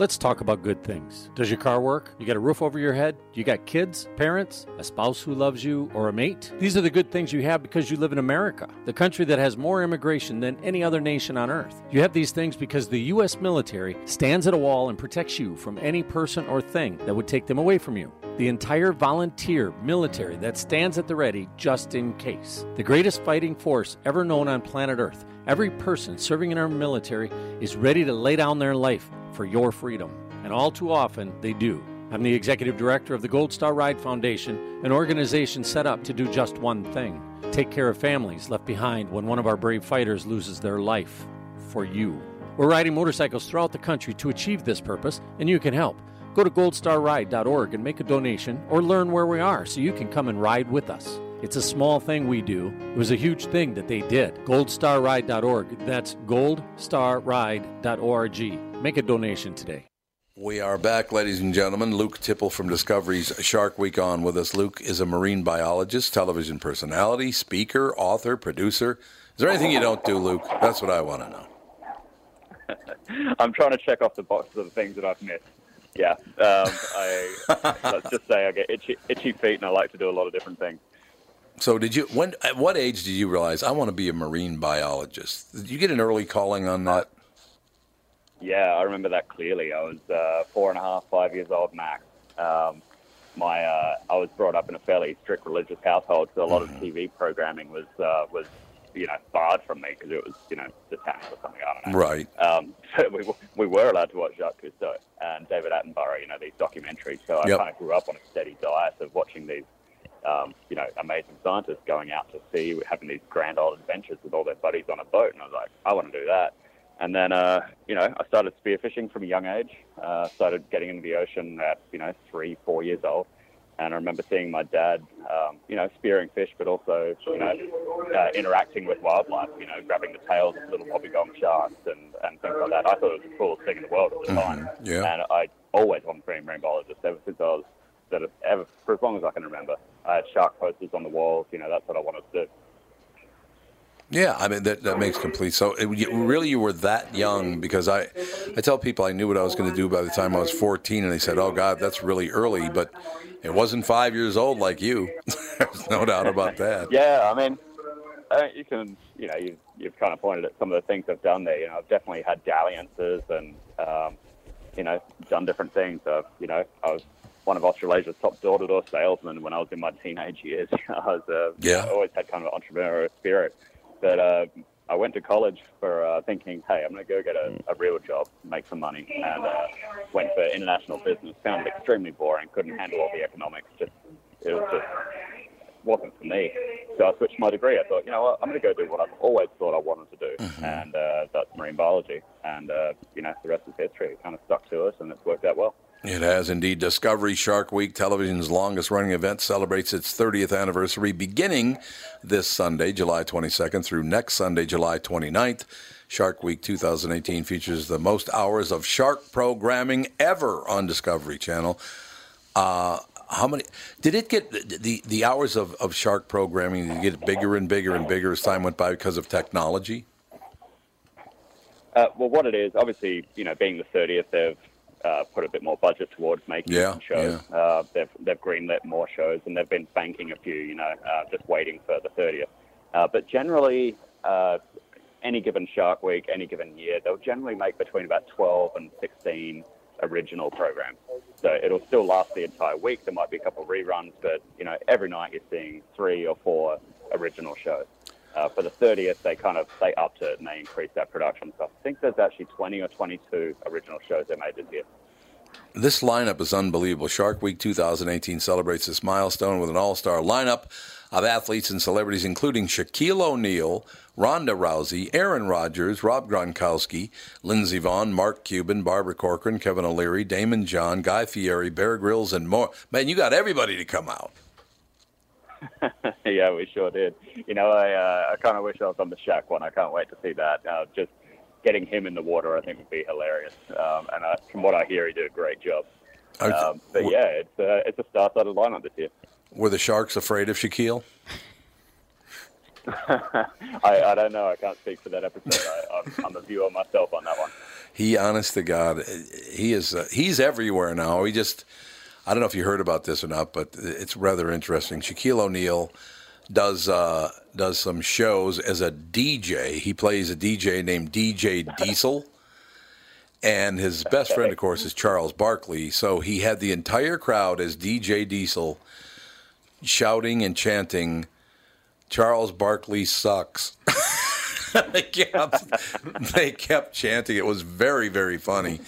Let's 0.00 0.16
talk 0.16 0.40
about 0.40 0.62
good 0.62 0.82
things. 0.82 1.28
Does 1.34 1.50
your 1.50 1.60
car 1.60 1.78
work? 1.78 2.14
You 2.18 2.24
got 2.24 2.34
a 2.34 2.40
roof 2.40 2.62
over 2.62 2.78
your 2.78 2.94
head? 2.94 3.18
You 3.34 3.44
got 3.44 3.66
kids, 3.66 4.08
parents, 4.16 4.64
a 4.78 4.82
spouse 4.82 5.20
who 5.20 5.34
loves 5.34 5.62
you, 5.62 5.90
or 5.92 6.08
a 6.08 6.12
mate? 6.12 6.50
These 6.58 6.74
are 6.74 6.80
the 6.80 6.88
good 6.88 7.10
things 7.10 7.34
you 7.34 7.42
have 7.42 7.62
because 7.62 7.90
you 7.90 7.98
live 7.98 8.10
in 8.10 8.16
America, 8.16 8.66
the 8.86 8.94
country 8.94 9.26
that 9.26 9.38
has 9.38 9.58
more 9.58 9.82
immigration 9.82 10.40
than 10.40 10.56
any 10.64 10.82
other 10.82 11.02
nation 11.02 11.36
on 11.36 11.50
earth. 11.50 11.82
You 11.90 12.00
have 12.00 12.14
these 12.14 12.30
things 12.30 12.56
because 12.56 12.88
the 12.88 12.98
U.S. 13.12 13.42
military 13.42 13.94
stands 14.06 14.46
at 14.46 14.54
a 14.54 14.56
wall 14.56 14.88
and 14.88 14.96
protects 14.96 15.38
you 15.38 15.54
from 15.54 15.76
any 15.82 16.02
person 16.02 16.46
or 16.46 16.62
thing 16.62 16.96
that 17.04 17.14
would 17.14 17.28
take 17.28 17.44
them 17.44 17.58
away 17.58 17.76
from 17.76 17.98
you. 17.98 18.10
The 18.38 18.48
entire 18.48 18.94
volunteer 18.94 19.70
military 19.82 20.36
that 20.36 20.56
stands 20.56 20.96
at 20.96 21.08
the 21.08 21.16
ready 21.16 21.46
just 21.58 21.94
in 21.94 22.14
case. 22.14 22.64
The 22.76 22.82
greatest 22.82 23.22
fighting 23.22 23.54
force 23.54 23.98
ever 24.06 24.24
known 24.24 24.48
on 24.48 24.62
planet 24.62 24.98
Earth. 24.98 25.26
Every 25.46 25.68
person 25.68 26.16
serving 26.16 26.52
in 26.52 26.56
our 26.56 26.68
military 26.68 27.30
is 27.60 27.76
ready 27.76 28.02
to 28.06 28.14
lay 28.14 28.36
down 28.36 28.58
their 28.58 28.74
life 28.74 29.10
for 29.40 29.46
your 29.46 29.72
freedom. 29.72 30.10
And 30.44 30.52
all 30.52 30.70
too 30.70 30.92
often, 30.92 31.32
they 31.40 31.54
do. 31.54 31.82
I'm 32.10 32.22
the 32.22 32.34
executive 32.34 32.76
director 32.76 33.14
of 33.14 33.22
the 33.22 33.28
Gold 33.28 33.54
Star 33.54 33.72
Ride 33.72 33.98
Foundation, 33.98 34.82
an 34.84 34.92
organization 34.92 35.64
set 35.64 35.86
up 35.86 36.04
to 36.04 36.12
do 36.12 36.30
just 36.30 36.58
one 36.58 36.84
thing 36.92 37.22
take 37.52 37.70
care 37.70 37.88
of 37.88 37.96
families 37.96 38.50
left 38.50 38.66
behind 38.66 39.10
when 39.10 39.26
one 39.26 39.38
of 39.38 39.46
our 39.46 39.56
brave 39.56 39.82
fighters 39.82 40.26
loses 40.26 40.60
their 40.60 40.78
life 40.78 41.26
for 41.70 41.86
you. 41.86 42.20
We're 42.58 42.68
riding 42.68 42.94
motorcycles 42.94 43.48
throughout 43.48 43.72
the 43.72 43.78
country 43.78 44.12
to 44.14 44.28
achieve 44.28 44.62
this 44.62 44.78
purpose, 44.78 45.22
and 45.38 45.48
you 45.48 45.58
can 45.58 45.72
help. 45.72 45.98
Go 46.34 46.44
to 46.44 46.50
goldstarride.org 46.50 47.72
and 47.72 47.82
make 47.82 48.00
a 48.00 48.04
donation 48.04 48.62
or 48.68 48.82
learn 48.82 49.10
where 49.10 49.26
we 49.26 49.40
are 49.40 49.64
so 49.64 49.80
you 49.80 49.94
can 49.94 50.08
come 50.08 50.28
and 50.28 50.42
ride 50.42 50.70
with 50.70 50.90
us. 50.90 51.18
It's 51.42 51.56
a 51.56 51.62
small 51.62 51.98
thing 51.98 52.28
we 52.28 52.42
do. 52.42 52.74
It 52.92 52.98
was 52.98 53.10
a 53.10 53.16
huge 53.16 53.46
thing 53.46 53.72
that 53.72 53.88
they 53.88 54.02
did. 54.02 54.34
Goldstarride.org. 54.44 55.86
That's 55.86 56.16
goldstarride.org. 56.26 58.69
Make 58.80 58.96
a 58.96 59.02
donation 59.02 59.54
today. 59.54 59.84
We 60.34 60.60
are 60.60 60.78
back, 60.78 61.12
ladies 61.12 61.38
and 61.38 61.52
gentlemen. 61.52 61.94
Luke 61.94 62.18
Tipple 62.18 62.48
from 62.48 62.70
Discovery's 62.70 63.30
Shark 63.38 63.78
Week 63.78 63.98
on 63.98 64.22
with 64.22 64.38
us. 64.38 64.54
Luke 64.54 64.80
is 64.80 65.00
a 65.00 65.06
marine 65.06 65.42
biologist, 65.42 66.14
television 66.14 66.58
personality, 66.58 67.30
speaker, 67.30 67.94
author, 67.98 68.38
producer. 68.38 68.98
Is 69.02 69.36
there 69.36 69.50
anything 69.50 69.70
you 69.70 69.80
don't 69.80 70.02
do, 70.02 70.16
Luke? 70.16 70.48
That's 70.62 70.80
what 70.80 70.90
I 70.90 71.02
want 71.02 71.24
to 71.24 71.28
know. 71.28 73.34
I'm 73.38 73.52
trying 73.52 73.72
to 73.72 73.76
check 73.76 74.00
off 74.00 74.14
the 74.14 74.22
boxes 74.22 74.56
of 74.56 74.64
the 74.64 74.70
things 74.70 74.94
that 74.94 75.04
I've 75.04 75.20
missed. 75.20 75.44
Yeah, 75.94 76.12
um, 76.12 76.16
I 76.38 77.36
let's 77.84 78.08
just 78.08 78.26
say 78.28 78.46
I 78.46 78.52
get 78.52 78.70
itchy, 78.70 78.96
itchy 79.10 79.32
feet, 79.32 79.56
and 79.56 79.64
I 79.64 79.68
like 79.68 79.92
to 79.92 79.98
do 79.98 80.08
a 80.08 80.12
lot 80.12 80.26
of 80.26 80.32
different 80.32 80.58
things. 80.58 80.80
So, 81.58 81.78
did 81.78 81.94
you? 81.94 82.04
When? 82.14 82.34
At 82.42 82.56
what 82.56 82.78
age 82.78 83.04
did 83.04 83.10
you 83.10 83.28
realize 83.28 83.62
I 83.62 83.72
want 83.72 83.88
to 83.88 83.92
be 83.92 84.08
a 84.08 84.14
marine 84.14 84.56
biologist? 84.56 85.52
Did 85.52 85.68
you 85.68 85.76
get 85.76 85.90
an 85.90 86.00
early 86.00 86.24
calling 86.24 86.66
on 86.66 86.84
that? 86.84 87.10
Yeah, 88.40 88.74
I 88.76 88.82
remember 88.82 89.08
that 89.10 89.28
clearly. 89.28 89.72
I 89.72 89.82
was 89.82 89.98
uh, 90.12 90.44
four 90.52 90.70
and 90.70 90.78
a 90.78 90.82
half, 90.82 91.04
five 91.10 91.34
years 91.34 91.48
old 91.50 91.72
max. 91.74 92.04
Um, 92.38 92.82
my 93.36 93.62
uh, 93.62 93.94
I 94.08 94.16
was 94.16 94.28
brought 94.36 94.54
up 94.54 94.68
in 94.68 94.74
a 94.74 94.78
fairly 94.80 95.16
strict 95.22 95.46
religious 95.46 95.78
household, 95.84 96.30
so 96.34 96.42
a 96.42 96.46
lot 96.48 96.62
of 96.62 96.68
TV 96.82 97.12
programming 97.12 97.70
was 97.70 97.86
uh, 97.98 98.24
was 98.32 98.46
you 98.94 99.06
know 99.06 99.16
barred 99.32 99.60
from 99.66 99.80
me 99.80 99.90
because 99.90 100.10
it 100.10 100.24
was 100.24 100.34
you 100.48 100.56
know 100.56 100.66
satanic 100.88 101.26
or 101.30 101.38
something. 101.42 101.60
I 101.60 101.74
don't 101.74 101.92
know. 101.92 101.98
Right. 101.98 102.28
Um, 102.40 102.74
so 102.98 103.08
we, 103.10 103.24
we 103.56 103.66
were 103.66 103.90
allowed 103.90 104.10
to 104.10 104.16
watch 104.16 104.32
Jacques 104.38 104.60
Cousteau 104.62 104.94
and 105.20 105.48
David 105.48 105.72
Attenborough, 105.72 106.20
you 106.20 106.26
know, 106.26 106.36
these 106.40 106.52
documentaries. 106.58 107.20
So 107.26 107.38
I 107.38 107.48
Yep. 107.48 107.58
kind 107.58 107.70
of 107.70 107.76
grew 107.76 107.92
up 107.92 108.08
on 108.08 108.16
a 108.16 108.20
steady 108.30 108.56
diet 108.62 108.94
of 109.00 109.14
watching 109.14 109.46
these, 109.46 109.64
um, 110.26 110.54
you 110.70 110.76
know, 110.76 110.86
amazing 111.00 111.36
scientists 111.44 111.82
going 111.86 112.10
out 112.10 112.30
to 112.32 112.40
sea, 112.52 112.80
having 112.88 113.08
these 113.08 113.20
grand 113.28 113.58
old 113.58 113.78
adventures 113.78 114.18
with 114.24 114.32
all 114.32 114.44
their 114.44 114.54
buddies 114.56 114.86
on 114.90 114.98
a 115.00 115.04
boat. 115.04 115.32
And 115.34 115.42
I 115.42 115.44
was 115.46 115.52
like, 115.54 115.70
I 115.84 115.92
want 115.92 116.10
to 116.12 116.18
do 116.18 116.26
that. 116.26 116.54
And 117.00 117.14
then, 117.14 117.32
uh, 117.32 117.60
you 117.88 117.94
know, 117.94 118.12
I 118.18 118.24
started 118.26 118.52
spearfishing 118.62 119.10
from 119.10 119.22
a 119.22 119.26
young 119.26 119.46
age. 119.46 119.70
Uh, 120.00 120.28
started 120.28 120.64
getting 120.70 120.90
into 120.90 121.02
the 121.02 121.14
ocean 121.14 121.58
at, 121.60 121.80
you 121.92 121.98
know, 121.98 122.12
three, 122.30 122.56
four 122.64 122.82
years 122.82 123.00
old. 123.04 123.26
And 123.78 123.94
I 123.94 123.96
remember 123.96 124.22
seeing 124.28 124.50
my 124.50 124.62
dad, 124.64 125.02
um, 125.30 125.56
you 125.66 125.76
know, 125.76 125.88
spearing 125.98 126.28
fish, 126.34 126.50
but 126.58 126.66
also, 126.66 127.16
you 127.26 127.38
know, 127.38 127.54
uh, 128.14 128.28
interacting 128.34 128.84
with 128.84 129.00
wildlife, 129.00 129.48
you 129.58 129.66
know, 129.66 129.80
grabbing 129.86 130.12
the 130.12 130.18
tails 130.28 130.54
of 130.62 130.70
little 130.70 130.86
wobbegong 130.86 131.34
sharks 131.40 131.72
and, 131.86 132.14
and 132.22 132.38
things 132.42 132.54
like 132.60 132.68
that. 132.68 132.86
I 132.86 132.94
thought 132.96 133.14
it 133.14 133.22
was 133.22 133.30
the 133.30 133.36
coolest 133.38 133.62
thing 133.62 133.78
in 133.78 133.82
the 133.84 133.88
world 133.88 134.12
at 134.12 134.28
the 134.28 134.38
time. 134.38 134.68
yeah. 134.84 135.10
And 135.10 135.22
I 135.30 135.48
always 135.72 136.02
wanted 136.04 136.20
to 136.20 136.26
be 136.26 136.38
a 136.38 136.42
marine 136.42 136.60
biologist 136.60 137.00
ever 137.02 137.16
since 137.24 137.38
I 137.40 137.44
was, 137.44 137.64
that 138.10 138.20
ever, 138.46 138.66
for 138.84 138.92
as 138.92 139.00
long 139.00 139.16
as 139.16 139.24
I 139.24 139.30
can 139.30 139.44
remember. 139.44 139.76
I 140.04 140.16
had 140.16 140.24
shark 140.34 140.60
posters 140.60 140.90
on 140.92 141.02
the 141.02 141.08
walls, 141.08 141.46
you 141.50 141.58
know, 141.58 141.70
that's 141.70 141.88
what 141.88 141.96
I 141.96 142.00
wanted 142.00 142.24
to 142.32 142.44
do. 142.44 142.50
Yeah, 144.10 144.36
I 144.38 144.48
mean 144.48 144.64
that, 144.64 144.82
that 144.82 144.98
makes 144.98 145.18
complete. 145.18 145.54
So 145.54 145.74
it, 145.74 145.86
really, 145.86 146.48
you 146.48 146.58
were 146.58 146.72
that 146.72 147.14
young 147.14 147.60
because 147.60 147.88
I, 147.88 148.08
I 148.56 148.60
tell 148.60 148.76
people 148.76 149.04
I 149.04 149.12
knew 149.12 149.28
what 149.28 149.36
I 149.36 149.42
was 149.42 149.54
going 149.54 149.70
to 149.70 149.76
do 149.76 149.88
by 149.88 150.02
the 150.02 150.10
time 150.10 150.34
I 150.34 150.40
was 150.40 150.50
14, 150.50 151.04
and 151.04 151.12
they 151.12 151.18
said, 151.18 151.38
"Oh 151.38 151.52
God, 151.52 151.78
that's 151.78 152.02
really 152.02 152.28
early." 152.30 152.68
But 152.68 152.92
it 153.42 153.54
wasn't 153.54 153.86
five 153.86 154.14
years 154.14 154.36
old 154.36 154.58
like 154.58 154.82
you. 154.82 155.08
There's 155.58 155.88
no 155.88 156.04
doubt 156.04 156.26
about 156.26 156.56
that. 156.56 156.90
Yeah, 156.90 157.30
I 157.32 157.34
mean, 157.34 157.58
uh, 158.30 158.48
you 158.54 158.64
can, 158.64 158.96
you 159.16 159.28
know, 159.28 159.36
you've, 159.36 159.58
you've 159.78 159.98
kind 159.98 160.12
of 160.12 160.20
pointed 160.20 160.44
at 160.44 160.58
some 160.58 160.72
of 160.72 160.80
the 160.80 160.86
things 160.86 161.06
I've 161.08 161.22
done 161.22 161.44
there. 161.44 161.58
You 161.58 161.68
know, 161.68 161.78
I've 161.78 161.88
definitely 161.88 162.22
had 162.22 162.44
dalliances 162.44 163.22
and, 163.28 163.54
um, 163.78 164.16
you 164.76 164.84
know, 164.84 165.02
done 165.28 165.46
different 165.46 165.72
things. 165.72 166.00
I've, 166.06 166.26
you 166.38 166.46
know, 166.46 166.64
I 166.84 166.92
was 166.92 167.02
one 167.44 167.56
of 167.56 167.64
Australasia's 167.64 168.16
top 168.20 168.40
door-to-door 168.40 168.84
salesmen 168.90 169.42
when 169.42 169.52
I 169.52 169.58
was 169.58 169.68
in 169.72 169.80
my 169.80 169.90
teenage 169.90 170.44
years. 170.44 170.68
I 170.88 170.92
was, 170.98 171.22
uh, 171.28 171.52
Yeah. 171.60 171.84
I 171.86 171.88
always 171.88 172.10
had 172.14 172.28
kind 172.28 172.44
of 172.46 172.52
an 172.52 172.60
entrepreneurial 172.60 173.08
spirit. 173.18 173.56
But 174.00 174.18
uh, 174.18 174.46
I 174.88 174.94
went 174.94 175.14
to 175.14 175.20
college 175.20 175.58
for 175.78 176.04
uh, 176.04 176.22
thinking, 176.22 176.62
hey, 176.68 176.82
I'm 176.84 176.92
going 176.92 177.04
to 177.04 177.08
go 177.08 177.22
get 177.22 177.36
a, 177.36 177.56
a 177.70 177.74
real 177.76 177.98
job, 177.98 178.28
make 178.44 178.64
some 178.68 178.80
money, 178.80 179.06
and 179.24 179.44
uh, 179.44 179.66
went 180.12 180.30
for 180.34 180.44
international 180.44 180.98
business. 180.98 181.34
Found 181.44 181.66
it 181.66 181.72
extremely 181.76 182.10
boring. 182.10 182.48
Couldn't 182.52 182.78
handle 182.78 183.00
all 183.00 183.10
the 183.14 183.22
economics. 183.22 183.66
Just 183.78 183.92
it 184.42 184.54
was 184.54 184.68
just 184.72 184.86
wasn't 185.84 186.12
for 186.18 186.24
me. 186.24 186.50
So 186.98 187.06
I 187.06 187.16
switched 187.16 187.38
my 187.38 187.50
degree. 187.50 187.78
I 187.78 187.88
thought, 187.88 188.04
you 188.04 188.10
know 188.10 188.22
what, 188.22 188.38
I'm 188.42 188.48
going 188.50 188.60
to 188.60 188.66
go 188.66 188.74
do 188.74 188.90
what 188.90 189.00
I've 189.00 189.12
always 189.20 189.48
thought 189.58 189.74
I 189.74 189.78
wanted 189.80 190.10
to 190.10 190.16
do, 190.16 190.36
Mm-hmm. 190.44 190.64
and 190.64 190.94
uh, 190.94 191.26
that's 191.32 191.48
marine 191.56 191.76
biology. 191.76 192.20
And 192.44 192.70
uh, 192.70 192.92
you 193.14 193.22
know, 193.22 193.32
the 193.42 193.48
rest 193.48 193.62
is 193.68 193.74
history. 193.78 194.08
It 194.08 194.22
kind 194.22 194.34
of 194.34 194.40
stuck 194.46 194.68
to 194.70 194.84
us, 194.86 194.94
and 195.00 195.10
it's 195.12 195.24
worked 195.24 195.44
out 195.44 195.56
well. 195.56 195.74
It 196.02 196.22
has 196.22 196.48
indeed. 196.48 196.78
Discovery 196.78 197.34
Shark 197.34 197.72
Week, 197.72 197.94
television's 197.94 198.50
longest 198.50 198.90
running 198.90 199.12
event, 199.12 199.42
celebrates 199.42 199.92
its 199.92 200.18
30th 200.18 200.58
anniversary 200.58 201.12
beginning 201.12 201.76
this 202.24 202.46
Sunday, 202.46 202.92
July 202.92 203.22
22nd, 203.22 203.84
through 203.84 204.04
next 204.04 204.34
Sunday, 204.34 204.64
July 204.64 204.98
29th. 204.98 205.66
Shark 206.08 206.42
Week 206.42 206.60
2018 206.62 207.44
features 207.44 207.86
the 207.86 207.98
most 207.98 208.30
hours 208.32 208.72
of 208.72 208.86
shark 208.86 209.30
programming 209.30 210.08
ever 210.18 210.66
on 210.66 210.86
Discovery 210.86 211.38
Channel. 211.38 211.78
Uh, 212.56 212.98
how 213.28 213.46
many 213.46 213.62
did 214.00 214.16
it 214.16 214.28
get 214.28 214.50
the 214.50 215.02
the 215.06 215.24
hours 215.24 215.54
of, 215.54 215.74
of 215.74 215.94
shark 215.94 216.26
programming 216.26 216.88
did 216.88 217.02
get 217.02 217.26
bigger 217.26 217.54
and 217.54 217.68
bigger 217.68 217.94
and 217.94 218.08
bigger 218.08 218.32
as 218.32 218.42
time 218.42 218.64
went 218.64 218.76
by 218.76 218.90
because 218.90 219.16
of 219.16 219.28
technology? 219.28 220.04
Uh, 221.94 222.06
well, 222.16 222.28
what 222.28 222.46
it 222.46 222.54
is, 222.54 222.72
obviously, 222.74 223.24
you 223.36 223.44
know, 223.44 223.54
being 223.54 223.76
the 223.76 223.84
30th, 223.94 224.24
they've 224.32 224.56
uh, 225.04 225.24
put 225.34 225.44
a 225.44 225.48
bit 225.48 225.62
more 225.62 225.76
budget 225.76 226.10
towards 226.16 226.46
making 226.48 226.74
Yeah, 226.74 226.98
shows. 227.00 227.40
Uh, 227.52 227.82
they've 227.94 228.08
they've 228.20 228.40
greenlit 228.40 228.84
more 228.84 229.08
shows, 229.14 229.40
and 229.46 229.56
they've 229.56 229.68
been 229.68 229.86
banking 229.94 230.32
a 230.32 230.36
few, 230.36 230.54
you 230.54 230.74
know, 230.74 230.94
uh, 231.04 231.24
just 231.30 231.48
waiting 231.48 231.80
for 231.86 231.98
the 232.02 232.10
30th. 232.10 232.44
Uh, 232.92 233.08
but 233.10 233.26
generally, 233.26 233.96
uh, 234.24 234.58
any 235.22 235.40
given 235.40 235.66
Shark 235.74 236.02
Week, 236.02 236.26
any 236.32 236.46
given 236.46 236.76
year, 236.76 237.00
they'll 237.02 237.16
generally 237.16 237.54
make 237.54 237.78
between 237.78 238.04
about 238.04 238.26
12 238.28 238.72
and 238.76 238.90
16 239.00 239.64
original 240.02 240.50
programs. 240.50 240.98
So 241.36 241.58
it'll 241.62 241.84
still 241.86 242.04
last 242.04 242.34
the 242.34 242.44
entire 242.44 242.76
week. 242.76 243.04
There 243.04 243.14
might 243.14 243.30
be 243.30 243.36
a 243.36 243.40
couple 243.40 243.62
of 243.62 243.68
reruns, 243.68 244.12
but 244.20 244.42
you 244.58 244.64
know, 244.64 244.76
every 244.88 245.08
night 245.08 245.32
you're 245.32 245.42
seeing 245.50 245.82
three 245.94 246.26
or 246.26 246.36
four 246.42 246.78
original 247.12 247.54
shows. 247.54 247.86
Uh, 248.34 248.48
for 248.48 248.62
the 248.62 248.70
30th, 248.70 249.20
they 249.22 249.34
kind 249.34 249.58
of 249.58 249.66
they 249.80 249.92
upped 249.94 250.22
it 250.22 250.38
and 250.38 250.46
they 250.46 250.60
increased 250.60 250.94
that 250.94 251.10
production. 251.10 251.52
So 251.58 251.64
I 251.64 251.82
think 251.82 252.00
there's 252.00 252.18
actually 252.18 252.44
20 252.46 252.80
or 252.80 252.88
22 252.88 253.56
original 253.66 253.98
shows 254.08 254.26
they 254.28 254.36
made 254.36 254.54
this 254.54 254.66
year. 254.70 254.84
This 255.72 256.00
lineup 256.00 256.40
is 256.40 256.52
unbelievable. 256.52 257.08
Shark 257.08 257.42
Week 257.42 257.58
2018 257.58 258.40
celebrates 258.40 258.86
this 258.86 259.02
milestone 259.02 259.60
with 259.60 259.70
an 259.70 259.76
all 259.76 259.94
star 259.94 260.20
lineup 260.20 260.64
of 261.12 261.24
athletes 261.24 261.70
and 261.70 261.82
celebrities, 261.82 262.24
including 262.24 262.66
Shaquille 262.66 263.20
O'Neal, 263.20 263.86
Ronda 264.16 264.52
Rousey, 264.52 265.10
Aaron 265.12 265.48
Rodgers, 265.48 266.02
Rob 266.02 266.30
Gronkowski, 266.30 267.10
Lindsey 267.42 267.80
Vonn, 267.80 268.12
Mark 268.12 268.44
Cuban, 268.44 268.82
Barbara 268.82 269.14
Corcoran, 269.14 269.58
Kevin 269.58 269.84
O'Leary, 269.84 270.24
Daymond 270.24 270.66
John, 270.66 271.02
Guy 271.02 271.26
Fieri, 271.26 271.70
Bear 271.70 271.96
Grylls, 271.98 272.32
and 272.32 272.48
more. 272.48 272.70
Man, 272.90 273.08
you 273.08 273.16
got 273.16 273.32
everybody 273.32 273.76
to 273.76 273.84
come 273.84 274.08
out. 274.08 274.32
yeah, 276.24 276.52
we 276.52 276.68
sure 276.72 276.90
did. 276.90 277.14
You 277.46 277.54
know, 277.54 277.70
I 277.70 277.92
uh, 277.92 278.32
I 278.32 278.36
kind 278.36 278.56
of 278.56 278.64
wish 278.64 278.76
I 278.80 278.86
was 278.86 278.96
on 278.98 279.10
the 279.10 279.16
Shaq 279.16 279.42
one. 279.48 279.62
I 279.62 279.70
can't 279.70 279.92
wait 279.92 280.08
to 280.10 280.16
see 280.22 280.32
that. 280.32 280.64
Uh, 280.66 280.86
just 280.94 281.10
getting 281.64 281.86
him 281.86 282.06
in 282.06 282.14
the 282.14 282.22
water, 282.22 282.56
I 282.56 282.60
think, 282.60 282.78
would 282.78 282.90
be 282.90 283.04
hilarious. 283.06 283.54
Um, 283.70 284.08
and 284.12 284.24
uh, 284.24 284.36
from 284.50 284.62
what 284.62 284.74
I 284.74 284.84
hear, 284.86 285.06
he 285.06 285.12
did 285.12 285.26
a 285.26 285.34
great 285.34 285.60
job. 285.60 285.84
Um, 286.40 286.80
but 286.92 287.10
yeah, 287.10 287.26
it's 287.26 287.58
uh, 287.58 287.82
it's 287.86 287.98
a 287.98 288.04
star-studded 288.10 288.56
lineup 288.56 288.82
this 288.82 288.92
year. 288.96 289.08
Were 289.52 289.68
the 289.68 289.78
Sharks 289.78 290.16
afraid 290.16 290.48
of 290.48 290.56
Shaquille? 290.56 291.02
I, 292.86 293.44
I 293.84 294.14
don't 294.14 294.32
know. 294.32 294.48
I 294.48 294.56
can't 294.56 294.78
speak 294.78 295.00
for 295.00 295.10
that 295.10 295.24
episode. 295.24 295.60
I, 295.92 295.98
I'm, 295.98 296.24
I'm 296.24 296.36
a 296.36 296.40
viewer 296.40 296.70
myself 296.70 297.12
on 297.12 297.24
that 297.24 297.38
one. 297.38 297.50
He, 297.92 298.16
honest 298.16 298.54
to 298.54 298.62
God, 298.62 299.02
he 299.50 299.72
is. 299.74 299.94
Uh, 299.94 300.06
he's 300.10 300.40
everywhere 300.40 300.94
now. 300.94 301.24
He 301.24 301.32
just. 301.32 301.64
I 302.30 302.32
don't 302.32 302.42
know 302.42 302.46
if 302.46 302.54
you 302.54 302.62
heard 302.62 302.80
about 302.80 303.02
this 303.02 303.24
or 303.24 303.26
not, 303.26 303.52
but 303.52 303.70
it's 303.76 304.16
rather 304.16 304.52
interesting. 304.52 305.00
Shaquille 305.00 305.40
O'Neal 305.40 305.90
does 306.52 306.88
uh, 306.88 307.32
does 307.56 307.76
some 307.76 308.00
shows 308.00 308.60
as 308.60 308.80
a 308.80 308.92
DJ. 308.92 309.72
He 309.78 309.92
plays 309.92 310.30
a 310.30 310.36
DJ 310.36 310.84
named 310.84 311.10
DJ 311.10 311.76
Diesel, 311.76 312.24
and 313.42 313.80
his 313.80 314.04
best 314.12 314.32
friend, 314.32 314.52
of 314.52 314.58
course, 314.58 314.84
is 314.84 314.94
Charles 314.94 315.32
Barkley. 315.32 315.90
So 315.90 316.20
he 316.20 316.38
had 316.38 316.60
the 316.60 316.70
entire 316.70 317.18
crowd 317.18 317.60
as 317.60 317.76
DJ 317.76 318.28
Diesel 318.28 318.78
shouting 319.82 320.44
and 320.44 320.56
chanting, 320.56 321.26
"Charles 322.10 322.52
Barkley 322.52 323.06
sucks." 323.06 323.76
they 324.92 325.02
kept 325.02 325.64
they 326.32 326.52
kept 326.52 326.94
chanting. 326.94 327.36
It 327.36 327.44
was 327.46 327.62
very 327.62 328.08
very 328.08 328.38
funny. 328.38 328.78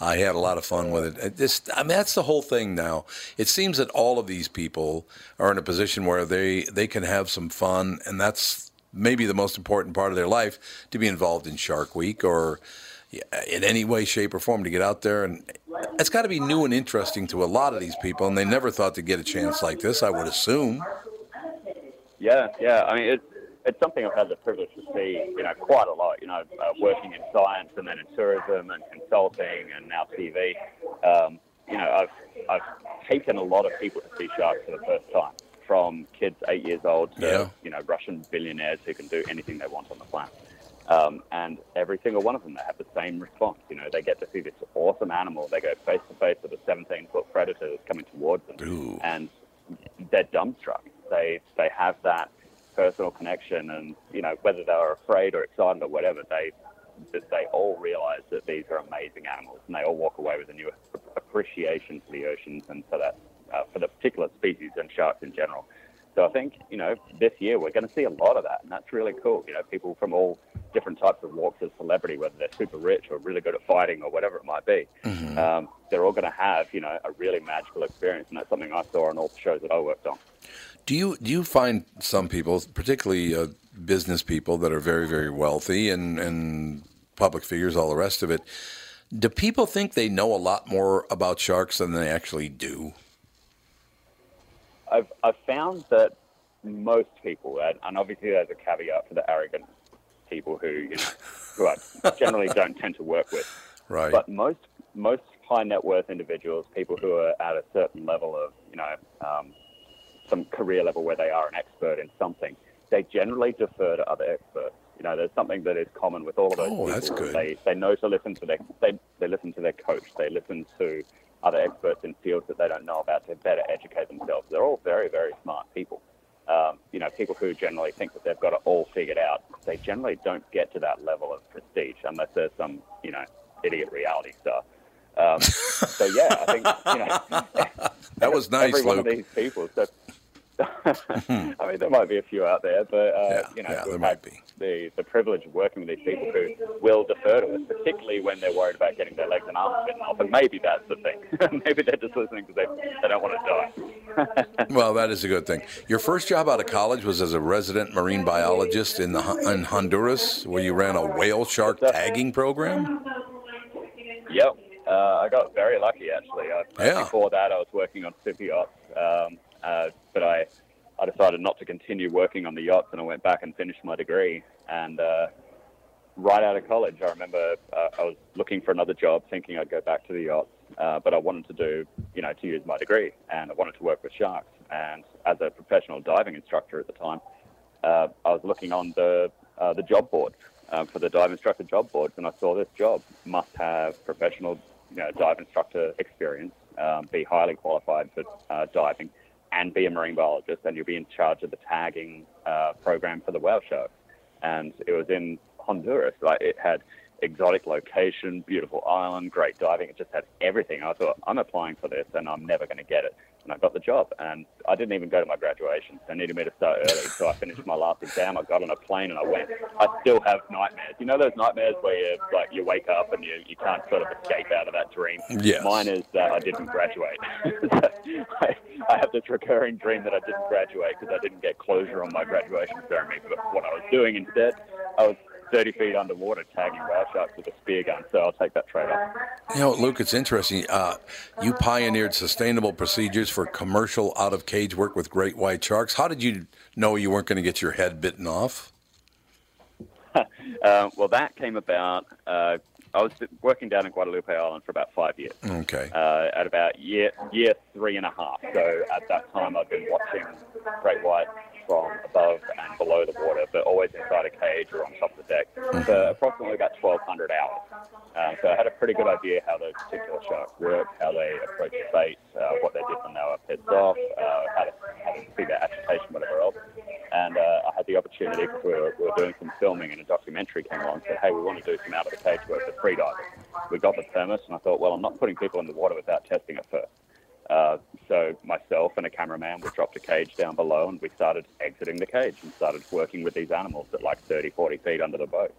I 0.00 0.16
had 0.16 0.34
a 0.34 0.38
lot 0.38 0.58
of 0.58 0.64
fun 0.64 0.90
with 0.90 1.18
it. 1.18 1.36
just, 1.36 1.70
I 1.74 1.78
mean, 1.78 1.88
that's 1.88 2.14
the 2.14 2.22
whole 2.22 2.42
thing 2.42 2.74
now. 2.74 3.06
It 3.38 3.48
seems 3.48 3.78
that 3.78 3.90
all 3.90 4.18
of 4.18 4.26
these 4.26 4.48
people 4.48 5.06
are 5.38 5.50
in 5.50 5.58
a 5.58 5.62
position 5.62 6.04
where 6.04 6.24
they, 6.24 6.64
they 6.64 6.86
can 6.86 7.02
have 7.02 7.30
some 7.30 7.48
fun, 7.48 8.00
and 8.04 8.20
that's 8.20 8.70
maybe 8.92 9.26
the 9.26 9.34
most 9.34 9.56
important 9.56 9.94
part 9.94 10.12
of 10.12 10.16
their 10.16 10.28
life 10.28 10.58
to 10.90 10.98
be 10.98 11.06
involved 11.06 11.46
in 11.46 11.56
Shark 11.56 11.94
Week 11.94 12.24
or 12.24 12.60
in 13.50 13.64
any 13.64 13.84
way, 13.84 14.04
shape, 14.04 14.34
or 14.34 14.38
form 14.38 14.64
to 14.64 14.70
get 14.70 14.82
out 14.82 15.02
there. 15.02 15.24
And 15.24 15.50
it's 15.98 16.10
got 16.10 16.22
to 16.22 16.28
be 16.28 16.40
new 16.40 16.64
and 16.64 16.74
interesting 16.74 17.26
to 17.28 17.42
a 17.42 17.46
lot 17.46 17.72
of 17.72 17.80
these 17.80 17.96
people, 18.02 18.26
and 18.26 18.36
they 18.36 18.44
never 18.44 18.70
thought 18.70 18.94
to 18.96 19.02
get 19.02 19.20
a 19.20 19.24
chance 19.24 19.62
like 19.62 19.80
this, 19.80 20.02
I 20.02 20.10
would 20.10 20.26
assume. 20.26 20.84
Yeah, 22.18 22.48
yeah. 22.60 22.84
I 22.84 22.94
mean, 22.94 23.04
it's 23.04 23.24
it's 23.66 23.78
something 23.80 24.04
I've 24.06 24.14
had 24.14 24.28
the 24.28 24.36
privilege 24.36 24.70
to 24.76 24.82
see, 24.94 25.22
you 25.36 25.42
know, 25.42 25.52
quite 25.54 25.88
a 25.88 25.92
lot. 25.92 26.20
You 26.20 26.28
know, 26.28 26.42
uh, 26.60 26.72
working 26.80 27.12
in 27.12 27.20
science 27.32 27.70
and 27.76 27.86
then 27.86 27.98
in 27.98 28.06
tourism 28.16 28.70
and 28.70 28.82
consulting 28.92 29.66
and 29.76 29.88
now 29.88 30.06
TV. 30.16 30.54
Um, 31.04 31.40
you 31.68 31.76
know, 31.76 31.90
I've 31.90 32.10
I've 32.48 33.06
taken 33.08 33.36
a 33.36 33.42
lot 33.42 33.66
of 33.66 33.72
people 33.80 34.00
to 34.00 34.08
see 34.16 34.28
sharks 34.36 34.60
for 34.64 34.70
the 34.72 34.84
first 34.86 35.04
time, 35.12 35.32
from 35.66 36.06
kids 36.18 36.36
eight 36.48 36.66
years 36.66 36.80
old 36.84 37.14
to 37.16 37.20
Yeah. 37.26 37.48
you 37.64 37.70
know 37.70 37.80
Russian 37.86 38.24
billionaires 38.30 38.78
who 38.86 38.94
can 38.94 39.08
do 39.08 39.24
anything 39.28 39.58
they 39.58 39.66
want 39.66 39.90
on 39.90 39.98
the 39.98 40.04
planet. 40.04 40.32
Um, 40.88 41.24
and 41.32 41.58
every 41.74 41.98
single 42.04 42.22
one 42.22 42.36
of 42.36 42.44
them, 42.44 42.54
they 42.54 42.62
have 42.64 42.78
the 42.78 42.86
same 42.94 43.18
response. 43.18 43.58
You 43.68 43.74
know, 43.74 43.88
they 43.90 44.02
get 44.02 44.20
to 44.20 44.28
see 44.32 44.38
this 44.38 44.54
awesome 44.76 45.10
animal. 45.10 45.48
They 45.48 45.60
go 45.60 45.74
face 45.84 45.98
to 46.08 46.14
face 46.14 46.36
with 46.40 46.52
a 46.52 46.58
17 46.64 47.08
foot 47.12 47.32
predator 47.32 47.70
that's 47.70 47.88
coming 47.88 48.04
towards 48.12 48.46
them, 48.46 48.56
and 49.02 49.28
they're 50.12 50.22
dumbstruck. 50.32 50.82
They 51.10 51.40
they 51.56 51.68
have 51.76 51.96
that 52.04 52.30
personal 52.76 53.10
connection, 53.10 53.70
and 53.70 53.96
you 54.12 54.22
know 54.22 54.34
whether 54.42 54.62
they're 54.64 54.92
afraid 54.92 55.34
or 55.34 55.42
excited 55.42 55.82
or 55.82 55.88
whatever, 55.88 56.22
they 56.28 56.52
that 57.12 57.28
they 57.30 57.46
all 57.52 57.76
realize 57.78 58.22
that 58.30 58.46
these 58.46 58.64
are 58.70 58.78
amazing 58.78 59.24
animals, 59.26 59.60
and 59.66 59.74
they 59.74 59.82
all 59.82 59.96
walk 59.96 60.18
away 60.18 60.36
with 60.38 60.48
a 60.48 60.52
new 60.52 60.70
appreciation 61.16 62.00
for 62.06 62.12
the 62.12 62.26
oceans 62.26 62.62
and 62.68 62.84
for 62.88 62.98
that 62.98 63.18
uh, 63.54 63.62
for 63.72 63.78
the 63.78 63.88
particular 63.88 64.28
species 64.38 64.70
and 64.76 64.90
sharks 64.94 65.22
in 65.22 65.32
general. 65.34 65.66
So 66.14 66.24
I 66.24 66.28
think 66.28 66.54
you 66.70 66.76
know 66.76 66.94
this 67.20 67.32
year 67.38 67.58
we're 67.58 67.72
going 67.72 67.86
to 67.86 67.94
see 67.94 68.04
a 68.04 68.10
lot 68.10 68.36
of 68.36 68.44
that, 68.44 68.60
and 68.62 68.70
that's 68.70 68.92
really 68.92 69.12
cool. 69.22 69.44
You 69.46 69.54
know, 69.54 69.62
people 69.70 69.96
from 69.98 70.12
all 70.12 70.38
different 70.72 70.98
types 70.98 71.18
of 71.22 71.32
walks 71.32 71.62
of 71.62 71.70
celebrity, 71.78 72.18
whether 72.18 72.34
they're 72.38 72.48
super 72.58 72.78
rich 72.78 73.06
or 73.10 73.18
really 73.18 73.40
good 73.40 73.54
at 73.54 73.66
fighting 73.66 74.02
or 74.02 74.10
whatever 74.10 74.36
it 74.36 74.44
might 74.44 74.66
be, 74.66 74.86
um, 75.38 75.68
they're 75.90 76.04
all 76.04 76.12
going 76.12 76.24
to 76.24 76.34
have 76.36 76.66
you 76.72 76.80
know 76.80 76.98
a 77.04 77.12
really 77.12 77.40
magical 77.40 77.82
experience, 77.82 78.26
and 78.30 78.38
that's 78.38 78.48
something 78.48 78.72
I 78.72 78.82
saw 78.92 79.08
on 79.10 79.18
all 79.18 79.28
the 79.28 79.40
shows 79.42 79.60
that 79.62 79.70
I 79.70 79.78
worked 79.78 80.06
on. 80.06 80.18
Do 80.86 80.94
you 80.94 81.16
do 81.20 81.30
you 81.30 81.42
find 81.44 81.84
some 82.00 82.28
people, 82.28 82.62
particularly 82.72 83.34
uh, 83.34 83.48
business 83.84 84.22
people 84.22 84.56
that 84.58 84.72
are 84.72 84.80
very 84.80 85.06
very 85.06 85.30
wealthy 85.30 85.90
and 85.90 86.18
and 86.18 86.82
public 87.16 87.44
figures, 87.44 87.76
all 87.76 87.88
the 87.90 87.96
rest 87.96 88.22
of 88.22 88.30
it, 88.30 88.40
do 89.16 89.28
people 89.28 89.66
think 89.66 89.94
they 89.94 90.08
know 90.08 90.34
a 90.34 90.36
lot 90.36 90.68
more 90.68 91.06
about 91.10 91.40
sharks 91.40 91.78
than 91.78 91.92
they 91.92 92.08
actually 92.08 92.48
do? 92.48 92.92
I've 94.90 95.12
I've 95.24 95.36
found 95.46 95.84
that 95.90 96.16
most 96.62 97.08
people, 97.22 97.60
and, 97.60 97.78
and 97.84 97.98
obviously 97.98 98.30
there's 98.30 98.50
a 98.50 98.54
caveat 98.54 99.08
for 99.08 99.14
the 99.14 99.28
arrogant 99.30 99.64
people 100.30 100.58
who 100.58 100.68
you 100.68 100.96
know 100.96 101.10
who 101.56 101.66
I 101.66 102.10
generally 102.18 102.48
don't 102.48 102.76
tend 102.78 102.96
to 102.96 103.02
work 103.02 103.32
with. 103.32 103.48
Right. 103.88 104.12
But 104.12 104.28
most 104.28 104.58
most 104.94 105.22
high 105.48 105.62
net 105.62 105.84
worth 105.84 106.10
individuals, 106.10 106.66
people 106.74 106.96
who 106.96 107.12
are 107.14 107.34
at 107.40 107.56
a 107.56 107.64
certain 107.72 108.04
level 108.06 108.36
of 108.36 108.52
you 108.70 108.76
know 108.76 108.94
um, 109.20 109.52
some 110.28 110.44
career 110.46 110.82
level 110.84 111.02
where 111.04 111.16
they 111.16 111.30
are 111.30 111.48
an 111.48 111.54
expert 111.54 111.98
in 111.98 112.10
something, 112.18 112.56
they 112.90 113.02
generally 113.04 113.52
defer 113.52 113.96
to 113.96 114.08
other 114.10 114.24
experts. 114.24 114.74
You 114.98 115.02
know, 115.04 115.16
there's 115.16 115.30
something 115.34 115.62
that 115.64 115.76
is 115.76 115.88
common 115.94 116.24
with 116.24 116.38
all 116.38 116.50
of 116.52 116.56
those 116.56 116.68
Oh, 116.68 116.70
people. 116.70 116.86
that's 116.86 117.10
good. 117.10 117.34
They 117.34 117.56
they 117.64 117.74
know 117.74 117.94
to 117.96 118.06
listen 118.08 118.34
to 118.36 118.46
their 118.46 118.58
they 118.80 118.98
they 119.18 119.28
listen 119.28 119.52
to 119.54 119.60
their 119.60 119.72
coach. 119.72 120.04
They 120.16 120.30
listen 120.30 120.64
to 120.78 121.02
other 121.42 121.58
experts 121.60 122.00
in 122.02 122.14
fields 122.22 122.46
that 122.48 122.56
they 122.58 122.66
don't 122.68 122.84
know 122.86 123.00
about 123.00 123.26
to 123.28 123.36
better 123.36 123.62
educate 123.68 124.08
themselves. 124.08 124.46
They're 124.50 124.64
all 124.64 124.80
very 124.84 125.08
very 125.08 125.32
smart 125.42 125.66
people. 125.74 126.00
Um, 126.48 126.78
you 126.92 127.00
know, 127.00 127.10
people 127.10 127.34
who 127.34 127.52
generally 127.54 127.90
think 127.90 128.12
that 128.14 128.22
they've 128.24 128.38
got 128.38 128.52
it 128.52 128.60
all 128.64 128.88
figured 128.94 129.18
out. 129.18 129.42
They 129.64 129.76
generally 129.76 130.16
don't 130.24 130.48
get 130.52 130.72
to 130.74 130.78
that 130.80 131.04
level 131.04 131.34
of 131.34 131.40
prestige 131.50 131.96
unless 132.04 132.28
there's 132.34 132.52
some 132.56 132.80
you 133.02 133.10
know 133.10 133.24
idiot 133.64 133.90
reality 133.92 134.32
star. 134.40 134.62
Um, 135.16 135.40
so 135.40 136.04
yeah, 136.06 136.36
I 136.46 136.52
think 136.52 136.66
you 136.86 136.98
know 136.98 137.88
That 138.18 138.32
was 138.32 138.50
nice, 138.50 138.68
every 138.70 138.82
one 138.82 138.98
of 138.98 139.04
these 139.04 139.24
people. 139.34 139.68
So 139.74 139.86
I 140.86 141.66
mean, 141.68 141.78
there 141.78 141.90
might 141.90 142.08
be 142.08 142.16
a 142.16 142.22
few 142.22 142.46
out 142.46 142.62
there, 142.62 142.82
but 142.84 143.14
uh, 143.14 143.28
Yeah, 143.28 143.42
you 143.56 143.62
know, 143.62 143.70
yeah, 143.70 143.84
there 143.86 143.98
might 143.98 144.22
be. 144.22 144.40
the 144.58 144.90
the 144.96 145.04
privilege 145.04 145.44
of 145.44 145.52
working 145.54 145.84
with 145.84 145.88
these 145.96 146.04
people 146.04 146.30
who 146.32 146.54
will 146.80 147.04
defer 147.04 147.42
to 147.42 147.46
us, 147.56 147.60
particularly 147.68 148.20
when 148.20 148.40
they're 148.40 148.54
worried 148.54 148.76
about 148.76 148.96
getting 148.96 149.14
their 149.16 149.28
legs 149.28 149.44
and 149.48 149.54
arms 149.56 149.84
bitten 149.86 150.00
off. 150.00 150.18
And 150.18 150.30
maybe 150.30 150.58
that's 150.62 150.82
the 150.88 150.96
thing. 150.96 151.60
maybe 151.66 151.82
they're 151.82 151.96
just 151.96 152.16
listening 152.16 152.46
because 152.46 152.56
they, 152.56 152.66
they 153.02 153.08
don't 153.08 153.22
want 153.22 153.34
to 153.34 154.24
die. 154.56 154.66
Well, 154.70 154.94
that 154.94 155.10
is 155.10 155.24
a 155.24 155.28
good 155.28 155.46
thing. 155.46 155.60
Your 155.88 155.98
first 155.98 156.26
job 156.26 156.48
out 156.48 156.58
of 156.58 156.66
college 156.66 157.04
was 157.04 157.20
as 157.20 157.34
a 157.34 157.40
resident 157.40 157.92
marine 157.92 158.24
biologist 158.24 158.98
in 158.98 159.12
the 159.12 159.20
in 159.52 159.64
Honduras, 159.64 160.46
where 160.46 160.62
you 160.62 160.72
ran 160.72 160.96
a 160.96 161.04
whale 161.04 161.44
shark 161.44 161.80
tagging 161.80 162.32
program. 162.32 163.04
Yep. 164.30 164.56
Uh, 164.86 165.20
I 165.22 165.28
got 165.28 165.54
very 165.54 165.78
lucky 165.78 166.10
actually. 166.10 166.52
I, 166.52 166.62
Yeah. 166.78 167.00
Before 167.00 167.30
that, 167.30 167.50
I 167.52 167.56
was 167.56 167.66
working 167.72 168.04
on 168.04 168.14
super 168.22 168.44
yachts, 168.44 168.70
um, 168.96 169.38
uh, 169.62 169.88
but 170.14 170.22
I 170.22 170.46
I 170.98 171.06
decided 171.06 171.40
not 171.40 171.58
to 171.58 171.64
continue 171.64 172.10
working 172.10 172.46
on 172.46 172.54
the 172.54 172.62
yachts, 172.62 172.88
and 172.92 173.00
I 173.00 173.04
went 173.04 173.22
back 173.22 173.42
and 173.42 173.54
finished 173.54 173.80
my 173.84 173.96
degree. 173.96 174.42
And 174.68 174.98
uh, 174.98 175.26
right 176.16 176.42
out 176.42 176.56
of 176.56 176.66
college, 176.66 176.96
I 177.02 177.10
remember 177.10 177.56
uh, 177.72 177.88
I 177.98 178.04
was 178.04 178.16
looking 178.34 178.60
for 178.62 178.70
another 178.70 178.94
job, 178.94 179.24
thinking 179.28 179.58
I'd 179.58 179.68
go 179.68 179.80
back 179.80 180.06
to 180.06 180.12
the 180.12 180.22
yachts, 180.22 180.48
uh, 180.78 181.00
but 181.00 181.12
I 181.12 181.18
wanted 181.18 181.48
to 181.48 181.52
do 181.52 181.86
you 182.14 182.22
know 182.22 182.32
to 182.32 182.46
use 182.46 182.62
my 182.64 182.78
degree, 182.78 183.10
and 183.28 183.50
I 183.50 183.54
wanted 183.54 183.74
to 183.74 183.82
work 183.82 184.02
with 184.02 184.12
sharks. 184.12 184.46
And 184.70 185.04
as 185.26 185.36
a 185.40 185.50
professional 185.50 186.00
diving 186.00 186.34
instructor 186.34 186.80
at 186.80 186.86
the 186.86 186.92
time, 186.92 187.20
uh, 187.82 188.08
I 188.24 188.30
was 188.30 188.40
looking 188.44 188.72
on 188.72 188.92
the 188.94 189.32
uh, 189.58 189.72
the 189.72 189.82
job 189.82 190.10
board 190.10 190.34
um, 190.70 190.86
for 190.86 190.98
the 190.98 191.08
dive 191.08 191.32
instructor 191.32 191.64
job 191.64 191.90
boards, 191.92 192.14
and 192.16 192.26
I 192.26 192.32
saw 192.38 192.54
this 192.54 192.68
job 192.76 193.02
must 193.24 193.54
have 193.56 194.04
professional 194.04 194.58
you 194.90 194.96
know, 194.96 195.10
dive 195.18 195.38
instructor 195.38 195.92
experience, 195.98 196.52
um, 196.78 197.08
be 197.10 197.24
highly 197.24 197.54
qualified 197.54 198.10
for 198.14 198.24
uh, 198.50 198.66
diving, 198.72 199.10
and 199.52 199.72
be 199.72 199.86
a 199.86 199.90
marine 199.90 200.14
biologist, 200.14 200.60
and 200.64 200.76
you'll 200.76 200.84
be 200.84 200.96
in 200.96 201.06
charge 201.14 201.42
of 201.42 201.50
the 201.50 201.58
tagging 201.68 202.26
uh, 202.44 202.72
program 202.82 203.22
for 203.24 203.32
the 203.32 203.38
whale 203.38 203.60
sharks. 203.68 203.94
And 204.42 204.72
it 204.86 204.92
was 204.92 205.06
in 205.08 205.38
Honduras. 205.58 206.14
Like 206.20 206.40
it 206.40 206.56
had 206.62 206.82
exotic 207.22 207.66
location, 207.66 208.42
beautiful 208.46 208.82
island, 208.86 209.30
great 209.30 209.58
diving. 209.58 209.88
It 209.88 209.96
just 209.96 210.10
had 210.12 210.24
everything. 210.40 210.82
I 210.82 210.92
thought 210.92 211.18
I'm 211.26 211.38
applying 211.38 211.76
for 211.76 211.88
this, 211.88 212.06
and 212.14 212.28
I'm 212.28 212.44
never 212.44 212.66
going 212.66 212.78
to 212.78 212.84
get 212.84 213.04
it. 213.04 213.14
And 213.46 213.52
I 213.52 213.58
got 213.58 213.74
the 213.74 213.78
job, 213.78 214.08
and 214.18 214.44
I 214.68 214.74
didn't 214.74 214.92
even 214.94 215.08
go 215.08 215.20
to 215.20 215.26
my 215.26 215.36
graduation. 215.36 216.00
They 216.08 216.14
needed 216.14 216.34
me 216.34 216.42
to 216.42 216.52
start 216.56 216.80
early, 216.80 217.06
so 217.16 217.28
I 217.28 217.32
finished 217.32 217.64
my 217.64 217.76
last 217.76 218.02
exam. 218.02 218.36
I 218.36 218.42
got 218.42 218.60
on 218.64 218.70
a 218.70 218.74
plane 218.74 219.10
and 219.10 219.20
I 219.20 219.22
went. 219.22 219.48
I 219.78 219.86
still 220.00 220.20
have 220.22 220.40
nightmares. 220.50 220.96
You 220.98 221.06
know 221.06 221.16
those 221.16 221.30
nightmares 221.36 221.76
where 221.80 221.96
you 221.96 222.18
like 222.34 222.48
you 222.50 222.64
wake 222.64 222.88
up 222.88 223.12
and 223.12 223.22
you, 223.22 223.44
you 223.46 223.54
can't 223.54 223.82
sort 223.88 224.02
of 224.02 224.08
escape 224.20 224.48
out 224.50 224.66
of 224.66 224.74
that 224.74 224.90
dream. 224.90 225.20
Yes. 225.30 225.62
Mine 225.62 225.86
is 225.86 226.02
that 226.12 226.32
I 226.32 226.40
didn't 226.40 226.66
graduate. 226.66 227.18
I, 228.40 228.56
I 228.90 228.98
have 228.98 229.12
this 229.12 229.30
recurring 229.30 229.76
dream 229.76 230.02
that 230.02 230.12
I 230.12 230.18
didn't 230.26 230.48
graduate 230.48 230.94
because 230.98 231.14
I 231.16 231.22
didn't 231.22 231.40
get 231.40 231.56
closure 231.58 232.02
on 232.02 232.12
my 232.12 232.24
graduation 232.24 232.78
ceremony. 232.88 233.20
But 233.28 233.38
what 233.54 233.64
I 233.64 233.68
was 233.68 233.82
doing 233.92 234.16
instead, 234.16 234.54
I 234.98 235.06
was 235.06 235.16
30 235.52 235.72
feet 235.72 235.96
underwater 235.96 236.44
tagging 236.54 236.80
whale 236.80 237.04
sharks 237.12 237.36
with 237.36 237.46
a 237.46 237.52
spear 237.62 237.82
gun. 237.82 238.04
So 238.12 238.18
I'll 238.18 238.32
take 238.32 238.54
that 238.54 238.66
trade 238.68 238.90
off. 238.90 239.14
You 239.54 239.60
know, 239.60 239.72
Luke, 239.72 240.00
it's 240.00 240.14
interesting. 240.14 240.64
Uh, 240.68 240.96
you 241.42 241.52
pioneered 241.54 242.14
sustainable 242.14 242.72
procedures 242.72 243.30
for 243.30 243.46
commercial 243.46 244.12
out 244.16 244.32
of 244.32 244.46
cage 244.46 244.74
work 244.74 244.96
with 244.96 245.10
great 245.10 245.36
white 245.36 245.62
sharks. 245.62 245.94
How 245.94 246.08
did 246.08 246.22
you 246.22 246.46
know 246.74 246.96
you 246.96 247.10
weren't 247.10 247.26
going 247.26 247.36
to 247.36 247.42
get 247.42 247.62
your 247.62 247.72
head 247.72 248.00
bitten 248.00 248.26
off? 248.26 248.72
Uh, 250.62 250.88
well, 250.96 251.06
that 251.06 251.36
came 251.36 251.54
about. 251.54 252.06
Uh, 252.26 252.56
I 252.94 253.02
was 253.02 253.12
working 253.42 253.68
down 253.68 253.84
in 253.84 253.92
Guadalupe 253.92 254.34
Island 254.34 254.64
for 254.64 254.70
about 254.70 254.92
five 254.94 255.18
years. 255.18 255.34
Okay. 255.44 255.90
Uh, 255.94 256.28
at 256.34 256.46
about 256.46 256.78
year 256.78 257.12
year 257.30 257.52
three 257.74 257.98
and 257.98 258.06
a 258.06 258.12
half. 258.16 258.40
So 258.54 258.84
at 258.92 259.06
that 259.08 259.30
time, 259.34 259.56
I'd 259.56 259.68
been 259.68 259.86
watching 259.90 260.24
great 260.82 261.04
whites 261.04 261.28
from 261.66 261.90
above 262.04 262.40
and 262.58 262.78
below 262.78 263.04
the 263.04 263.12
water, 263.20 263.44
but 263.52 263.62
always 263.62 263.90
inside 263.94 264.26
a 264.26 264.30
cage 264.30 264.68
or 264.72 264.84
on 264.84 264.92
top 264.98 265.10
of 265.18 265.26
the 265.26 265.28
deck 265.28 265.46
for 265.84 265.94
approximately 266.10 266.54
about 266.54 266.72
1,200 266.80 267.30
hours. 267.30 267.60
Uh, 268.16 268.32
so 268.40 268.48
I 268.48 268.56
had 268.56 268.66
a 268.66 268.70
pretty 268.70 268.94
good 268.94 269.06
idea 269.06 269.42
how 269.46 269.58
those 269.58 269.74
particular 269.76 270.20
sharks 270.26 270.58
work, 270.58 270.88
how 271.00 271.12
they 271.12 271.36
approach 271.44 271.72
the 271.72 271.84
bait, 271.92 272.18
uh, 272.34 272.56
what 272.62 272.72
they 272.72 272.80
did 272.80 272.96
when 273.04 273.14
they 273.14 273.20
were 273.20 273.38
pissed 273.46 273.68
off, 273.68 273.96
uh, 274.16 274.44
how, 274.56 274.64
to, 274.64 274.72
how 275.04 275.12
to 275.12 275.20
see 275.36 275.44
their 275.44 275.62
agitation, 275.62 276.06
whatever 276.10 276.40
else. 276.40 276.56
And 277.12 277.36
uh, 277.36 277.68
I 277.68 277.76
had 277.76 277.86
the 277.86 277.96
opportunity 277.96 278.42
because 278.42 278.64
we 278.64 278.72
were, 278.72 278.94
we 278.98 279.04
were 279.06 279.16
doing 279.16 279.34
some 279.38 279.52
filming 279.60 279.92
and 279.92 280.00
a 280.00 280.04
documentary 280.04 280.62
came 280.62 280.80
along 280.80 280.94
and 280.94 281.02
said, 281.06 281.18
hey, 281.20 281.30
we 281.30 281.42
want 281.42 281.62
to 281.62 281.64
do 281.64 281.76
some 281.84 281.94
out 281.94 282.06
of 282.06 282.12
the 282.12 282.18
cage 282.18 282.40
work 282.48 282.62
for 282.64 282.72
freediving. 282.80 283.28
We 283.70 283.78
got 283.78 283.96
the 283.96 284.02
permit 284.14 284.40
and 284.46 284.54
I 284.54 284.58
thought, 284.58 284.80
well, 284.80 284.92
I'm 284.92 285.02
not 285.02 285.18
putting 285.18 285.36
people 285.36 285.60
in 285.60 285.66
the 285.66 285.72
water 285.74 285.94
without 285.94 286.24
testing 286.24 286.56
it 286.56 286.66
first. 286.70 286.85
And 288.96 289.04
a 289.04 289.10
cameraman, 289.10 289.60
we 289.60 289.68
dropped 289.74 289.94
a 289.96 290.00
cage 290.00 290.36
down 290.36 290.56
below 290.56 290.88
and 290.88 290.98
we 291.02 291.10
started 291.10 291.44
exiting 291.60 291.96
the 291.96 292.06
cage 292.06 292.36
and 292.42 292.50
started 292.54 292.82
working 292.90 293.22
with 293.22 293.34
these 293.34 293.50
animals 293.50 293.86
at 293.92 294.02
like 294.02 294.18
30, 294.22 294.50
40 294.50 294.78
feet 294.78 295.02
under 295.02 295.18
the 295.18 295.26
boat. 295.26 295.54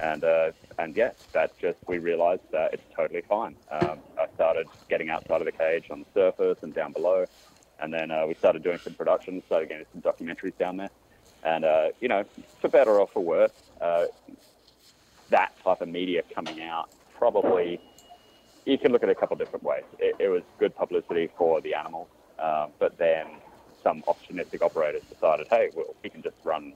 And 0.00 0.24
uh, 0.24 0.50
and 0.78 0.96
yes, 0.96 1.14
that 1.32 1.56
just 1.60 1.78
we 1.86 1.98
realised 1.98 2.42
that 2.50 2.74
it's 2.74 2.82
totally 2.96 3.20
fine. 3.28 3.54
Um, 3.70 3.98
I 4.18 4.26
started 4.34 4.66
getting 4.88 5.08
outside 5.08 5.40
of 5.40 5.44
the 5.44 5.52
cage 5.52 5.84
on 5.90 6.00
the 6.00 6.06
surface 6.14 6.62
and 6.62 6.74
down 6.74 6.92
below, 6.92 7.26
and 7.80 7.92
then 7.92 8.10
uh, 8.10 8.26
we 8.26 8.34
started 8.34 8.62
doing 8.62 8.78
some 8.78 8.94
productions, 8.94 9.44
started 9.44 9.68
getting 9.68 9.86
some 9.92 10.00
documentaries 10.00 10.56
down 10.58 10.78
there, 10.78 10.90
and 11.44 11.66
uh, 11.66 11.88
you 12.00 12.08
know, 12.08 12.24
for 12.60 12.68
better 12.68 12.98
or 12.98 13.06
for 13.06 13.22
worse, 13.22 13.52
uh, 13.80 14.06
that 15.28 15.52
type 15.62 15.82
of 15.82 15.88
media 15.88 16.22
coming 16.34 16.62
out 16.62 16.90
probably 17.14 17.78
you 18.64 18.78
can 18.78 18.92
look 18.92 19.02
at 19.02 19.08
it 19.08 19.12
a 19.12 19.20
couple 19.20 19.36
different 19.36 19.64
ways. 19.64 19.84
It, 19.98 20.16
it 20.18 20.28
was 20.28 20.42
good 20.58 20.74
publicity 20.74 21.28
for 21.36 21.60
the 21.60 21.74
animals, 21.74 22.08
uh, 22.40 22.68
but 22.78 22.96
then 22.98 23.26
some 23.82 24.02
opportunistic 24.02 24.62
operators 24.62 25.02
decided, 25.12 25.46
hey, 25.48 25.70
well, 25.74 25.94
we 26.02 26.10
can 26.10 26.22
just 26.22 26.36
run 26.44 26.72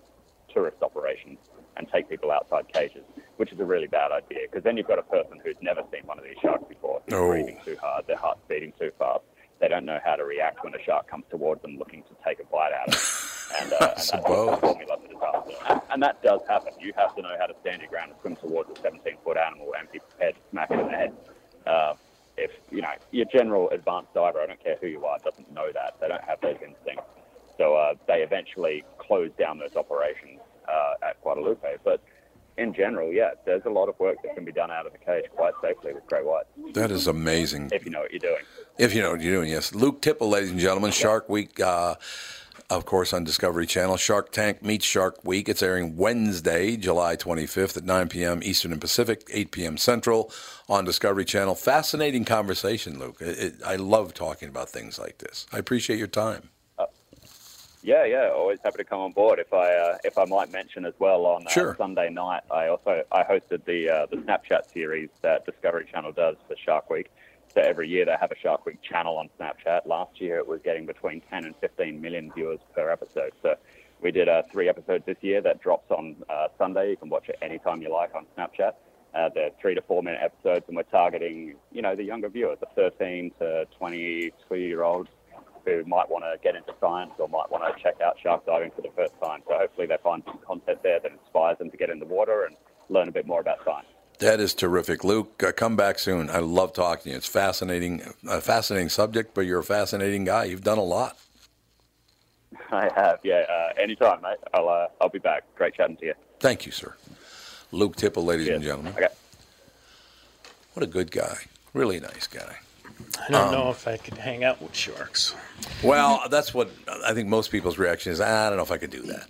tourist 0.53 0.83
operations 0.83 1.39
and 1.77 1.89
take 1.91 2.09
people 2.09 2.31
outside 2.31 2.67
cages, 2.73 3.03
which 3.37 3.53
is 3.53 3.59
a 3.61 3.65
really 3.65 3.87
bad 3.89 4.13
idea 4.13 4.39
because 4.49 4.63
then 4.63 4.77
you've 4.77 4.87
got 4.87 4.99
a 4.99 5.03
person 5.03 5.41
who's 5.45 5.57
never 5.61 5.83
seen 5.93 6.03
one 6.07 6.19
of 6.19 6.25
these 6.25 6.37
sharks 6.41 6.65
before, 6.69 7.03
who's 7.05 7.15
Oh. 7.15 7.29
breathing 7.29 7.59
too 7.65 7.77
hard, 7.81 8.07
their 8.07 8.17
heart's 8.17 8.41
beating 8.49 8.73
too 8.79 8.91
fast. 8.99 9.25
They 9.61 9.69
don't 9.69 9.85
know 9.85 9.99
how 10.05 10.17
to 10.17 10.25
react 10.25 10.63
when 10.65 10.75
a 10.75 10.83
shark 10.83 11.09
comes 11.09 11.25
towards 11.31 11.63
them 11.63 11.77
looking 11.79 12.03
to 12.05 12.11
take 12.25 12.39
a 12.41 12.45
bite 12.45 12.73
out 12.73 12.89
of 12.89 12.95
them. 12.95 13.01
And, 13.61 13.73
uh, 13.75 13.77
and 13.77 13.91
that's 13.91 14.11
the 14.11 14.19
formula 14.23 14.97
for 15.01 15.07
disaster. 15.07 15.65
And, 15.69 15.81
and 15.91 16.03
that 16.03 16.21
does 16.23 16.41
happen. 16.49 16.73
You 16.81 16.93
have 16.97 17.15
to 17.15 17.23
know 17.23 17.37
how 17.39 17.47
to 17.47 17.55
stand 17.61 17.83
your 17.83 17.91
ground 17.91 18.11
and 18.11 18.21
swim 18.21 18.37
towards 18.37 18.71
a 18.77 18.83
17 18.83 19.17
foot 19.23 19.37
animal 19.37 19.73
and 19.79 19.89
be 19.93 19.99
prepared 20.01 20.35
to 20.35 20.41
smack 20.51 20.71
it 20.73 20.81
in 20.81 20.87
the 20.87 20.93
head. 20.97 21.13
Uh, 21.67 21.95
if 22.37 22.51
you 22.71 22.83
know 22.83 22.93
your 23.11 23.27
general 23.27 23.71
advanced 23.71 24.15
diver, 24.15 24.41
I 24.41 24.47
don't 24.47 24.63
care 24.63 24.77
who 24.81 24.89
you 24.89 25.05
are, 25.05 25.19
doesn't 25.25 25.53
know 25.53 25.71
that. 25.73 25.97
They 26.01 26.09
don't 26.09 26.25
have 26.25 26.41
those 26.41 26.57
instincts. 26.67 27.05
So 27.57 27.75
uh, 27.77 27.95
they 28.09 28.23
eventually 28.23 28.85
closed 28.99 29.37
down 29.37 29.59
those 29.59 29.77
operations 29.77 30.41
uh, 30.69 30.95
at 31.09 31.21
Guadalupe. 31.23 31.77
But 31.85 32.03
in 32.59 32.73
general, 32.75 33.13
yeah, 33.13 33.31
there's 33.45 33.65
a 33.65 33.71
lot 33.71 33.89
of 33.89 33.99
work 33.99 34.17
that 34.23 34.35
can 34.35 34.45
be 34.45 34.53
done 34.53 34.71
out 34.71 34.87
of 34.87 34.93
the 34.93 34.99
cage 34.99 35.25
quite 35.35 35.55
safely 35.63 35.93
with 35.93 36.07
great 36.07 36.25
whites 36.25 36.49
That 36.73 36.91
is 36.91 37.07
amazing. 37.07 37.71
if 37.73 37.85
you 37.85 37.91
know 37.91 38.01
what 38.01 38.11
you're 38.11 38.19
doing. 38.21 38.43
If 38.79 38.95
you 38.95 39.03
know 39.03 39.13
what 39.13 39.21
you're 39.21 39.35
doing, 39.37 39.51
yes. 39.51 39.75
Luke 39.75 40.03
Tipple, 40.03 40.29
ladies 40.29 40.51
and 40.51 40.59
gentlemen, 40.59 40.91
Shark 40.91 41.29
Week, 41.29 41.61
uh, 41.61 41.95
of 42.71 42.87
course, 42.87 43.13
on 43.13 43.25
Discovery 43.25 43.67
Channel. 43.67 43.97
Shark 43.97 44.33
Tank 44.33 44.63
meets 44.63 44.85
Shark 44.85 45.25
Week. 45.25 45.49
It's 45.49 45.63
airing 45.63 45.97
Wednesday, 45.97 46.77
July 46.77 47.17
25th 47.17 47.77
at 47.77 47.85
9 47.85 48.09
p.m. 48.09 48.41
Eastern 48.43 48.73
and 48.73 48.81
Pacific, 48.81 49.27
8 49.31 49.51
p.m. 49.51 49.77
Central 49.77 50.33
on 50.69 50.85
Discovery 50.85 51.25
Channel. 51.25 51.55
Fascinating 51.55 52.25
conversation, 52.25 52.99
Luke. 52.99 53.19
It, 53.21 53.39
it, 53.39 53.55
I 53.65 53.77
love 53.77 54.15
talking 54.15 54.49
about 54.49 54.69
things 54.69 54.99
like 54.99 55.19
this. 55.19 55.47
I 55.53 55.59
appreciate 55.59 55.99
your 55.99 56.09
time. 56.09 56.51
Yeah, 57.85 58.07
yeah, 58.07 58.31
always 58.35 58.61
happy 58.65 58.79
to 58.79 58.85
come 58.85 59.01
on 59.01 59.13
board. 59.13 59.39
If 59.39 59.53
I 59.53 59.75
uh, 59.75 59.99
if 60.05 60.17
I 60.17 60.25
might 60.25 60.51
mention 60.51 60.87
as 60.87 60.95
well 60.99 61.27
on 61.27 61.47
uh, 61.47 61.51
Sure. 61.51 61.75
Sunday 61.77 62.09
night, 62.09 62.43
I 62.51 62.69
also 62.69 63.05
I 63.13 63.23
hosted 63.25 63.63
the 63.67 63.91
uh, 63.91 64.07
the 64.07 64.17
Snapchat 64.17 64.73
series 64.73 65.11
that 65.21 65.45
Discovery 65.45 65.87
Channel 65.93 66.13
does 66.13 66.37
for 66.49 66.57
Shark 66.57 66.89
Week. 66.89 67.11
So 67.55 67.61
every 67.61 67.89
year 67.89 68.05
they 68.05 68.17
have 68.21 68.33
a 68.33 68.37
Shark 68.37 68.67
Week 68.67 68.83
channel 68.83 69.17
on 69.17 69.31
Snapchat. 69.39 69.87
Last 69.87 70.21
year 70.21 70.39
it 70.39 70.47
was 70.47 70.61
getting 70.65 70.87
between 70.87 71.21
10 71.31 71.45
and 71.45 71.55
15 71.61 72.01
million 72.01 72.33
viewers 72.35 72.59
per 72.75 72.91
episode. 72.91 73.33
So 73.43 73.55
we 74.03 74.11
did 74.11 74.29
uh, 74.29 74.43
three 74.51 74.69
episodes 74.69 75.05
this 75.07 75.19
year 75.21 75.41
that 75.43 75.61
drops 75.61 75.91
on 75.91 76.17
uh, 76.29 76.49
Sunday. 76.59 76.91
You 76.91 76.97
can 76.97 77.09
watch 77.09 77.29
it 77.29 77.39
anytime 77.41 77.81
you 77.81 77.93
like 77.93 78.15
on 78.15 78.27
Snapchat. 78.37 78.73
Uh, 79.15 79.29
they're 79.33 79.51
three 79.61 79.77
to 79.77 79.83
four 79.83 80.03
minute 80.03 80.21
episodes, 80.21 80.65
and 80.67 80.77
we're 80.77 80.83
targeting 80.83 81.55
you 81.71 81.83
know 81.83 81.95
the 81.95 82.03
younger 82.03 82.29
viewers, 82.29 82.59
the 82.59 82.67
13 82.75 83.31
to 83.39 83.67
22 83.79 84.57
year 84.57 84.83
olds 84.83 85.09
who 85.65 85.85
might 85.85 86.11
want 86.11 86.25
to 86.25 86.37
get 86.43 86.57
into 86.57 86.75
science 86.81 87.13
or 87.19 87.29
might 87.29 87.51
want 87.51 87.65
to 87.65 87.83
check 87.83 88.01
out 88.05 88.17
shark 88.23 88.45
diving 88.45 88.71
for 88.73 88.83
the 88.83 88.91
first 88.97 89.15
time. 89.23 89.41
So 89.49 89.57
hopefully 89.57 89.87
they 89.87 89.97
find 90.03 90.23
some 90.27 90.39
content 90.47 90.83
there 90.83 91.01
that 91.01 91.13
inspires 91.13 91.59
them 91.59 91.71
to 91.71 91.77
get 91.77 91.89
in 91.89 92.01
the 92.01 92.05
water 92.05 92.45
and 92.45 92.57
learn 92.89 93.09
a 93.09 93.13
bit 93.13 93.27
more 93.27 93.41
about 93.41 93.65
science. 93.65 93.87
That 94.19 94.41
is 94.41 94.55
terrific, 94.55 95.03
Luke. 95.05 95.43
Uh, 95.43 95.53
come 95.53 95.77
back 95.77 95.99
soon. 95.99 96.31
I 96.31 96.39
love 96.39 96.73
talking 96.73 97.05
to 97.05 97.11
you. 97.11 97.17
It's 97.17 97.27
fascinating, 97.27 98.03
a 98.29 98.41
fascinating 98.41 98.89
subject, 98.89 99.35
but 99.35 99.43
you're 99.43 99.59
a 99.61 99.65
fascinating 99.65 100.25
guy. 100.25 100.45
You've 100.45 100.63
done 100.63 100.79
a 100.79 100.83
lot. 100.85 101.19
I 102.71 102.91
have, 102.95 103.19
yeah. 103.25 103.45
Uh, 103.51 103.81
anytime, 103.81 104.23
mate. 104.23 104.39
I'll 104.53 104.69
uh, 104.69 104.87
I'll 105.01 105.09
be 105.09 105.19
back. 105.19 105.43
Great 105.57 105.75
chatting 105.75 105.97
to 105.99 106.07
you. 106.07 106.15
Thank 106.41 106.65
you, 106.67 106.73
sir. 106.73 106.95
Luke 107.73 107.97
Tipple, 107.97 108.25
ladies 108.25 108.49
and 108.49 108.63
gentlemen. 108.63 108.93
Okay. 108.97 109.09
What 110.75 110.85
a 110.85 110.87
good 110.87 111.11
guy. 111.11 111.39
Really 111.73 111.99
nice 111.99 112.27
guy. 112.29 112.57
I 113.27 113.31
don't 113.31 113.49
Um, 113.49 113.53
know 113.53 113.71
if 113.71 113.89
I 113.89 113.97
could 113.97 114.17
hang 114.19 114.45
out 114.45 114.63
with 114.63 114.75
sharks. 114.75 115.35
Well, 115.83 116.23
that's 116.31 116.55
what 116.55 116.71
I 117.05 117.13
think 117.15 117.29
most 117.29 117.51
people's 117.51 117.79
reaction 117.79 118.13
is. 118.13 118.21
I 118.21 118.49
don't 118.49 118.57
know 118.59 118.63
if 118.63 118.71
I 118.71 118.79
could 118.79 118.91
do 118.91 119.03
that. 119.03 119.29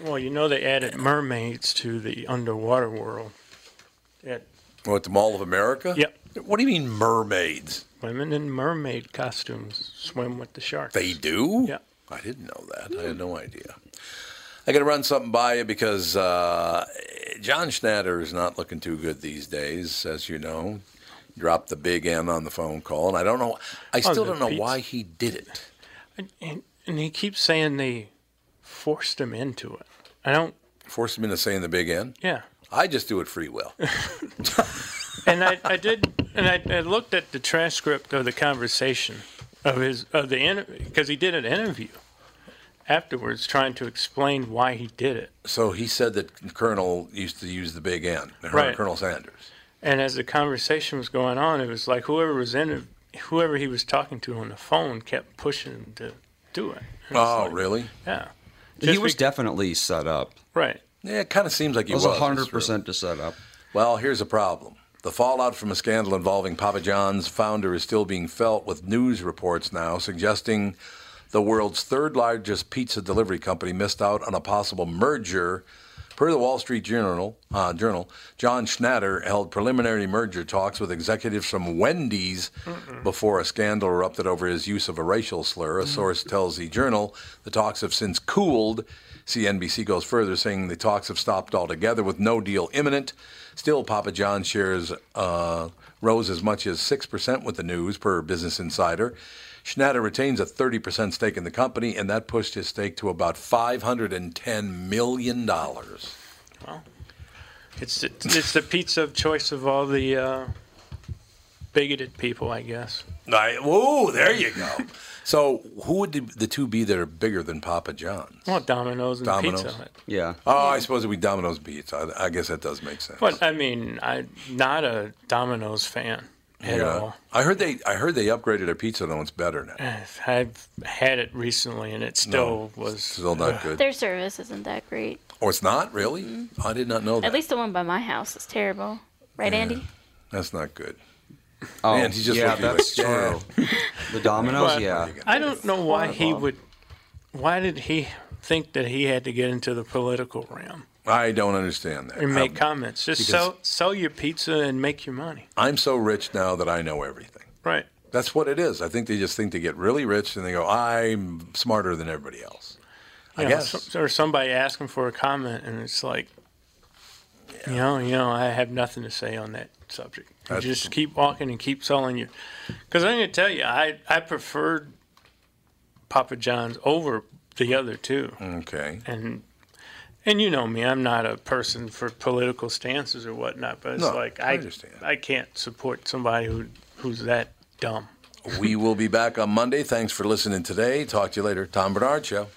Well, 0.00 0.18
you 0.18 0.30
know 0.30 0.48
they 0.48 0.64
added 0.64 0.96
mermaids 0.96 1.74
to 1.74 2.00
the 2.00 2.26
underwater 2.26 2.88
world. 2.90 3.32
What 4.84 5.02
the 5.02 5.10
Mall 5.10 5.34
of 5.34 5.40
America? 5.40 5.94
Yep. 5.96 6.18
What 6.44 6.58
do 6.58 6.62
you 6.62 6.68
mean 6.68 6.88
mermaids? 6.88 7.84
women 8.02 8.34
in 8.34 8.50
mermaid 8.50 9.14
costumes 9.14 9.90
swim 9.96 10.36
with 10.38 10.52
the 10.52 10.60
sharks. 10.60 10.92
They 10.92 11.14
do? 11.14 11.64
Yeah. 11.66 11.78
I 12.10 12.20
didn't 12.20 12.44
know 12.44 12.66
that. 12.74 12.98
I 12.98 13.02
had 13.08 13.16
no 13.18 13.38
idea. 13.38 13.76
I 14.66 14.72
got 14.72 14.80
to 14.80 14.84
run 14.84 15.02
something 15.02 15.30
by 15.30 15.54
you 15.54 15.64
because 15.64 16.14
uh, 16.16 16.84
John 17.40 17.68
Schnatter 17.68 18.20
is 18.20 18.34
not 18.34 18.58
looking 18.58 18.78
too 18.78 18.98
good 18.98 19.22
these 19.22 19.46
days, 19.46 20.04
as 20.04 20.28
you 20.28 20.38
know. 20.38 20.80
Dropped 21.38 21.70
the 21.70 21.76
big 21.76 22.04
N 22.06 22.28
on 22.28 22.44
the 22.44 22.50
phone 22.50 22.80
call, 22.82 23.08
and 23.08 23.16
I 23.16 23.22
don't 23.22 23.38
know. 23.38 23.56
I 23.94 23.98
Oh, 23.98 24.00
still 24.00 24.24
the 24.24 24.30
don't 24.32 24.38
know 24.40 24.48
pizza. 24.48 24.60
why 24.62 24.78
he 24.80 25.02
did 25.02 25.34
it. 25.34 25.64
And, 26.18 26.28
and, 26.42 26.62
and 26.86 26.98
he 26.98 27.08
keeps 27.10 27.40
saying 27.40 27.78
they 27.78 28.08
forced 28.62 29.18
him 29.20 29.32
into 29.34 29.74
it. 29.74 29.86
I 30.26 30.32
don't. 30.32 30.54
Forced 30.84 31.16
him 31.18 31.24
into 31.24 31.36
saying 31.38 31.62
the 31.62 31.68
big 31.68 31.88
N. 31.88 32.14
Yeah. 32.22 32.42
I 32.74 32.86
just 32.86 33.08
do 33.08 33.20
it 33.20 33.28
free 33.28 33.48
will. 33.48 33.72
and 35.26 35.44
I, 35.44 35.58
I 35.64 35.76
did, 35.76 36.12
and 36.34 36.46
I, 36.48 36.62
I 36.68 36.80
looked 36.80 37.14
at 37.14 37.32
the 37.32 37.38
transcript 37.38 38.12
of 38.12 38.24
the 38.24 38.32
conversation 38.32 39.16
of 39.64 39.76
his 39.76 40.04
of 40.12 40.28
the 40.28 40.40
interview 40.40 40.78
because 40.84 41.08
he 41.08 41.16
did 41.16 41.34
an 41.34 41.44
interview 41.44 41.88
afterwards 42.88 43.46
trying 43.46 43.72
to 43.74 43.86
explain 43.86 44.50
why 44.50 44.74
he 44.74 44.88
did 44.96 45.16
it. 45.16 45.30
So 45.44 45.72
he 45.72 45.86
said 45.86 46.12
that 46.14 46.52
Colonel 46.54 47.08
used 47.12 47.40
to 47.40 47.46
use 47.46 47.72
the 47.72 47.80
big 47.80 48.04
N, 48.04 48.32
Right. 48.52 48.76
Colonel 48.76 48.96
Sanders. 48.96 49.50
And 49.82 50.00
as 50.00 50.14
the 50.16 50.24
conversation 50.24 50.98
was 50.98 51.08
going 51.08 51.38
on, 51.38 51.60
it 51.60 51.66
was 51.66 51.88
like 51.88 52.04
whoever 52.04 52.34
was 52.34 52.54
in 52.54 52.88
whoever 53.28 53.56
he 53.56 53.66
was 53.68 53.84
talking 53.84 54.18
to 54.20 54.36
on 54.38 54.48
the 54.50 54.56
phone 54.56 55.00
kept 55.00 55.36
pushing 55.36 55.72
him 55.72 55.92
to 55.96 56.12
do 56.52 56.72
it. 56.72 56.78
And 57.08 57.16
it's 57.16 57.18
Oh, 57.18 57.44
like, 57.44 57.52
really? 57.52 57.86
Yeah. 58.06 58.28
he 58.80 58.98
was 58.98 59.14
be- 59.14 59.18
definitely 59.18 59.72
set 59.74 60.06
up. 60.06 60.32
right. 60.52 60.80
Yeah, 61.04 61.20
it 61.20 61.30
kind 61.30 61.46
of 61.46 61.52
seems 61.52 61.76
like 61.76 61.86
he 61.86 61.92
It 61.92 61.96
was. 61.96 62.06
was 62.06 62.18
100% 62.18 62.86
to 62.86 62.94
set 62.94 63.20
up. 63.20 63.34
Well, 63.74 63.96
here's 63.98 64.20
a 64.20 64.26
problem. 64.26 64.74
The 65.02 65.12
fallout 65.12 65.54
from 65.54 65.70
a 65.70 65.74
scandal 65.74 66.14
involving 66.14 66.56
Papa 66.56 66.80
John's 66.80 67.28
founder 67.28 67.74
is 67.74 67.82
still 67.82 68.06
being 68.06 68.26
felt, 68.26 68.66
with 68.66 68.88
news 68.88 69.22
reports 69.22 69.70
now 69.72 69.98
suggesting 69.98 70.76
the 71.30 71.42
world's 71.42 71.84
third 71.84 72.16
largest 72.16 72.70
pizza 72.70 73.02
delivery 73.02 73.38
company 73.38 73.72
missed 73.74 74.00
out 74.00 74.22
on 74.26 74.34
a 74.34 74.40
possible 74.40 74.86
merger. 74.86 75.64
Per 76.16 76.30
the 76.30 76.38
Wall 76.38 76.60
Street 76.60 76.84
Journal, 76.84 77.36
uh, 77.52 77.72
Journal, 77.72 78.08
John 78.38 78.66
Schnatter 78.66 79.24
held 79.26 79.50
preliminary 79.50 80.06
merger 80.06 80.44
talks 80.44 80.78
with 80.78 80.92
executives 80.92 81.44
from 81.50 81.76
Wendy's 81.76 82.52
before 83.02 83.40
a 83.40 83.44
scandal 83.44 83.88
erupted 83.88 84.24
over 84.26 84.46
his 84.46 84.68
use 84.68 84.88
of 84.88 84.96
a 84.96 85.02
racial 85.02 85.42
slur. 85.42 85.80
A 85.80 85.86
source 85.88 86.22
tells 86.22 86.56
the 86.56 86.68
Journal 86.68 87.16
the 87.42 87.50
talks 87.50 87.80
have 87.80 87.92
since 87.92 88.20
cooled. 88.20 88.84
CNBC 89.26 89.84
goes 89.84 90.04
further, 90.04 90.36
saying 90.36 90.68
the 90.68 90.76
talks 90.76 91.08
have 91.08 91.18
stopped 91.18 91.54
altogether 91.54 92.02
with 92.02 92.18
no 92.18 92.40
deal 92.40 92.68
imminent. 92.72 93.12
Still, 93.54 93.84
Papa 93.84 94.12
John 94.12 94.42
shares 94.42 94.92
uh, 95.14 95.68
rose 96.02 96.28
as 96.28 96.42
much 96.42 96.66
as 96.66 96.78
6% 96.78 97.44
with 97.44 97.56
the 97.56 97.62
news, 97.62 97.96
per 97.96 98.20
Business 98.20 98.60
Insider. 98.60 99.14
Schnatter 99.64 100.02
retains 100.02 100.40
a 100.40 100.44
30% 100.44 101.14
stake 101.14 101.38
in 101.38 101.44
the 101.44 101.50
company, 101.50 101.96
and 101.96 102.10
that 102.10 102.26
pushed 102.26 102.54
his 102.54 102.68
stake 102.68 102.98
to 102.98 103.08
about 103.08 103.36
$510 103.36 104.88
million. 104.88 105.46
Well, 105.46 106.82
It's 107.80 108.02
it's 108.04 108.52
the 108.52 108.62
pizza 108.62 109.02
of 109.02 109.14
choice 109.14 109.52
of 109.52 109.66
all 109.66 109.86
the 109.86 110.16
uh, 110.16 110.46
bigoted 111.74 112.16
people, 112.16 112.50
I 112.50 112.62
guess. 112.62 113.04
Right. 113.28 113.62
Whoa, 113.62 114.10
there 114.10 114.32
you 114.34 114.50
go. 114.52 114.70
So, 115.26 115.62
who 115.84 116.00
would 116.00 116.12
the, 116.12 116.20
the 116.20 116.46
two 116.46 116.66
be 116.66 116.84
that 116.84 116.98
are 116.98 117.06
bigger 117.06 117.42
than 117.42 117.62
Papa 117.62 117.94
John's? 117.94 118.46
Well, 118.46 118.60
Domino's 118.60 119.20
and 119.20 119.24
Domino's? 119.26 119.62
Pizza 119.62 119.74
Hut. 119.78 119.90
Yeah. 120.04 120.34
Oh, 120.46 120.66
I 120.68 120.80
suppose 120.80 121.02
it 121.02 121.06
would 121.06 121.18
be 121.18 121.26
Domino's 121.26 121.58
Pizza. 121.58 122.12
I, 122.14 122.26
I 122.26 122.28
guess 122.28 122.48
that 122.48 122.60
does 122.60 122.82
make 122.82 123.00
sense. 123.00 123.20
But 123.20 123.42
I 123.42 123.52
mean, 123.52 123.98
I'm 124.02 124.28
not 124.50 124.84
a 124.84 125.14
Domino's 125.26 125.86
fan 125.86 126.26
at 126.60 126.76
Yeah. 126.76 126.84
all. 126.98 127.16
I 127.32 127.42
heard 127.42 127.58
they 127.58 127.78
I 127.86 127.94
heard 127.94 128.14
they 128.16 128.26
upgraded 128.26 128.66
their 128.66 128.74
pizza 128.74 129.06
though 129.06 129.22
it's 129.22 129.30
better 129.30 129.64
now. 129.64 129.76
Eh, 129.78 130.00
I've 130.26 130.68
had 130.84 131.18
it 131.18 131.34
recently, 131.34 131.92
and 131.94 132.04
it 132.04 132.18
still 132.18 132.70
No, 132.76 132.82
was 132.82 133.02
still 133.02 133.34
not 133.34 133.62
good. 133.62 133.78
Their 133.78 133.92
service 133.92 134.38
isn't 134.38 134.64
that 134.64 134.86
great. 134.90 135.20
Oh, 135.40 135.48
it's 135.48 135.62
not 135.62 135.94
really. 135.94 136.24
Mm-hmm. 136.24 136.66
I 136.66 136.74
did 136.74 136.86
not 136.86 137.02
know 137.02 137.20
that. 137.20 137.28
At 137.28 137.32
least 137.32 137.48
the 137.48 137.56
one 137.56 137.72
by 137.72 137.82
my 137.82 137.98
house 138.00 138.36
is 138.36 138.44
terrible. 138.44 138.98
Right, 139.38 139.54
Andy? 139.54 139.86
That's 140.30 140.52
not 140.52 140.74
good. 140.74 140.96
Oh, 141.82 141.96
Man, 141.96 142.12
he's 142.12 142.24
just 142.24 142.38
yeah, 142.38 142.50
looking 142.50 142.62
that's 142.62 142.98
like, 142.98 143.06
yeah. 143.06 143.38
true. 143.56 143.66
The 144.12 144.20
Domino's, 144.20 144.74
But 144.74 144.82
yeah. 144.82 145.08
I 145.26 145.38
don't 145.38 145.64
know 145.64 145.84
why 145.84 146.08
he 146.08 146.32
would. 146.32 146.56
Why 147.32 147.58
did 147.60 147.78
he 147.80 148.08
think 148.42 148.72
that 148.74 148.86
he 148.88 149.04
had 149.04 149.24
to 149.24 149.32
get 149.32 149.50
into 149.50 149.74
the 149.74 149.82
political 149.84 150.46
realm 150.50 150.84
I 151.06 151.32
don't 151.32 151.54
understand 151.54 152.10
that. 152.10 152.18
and 152.18 152.32
make 152.34 152.52
I'm, 152.52 152.56
comments? 152.56 153.04
Just 153.04 153.24
sell 153.24 153.56
sell 153.62 153.94
your 153.94 154.10
pizza 154.10 154.60
and 154.60 154.80
make 154.80 155.04
your 155.06 155.14
money. 155.14 155.48
I'm 155.56 155.76
so 155.76 155.96
rich 155.96 156.32
now 156.32 156.54
that 156.56 156.68
I 156.68 156.80
know 156.82 157.02
everything. 157.02 157.42
Right. 157.64 157.86
That's 158.12 158.34
what 158.34 158.46
it 158.46 158.58
is. 158.60 158.80
I 158.80 158.88
think 158.88 159.08
they 159.08 159.18
just 159.18 159.36
think 159.36 159.52
they 159.52 159.58
get 159.58 159.74
really 159.76 160.04
rich 160.04 160.36
and 160.36 160.46
they 160.46 160.52
go, 160.52 160.68
I'm 160.68 161.52
smarter 161.54 161.96
than 161.96 162.08
everybody 162.08 162.44
else. 162.44 162.78
I 163.36 163.42
know, 163.42 163.48
guess. 163.48 163.70
some- 163.70 164.00
or 164.02 164.08
somebody 164.08 164.50
asking 164.50 164.86
for 164.88 165.08
a 165.08 165.12
comment, 165.12 165.64
and 165.64 165.80
it's 165.82 166.04
like, 166.04 166.28
you 167.66 167.76
know, 167.76 167.98
you 167.98 168.12
know, 168.12 168.30
I 168.30 168.46
have 168.46 168.70
nothing 168.70 169.02
to 169.04 169.10
say 169.10 169.36
on 169.36 169.52
that 169.52 169.70
subject. 169.88 170.30
You 170.30 170.36
That's- 170.56 170.64
just 170.64 170.90
keep 170.90 171.14
walking 171.16 171.50
and 171.50 171.58
keep 171.58 171.82
selling 171.84 172.16
you. 172.18 172.28
Because 172.86 173.04
I'm 173.04 173.16
going 173.16 173.26
to 173.26 173.32
tell 173.32 173.48
you, 173.50 173.62
I 173.64 173.98
I 174.08 174.20
preferred 174.20 174.92
Papa 176.08 176.36
John's 176.36 176.78
over 176.84 177.24
the 177.56 177.74
other 177.74 177.96
two, 177.96 178.32
Okay. 178.40 179.00
and 179.06 179.42
and 180.26 180.40
you 180.40 180.50
know 180.50 180.66
me, 180.66 180.84
I'm 180.84 181.02
not 181.02 181.26
a 181.26 181.36
person 181.36 181.88
for 181.88 182.10
political 182.10 182.70
stances 182.70 183.26
or 183.26 183.34
whatnot, 183.34 183.80
but 183.80 183.92
it's 183.94 184.02
No, 184.02 184.14
like 184.14 184.40
I 184.40 184.52
I 184.52 184.54
understand. 184.54 184.94
I 185.02 185.16
can't 185.16 185.56
support 185.56 186.08
somebody 186.08 186.46
who 186.46 186.66
who's 186.96 187.20
that 187.24 187.52
dumb. 187.80 188.08
we 188.58 188.76
will 188.76 188.94
be 188.94 189.08
back 189.08 189.38
on 189.38 189.50
Monday. 189.50 189.82
Thanks 189.82 190.12
for 190.12 190.24
listening 190.24 190.62
today. 190.62 191.04
Talk 191.04 191.32
to 191.32 191.40
you 191.40 191.44
later. 191.44 191.66
Tom 191.66 191.94
Barnard 191.94 192.26
Show. 192.26 192.48